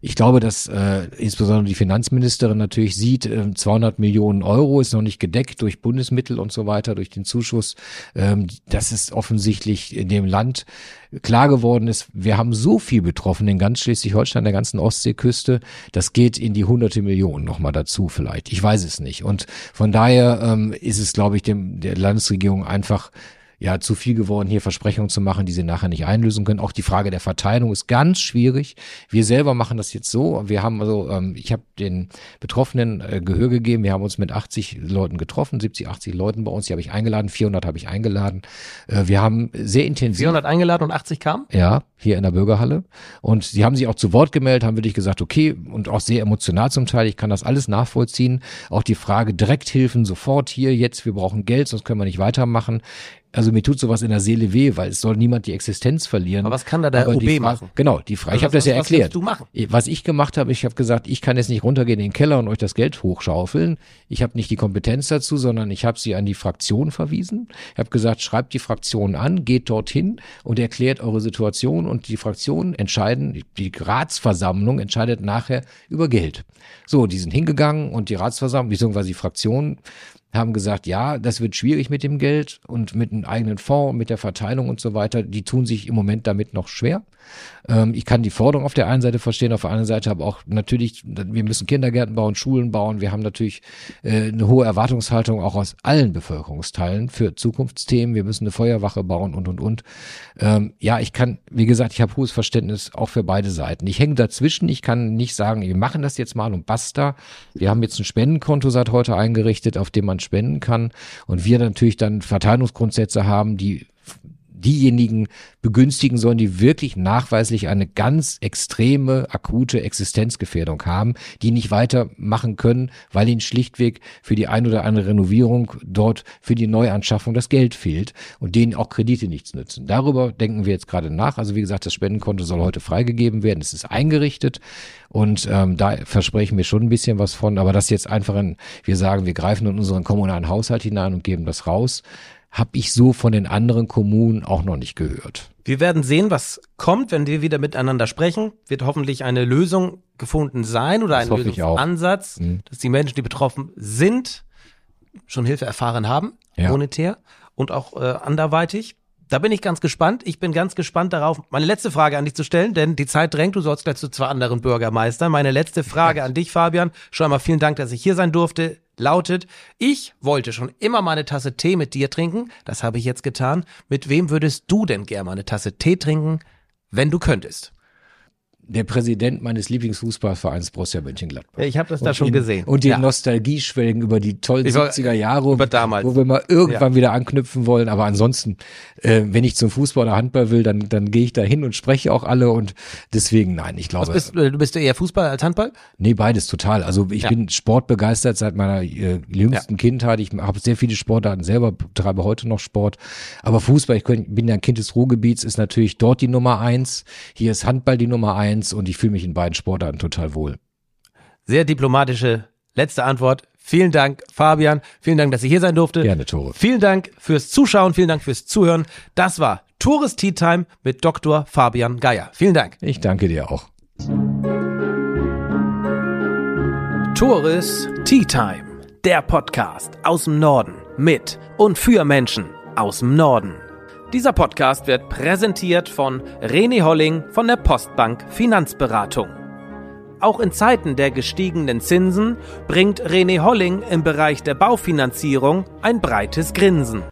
Ich 0.00 0.14
glaube, 0.14 0.40
dass 0.40 0.68
äh, 0.68 1.08
insbesondere 1.18 1.64
die 1.64 1.74
Finanzministerin 1.74 2.58
natürlich 2.58 2.96
sieht, 2.96 3.26
äh, 3.26 3.52
200 3.54 3.98
Millionen 3.98 4.42
Euro 4.42 4.80
ist 4.80 4.92
noch 4.92 5.02
nicht 5.02 5.18
gedeckt 5.18 5.62
durch 5.62 5.80
Bundesmittel 5.80 6.38
und 6.38 6.52
so 6.52 6.66
weiter, 6.66 6.94
durch 6.94 7.10
den 7.10 7.24
Zuschuss. 7.24 7.74
Ähm, 8.14 8.46
das 8.68 8.92
ist 8.92 9.12
offensichtlich 9.12 9.96
in 9.96 10.08
dem 10.08 10.24
Land 10.24 10.66
klar 11.22 11.48
geworden 11.48 11.88
ist, 11.88 12.08
wir 12.12 12.36
haben 12.36 12.52
so 12.52 12.78
viel 12.78 13.02
betroffen 13.02 13.48
in 13.48 13.58
ganz 13.58 13.80
Schleswig-Holstein, 13.80 14.44
der 14.44 14.52
ganzen 14.52 14.78
Ostseeküste, 14.78 15.60
das 15.92 16.12
geht 16.12 16.38
in 16.38 16.54
die 16.54 16.64
hunderte 16.64 17.02
Millionen 17.02 17.44
nochmal 17.44 17.72
dazu 17.72 18.08
vielleicht. 18.08 18.52
Ich 18.52 18.62
weiß 18.62 18.84
es 18.84 19.00
nicht. 19.00 19.24
Und 19.24 19.46
von 19.72 19.92
daher 19.92 20.40
ähm, 20.42 20.72
ist 20.72 20.98
es, 20.98 21.12
glaube 21.12 21.36
ich, 21.36 21.42
dem 21.42 21.80
der 21.80 21.96
Landesregierung 21.96 22.64
einfach 22.64 23.10
ja 23.58 23.80
zu 23.80 23.94
viel 23.94 24.14
geworden, 24.14 24.48
hier 24.48 24.60
Versprechungen 24.60 25.08
zu 25.08 25.20
machen, 25.20 25.46
die 25.46 25.52
sie 25.52 25.62
nachher 25.62 25.88
nicht 25.88 26.04
einlösen 26.04 26.44
können. 26.44 26.60
Auch 26.60 26.72
die 26.72 26.82
Frage 26.82 27.10
der 27.10 27.20
Verteilung 27.20 27.72
ist 27.72 27.86
ganz 27.86 28.20
schwierig. 28.20 28.76
Wir 29.08 29.24
selber 29.24 29.54
machen 29.54 29.78
das 29.78 29.94
jetzt 29.94 30.10
so. 30.10 30.42
Wir 30.46 30.62
haben 30.62 30.80
also, 30.82 31.10
ähm, 31.10 31.34
ich 31.36 31.52
habe 31.52 31.62
den 31.78 32.10
Betroffenen 32.38 33.00
äh, 33.00 33.22
Gehör 33.24 33.48
gegeben. 33.48 33.82
Wir 33.82 33.92
haben 33.92 34.02
uns 34.02 34.18
mit 34.18 34.30
80 34.30 34.78
Leuten 34.82 35.16
getroffen, 35.16 35.58
70, 35.58 35.88
80 35.88 36.14
Leuten 36.14 36.44
bei 36.44 36.50
uns. 36.50 36.66
Die 36.66 36.74
habe 36.74 36.80
ich 36.82 36.90
eingeladen, 36.90 37.30
400 37.30 37.64
habe 37.64 37.78
ich 37.78 37.88
eingeladen. 37.88 38.42
Äh, 38.88 39.04
wir 39.06 39.22
haben 39.22 39.50
sehr 39.54 39.86
intensiv. 39.86 40.18
400 40.18 40.44
eingeladen 40.44 40.84
und 40.84 40.90
80 40.90 41.18
kamen? 41.18 41.46
Ja, 41.50 41.82
hier 41.96 42.18
in 42.18 42.24
der 42.24 42.32
Bürgerhalle. 42.32 42.84
Und 43.22 43.44
sie 43.44 43.64
haben 43.64 43.74
sich 43.74 43.86
auch 43.86 43.94
zu 43.94 44.12
Wort 44.12 44.32
gemeldet, 44.32 44.64
haben 44.64 44.76
wirklich 44.76 44.94
gesagt, 44.94 45.22
okay, 45.22 45.56
und 45.72 45.88
auch 45.88 46.00
sehr 46.00 46.20
emotional 46.20 46.70
zum 46.70 46.84
Teil. 46.84 47.06
Ich 47.06 47.16
kann 47.16 47.30
das 47.30 47.42
alles 47.42 47.68
nachvollziehen. 47.68 48.42
Auch 48.68 48.82
die 48.82 48.94
Frage 48.94 49.32
Direkthilfen 49.32 50.04
sofort 50.04 50.50
hier 50.50 50.76
jetzt. 50.76 51.06
Wir 51.06 51.14
brauchen 51.14 51.46
Geld, 51.46 51.68
sonst 51.68 51.84
können 51.84 52.00
wir 52.00 52.04
nicht 52.04 52.18
weitermachen 52.18 52.82
also 53.32 53.52
mir 53.52 53.62
tut 53.62 53.78
sowas 53.78 54.00
in 54.02 54.08
der 54.08 54.20
Seele 54.20 54.52
weh, 54.54 54.72
weil 54.76 54.90
es 54.90 55.00
soll 55.02 55.16
niemand 55.16 55.46
die 55.46 55.52
Existenz 55.52 56.06
verlieren. 56.06 56.46
Aber 56.46 56.54
was 56.54 56.64
kann 56.64 56.80
da 56.82 56.90
der 56.90 57.02
Aber 57.06 57.16
OB 57.16 57.38
machen? 57.38 57.70
Genau, 57.74 58.00
die 58.00 58.16
Frage, 58.16 58.36
ich 58.38 58.44
Also 58.44 58.46
habe 58.46 58.56
das 58.56 58.64
was- 58.64 58.70
ja 58.72 58.78
was 58.78 58.90
erklärt. 58.90 59.14
du 59.14 59.20
machen? 59.20 59.46
Was 59.68 59.86
ich 59.88 60.04
gemacht 60.04 60.38
habe, 60.38 60.52
ich 60.52 60.64
habe 60.64 60.74
gesagt, 60.74 61.06
ich 61.06 61.20
kann 61.20 61.36
jetzt 61.36 61.50
nicht 61.50 61.62
runtergehen 61.62 61.98
in 62.00 62.06
den 62.06 62.12
Keller 62.14 62.38
und 62.38 62.48
euch 62.48 62.56
das 62.58 62.74
Geld 62.74 63.02
hochschaufeln. 63.02 63.76
Ich 64.08 64.22
habe 64.22 64.32
nicht 64.36 64.48
die 64.50 64.56
Kompetenz 64.56 65.08
dazu, 65.08 65.36
sondern 65.36 65.70
ich 65.70 65.84
habe 65.84 65.98
sie 65.98 66.14
an 66.14 66.24
die 66.24 66.34
Fraktion 66.34 66.90
verwiesen. 66.90 67.48
Ich 67.72 67.78
habe 67.78 67.90
gesagt, 67.90 68.22
schreibt 68.22 68.54
die 68.54 68.58
Fraktion 68.58 69.14
an, 69.14 69.44
geht 69.44 69.68
dorthin 69.68 70.20
und 70.42 70.58
erklärt 70.58 71.00
eure 71.00 71.20
Situation 71.20 71.86
und 71.86 72.08
die 72.08 72.16
Fraktionen 72.16 72.74
entscheiden, 72.74 73.42
die 73.58 73.72
Ratsversammlung 73.78 74.78
entscheidet 74.78 75.20
nachher 75.20 75.62
über 75.88 76.08
Geld. 76.08 76.44
So, 76.86 77.06
die 77.06 77.18
sind 77.18 77.32
hingegangen 77.32 77.92
und 77.92 78.08
die 78.08 78.14
Ratsversammlung, 78.14 78.70
beziehungsweise 78.70 79.08
die 79.08 79.14
Fraktionen 79.14 79.78
haben 80.36 80.52
gesagt, 80.52 80.86
ja, 80.86 81.18
das 81.18 81.40
wird 81.40 81.56
schwierig 81.56 81.90
mit 81.90 82.02
dem 82.02 82.18
Geld 82.18 82.60
und 82.66 82.94
mit 82.94 83.12
einem 83.12 83.24
eigenen 83.24 83.58
Fonds, 83.58 83.96
mit 83.96 84.10
der 84.10 84.18
Verteilung 84.18 84.68
und 84.68 84.80
so 84.80 84.94
weiter. 84.94 85.22
Die 85.22 85.42
tun 85.42 85.66
sich 85.66 85.88
im 85.88 85.94
Moment 85.94 86.26
damit 86.26 86.54
noch 86.54 86.68
schwer. 86.68 87.02
Ähm, 87.68 87.94
ich 87.94 88.04
kann 88.04 88.22
die 88.22 88.30
Forderung 88.30 88.64
auf 88.64 88.74
der 88.74 88.86
einen 88.86 89.02
Seite 89.02 89.18
verstehen, 89.18 89.52
auf 89.52 89.62
der 89.62 89.70
anderen 89.70 89.86
Seite 89.86 90.10
aber 90.10 90.24
auch 90.24 90.40
natürlich, 90.46 91.02
wir 91.04 91.44
müssen 91.44 91.66
Kindergärten 91.66 92.14
bauen, 92.14 92.34
Schulen 92.34 92.70
bauen. 92.70 93.00
Wir 93.00 93.12
haben 93.12 93.22
natürlich 93.22 93.62
äh, 94.02 94.28
eine 94.28 94.46
hohe 94.46 94.64
Erwartungshaltung 94.64 95.42
auch 95.42 95.54
aus 95.54 95.76
allen 95.82 96.12
Bevölkerungsteilen 96.12 97.08
für 97.08 97.34
Zukunftsthemen. 97.34 98.14
Wir 98.14 98.24
müssen 98.24 98.44
eine 98.44 98.52
Feuerwache 98.52 99.02
bauen 99.04 99.34
und, 99.34 99.48
und, 99.48 99.60
und. 99.60 99.82
Ähm, 100.38 100.74
ja, 100.78 101.00
ich 101.00 101.12
kann, 101.12 101.38
wie 101.50 101.66
gesagt, 101.66 101.92
ich 101.92 102.00
habe 102.00 102.16
hohes 102.16 102.30
Verständnis 102.30 102.90
auch 102.94 103.08
für 103.08 103.24
beide 103.24 103.50
Seiten. 103.50 103.86
Ich 103.86 103.98
hänge 103.98 104.14
dazwischen. 104.14 104.68
Ich 104.68 104.82
kann 104.82 105.14
nicht 105.14 105.34
sagen, 105.34 105.62
wir 105.62 105.76
machen 105.76 106.02
das 106.02 106.18
jetzt 106.18 106.36
mal 106.36 106.52
und 106.52 106.66
basta. 106.66 107.16
Wir 107.54 107.70
haben 107.70 107.82
jetzt 107.82 107.98
ein 107.98 108.04
Spendenkonto 108.04 108.70
seit 108.70 108.92
heute 108.92 109.16
eingerichtet, 109.16 109.78
auf 109.78 109.90
dem 109.90 110.06
man 110.06 110.20
spenden 110.26 110.60
kann. 110.60 110.92
Und 111.26 111.44
wir 111.44 111.58
natürlich 111.58 111.96
dann 111.96 112.20
Verteilungsgrundsätze 112.20 113.26
haben, 113.26 113.56
die 113.56 113.86
diejenigen 114.66 115.28
begünstigen 115.62 116.18
sollen, 116.18 116.38
die 116.38 116.60
wirklich 116.60 116.96
nachweislich 116.96 117.68
eine 117.68 117.86
ganz 117.86 118.38
extreme, 118.40 119.26
akute 119.30 119.80
Existenzgefährdung 119.82 120.82
haben, 120.84 121.14
die 121.42 121.52
nicht 121.52 121.70
weitermachen 121.70 122.56
können, 122.56 122.90
weil 123.12 123.28
ihnen 123.28 123.40
schlichtweg 123.40 124.00
für 124.22 124.34
die 124.34 124.48
ein 124.48 124.66
oder 124.66 124.84
andere 124.84 125.06
Renovierung 125.06 125.72
dort 125.84 126.24
für 126.40 126.56
die 126.56 126.66
Neuanschaffung 126.66 127.32
das 127.32 127.48
Geld 127.48 127.74
fehlt 127.74 128.12
und 128.40 128.56
denen 128.56 128.74
auch 128.74 128.88
Kredite 128.88 129.28
nichts 129.28 129.54
nützen. 129.54 129.86
Darüber 129.86 130.32
denken 130.32 130.66
wir 130.66 130.72
jetzt 130.72 130.88
gerade 130.88 131.10
nach. 131.10 131.38
Also 131.38 131.54
wie 131.54 131.60
gesagt, 131.60 131.86
das 131.86 131.94
Spendenkonto 131.94 132.44
soll 132.44 132.60
heute 132.60 132.80
freigegeben 132.80 133.44
werden. 133.44 133.60
Es 133.60 133.72
ist 133.72 133.84
eingerichtet 133.84 134.60
und 135.08 135.48
ähm, 135.50 135.76
da 135.76 135.96
versprechen 136.04 136.56
wir 136.56 136.64
schon 136.64 136.82
ein 136.82 136.88
bisschen 136.88 137.18
was 137.18 137.34
von. 137.34 137.58
Aber 137.58 137.72
das 137.72 137.88
jetzt 137.90 138.08
einfach 138.08 138.34
ein, 138.34 138.56
wir 138.82 138.96
sagen, 138.96 139.26
wir 139.26 139.34
greifen 139.34 139.66
in 139.68 139.78
unseren 139.78 140.04
kommunalen 140.04 140.48
Haushalt 140.48 140.82
hinein 140.82 141.14
und 141.14 141.24
geben 141.24 141.44
das 141.44 141.66
raus 141.66 142.02
habe 142.56 142.70
ich 142.72 142.92
so 142.94 143.12
von 143.12 143.32
den 143.32 143.46
anderen 143.46 143.86
Kommunen 143.86 144.42
auch 144.42 144.62
noch 144.62 144.76
nicht 144.78 144.96
gehört. 144.96 145.50
Wir 145.64 145.78
werden 145.78 146.02
sehen, 146.02 146.30
was 146.30 146.58
kommt, 146.78 147.12
wenn 147.12 147.26
wir 147.26 147.42
wieder 147.42 147.58
miteinander 147.58 148.06
sprechen. 148.06 148.52
Wird 148.66 148.82
hoffentlich 148.82 149.24
eine 149.24 149.44
Lösung 149.44 150.02
gefunden 150.16 150.64
sein 150.64 151.02
oder 151.02 151.18
ein. 151.18 151.28
Lösungsansatz, 151.28 152.40
Mhm. 152.40 152.60
dass 152.64 152.78
die 152.78 152.88
Menschen, 152.88 153.14
die 153.14 153.20
betroffen 153.22 153.72
sind, 153.76 154.44
schon 155.26 155.44
Hilfe 155.44 155.66
erfahren 155.66 156.08
haben, 156.08 156.32
Ja. 156.56 156.70
monetär 156.70 157.18
und 157.54 157.70
auch 157.72 157.94
äh, 158.00 158.04
anderweitig. 158.22 158.96
Da 159.28 159.40
bin 159.40 159.50
ich 159.50 159.60
ganz 159.60 159.80
gespannt. 159.80 160.22
Ich 160.24 160.38
bin 160.38 160.52
ganz 160.52 160.76
gespannt 160.76 161.12
darauf, 161.12 161.40
meine 161.50 161.66
letzte 161.66 161.90
Frage 161.90 162.16
an 162.16 162.24
dich 162.24 162.34
zu 162.34 162.44
stellen, 162.44 162.74
denn 162.74 162.94
die 162.94 163.06
Zeit 163.06 163.34
drängt. 163.34 163.56
Du 163.56 163.60
sollst 163.60 163.84
gleich 163.84 163.96
zu 163.96 164.08
zwei 164.08 164.26
anderen 164.26 164.60
Bürgermeistern. 164.60 165.32
Meine 165.32 165.50
letzte 165.50 165.82
Frage 165.82 166.22
an 166.22 166.32
dich, 166.32 166.52
Fabian. 166.52 166.92
Schon 167.10 167.24
einmal 167.24 167.40
vielen 167.40 167.58
Dank, 167.58 167.76
dass 167.76 167.90
ich 167.90 168.02
hier 168.02 168.14
sein 168.14 168.30
durfte. 168.30 168.78
Lautet, 168.98 169.46
ich 169.78 170.14
wollte 170.20 170.52
schon 170.52 170.72
immer 170.78 171.02
mal 171.02 171.12
eine 171.12 171.24
Tasse 171.24 171.56
Tee 171.56 171.76
mit 171.76 171.92
dir 171.92 172.08
trinken. 172.08 172.50
Das 172.64 172.82
habe 172.82 172.98
ich 172.98 173.04
jetzt 173.04 173.22
getan. 173.22 173.64
Mit 173.88 174.08
wem 174.08 174.30
würdest 174.30 174.64
du 174.68 174.86
denn 174.86 175.04
gerne 175.04 175.24
mal 175.24 175.32
eine 175.32 175.44
Tasse 175.44 175.76
Tee 175.76 175.96
trinken, 175.96 176.38
wenn 176.90 177.10
du 177.10 177.18
könntest? 177.18 177.75
Der 178.68 178.82
Präsident 178.82 179.42
meines 179.42 179.68
Lieblingsfußballvereins 179.68 180.72
Borussia 180.72 181.00
Mönchengladbach. 181.00 181.62
Ich 181.62 181.78
habe 181.78 181.88
das 181.88 182.00
da 182.00 182.10
Und 182.10 182.14
schon 182.16 182.26
den- 182.28 182.32
gesehen. 182.34 182.64
Und 182.64 182.82
den 182.82 182.90
Ja. 182.90 182.98
Nostalgieschwelgen 182.98 184.02
über 184.02 184.18
die 184.18 184.40
tollen 184.40 184.66
Ich 184.66 184.74
wollt- 184.74 184.92
70er 184.92 185.12
Jahre, 185.12 185.52
über 185.52 185.66
damals. 185.68 186.04
wo 186.04 186.16
wir 186.16 186.24
mal 186.24 186.42
irgendwann 186.48 186.96
wieder 186.96 187.12
anknüpfen 187.12 187.66
wollen. 187.66 187.88
Aber 187.88 188.06
ansonsten, 188.06 188.56
äh, 189.02 189.22
wenn 189.26 189.44
ich 189.44 189.54
zum 189.54 189.70
Fußball 189.70 190.06
oder 190.06 190.16
Handball 190.16 190.50
will, 190.50 190.64
dann, 190.64 190.80
dann 190.88 191.12
gehe 191.12 191.22
ich 191.24 191.32
da 191.32 191.42
hin 191.42 191.62
und 191.62 191.76
spreche 191.76 192.12
auch 192.12 192.24
alle. 192.24 192.50
Und 192.50 192.74
deswegen, 193.14 193.54
nein, 193.54 193.78
ich 193.78 193.88
glaube, 193.88 194.12
bist, 194.12 194.34
du 194.34 194.58
bist 194.58 194.74
eher 194.76 194.96
Fußball 194.96 195.28
als 195.28 195.44
Handball? 195.44 195.72
nee, 195.98 196.14
beides 196.14 196.48
total. 196.48 196.82
Also 196.82 197.06
ich 197.12 197.22
Ja. 197.22 197.28
bin 197.28 197.48
sportbegeistert 197.48 198.36
seit 198.36 198.56
meiner 198.56 198.82
äh, 198.82 199.20
jüngsten 199.28 199.76
Kindheit. 199.76 200.18
Ich 200.18 200.30
habe 200.36 200.58
sehr 200.58 200.76
viele 200.76 200.96
Sportarten 200.96 201.44
selber, 201.44 201.70
betreibe 201.70 202.24
heute 202.24 202.48
noch 202.48 202.58
Sport. 202.58 202.96
Aber 203.44 203.60
Fußball, 203.60 203.96
ich 203.96 204.02
bin 204.04 204.48
ja 204.48 204.54
ein 204.54 204.60
Kind 204.60 204.78
des 204.78 204.96
Ruhrgebiets, 204.96 205.44
ist 205.44 205.56
natürlich 205.56 205.98
dort 205.98 206.20
die 206.20 206.26
Nummer 206.28 206.58
eins. 206.60 207.04
Hier 207.34 207.52
ist 207.52 207.64
Handball 207.64 207.96
die 207.96 208.08
Nummer 208.08 208.34
eins 208.34 208.55
und 208.72 208.88
ich 208.88 208.96
fühle 208.96 209.12
mich 209.12 209.24
in 209.24 209.34
beiden 209.34 209.54
Sportarten 209.54 209.98
total 209.98 210.34
wohl. 210.34 210.56
Sehr 211.44 211.64
diplomatische 211.64 212.48
letzte 212.74 213.04
Antwort. 213.04 213.42
Vielen 213.56 213.90
Dank, 213.90 214.22
Fabian. 214.32 214.80
Vielen 215.00 215.18
Dank, 215.18 215.32
dass 215.32 215.42
ich 215.42 215.50
hier 215.50 215.60
sein 215.60 215.74
durfte. 215.74 216.02
Gerne, 216.02 216.24
Tore. 216.24 216.52
Vielen 216.54 216.80
Dank 216.80 217.10
fürs 217.18 217.50
Zuschauen. 217.50 217.94
Vielen 217.94 218.08
Dank 218.08 218.22
fürs 218.22 218.46
Zuhören. 218.46 218.86
Das 219.16 219.40
war 219.40 219.62
Tourist 219.78 220.18
Tea 220.18 220.32
Time 220.32 220.66
mit 220.84 221.04
Dr. 221.04 221.46
Fabian 221.46 221.98
Geier. 221.98 222.30
Vielen 222.32 222.54
Dank. 222.54 222.76
Ich 222.80 223.00
danke 223.00 223.28
dir 223.28 223.50
auch. 223.50 223.68
Tourist 227.16 227.88
Tea 228.04 228.24
Time, 228.24 228.64
der 229.04 229.22
Podcast 229.22 229.92
aus 230.04 230.24
dem 230.24 230.38
Norden 230.38 230.74
mit 230.96 231.38
und 231.56 231.78
für 231.78 232.04
Menschen 232.04 232.46
aus 232.76 233.00
dem 233.00 233.16
Norden. 233.16 233.65
Dieser 234.16 234.32
Podcast 234.32 234.86
wird 234.86 235.10
präsentiert 235.10 235.90
von 235.90 236.22
René 236.40 236.80
Holling 236.80 237.24
von 237.32 237.48
der 237.48 237.56
Postbank 237.56 238.24
Finanzberatung. 238.30 239.28
Auch 240.20 240.40
in 240.40 240.52
Zeiten 240.52 240.96
der 240.96 241.10
gestiegenen 241.10 241.82
Zinsen 241.82 242.38
bringt 242.66 243.02
René 243.02 243.40
Holling 243.40 243.82
im 243.90 244.04
Bereich 244.04 244.42
der 244.42 244.54
Baufinanzierung 244.54 245.66
ein 245.82 246.00
breites 246.00 246.54
Grinsen. 246.54 247.02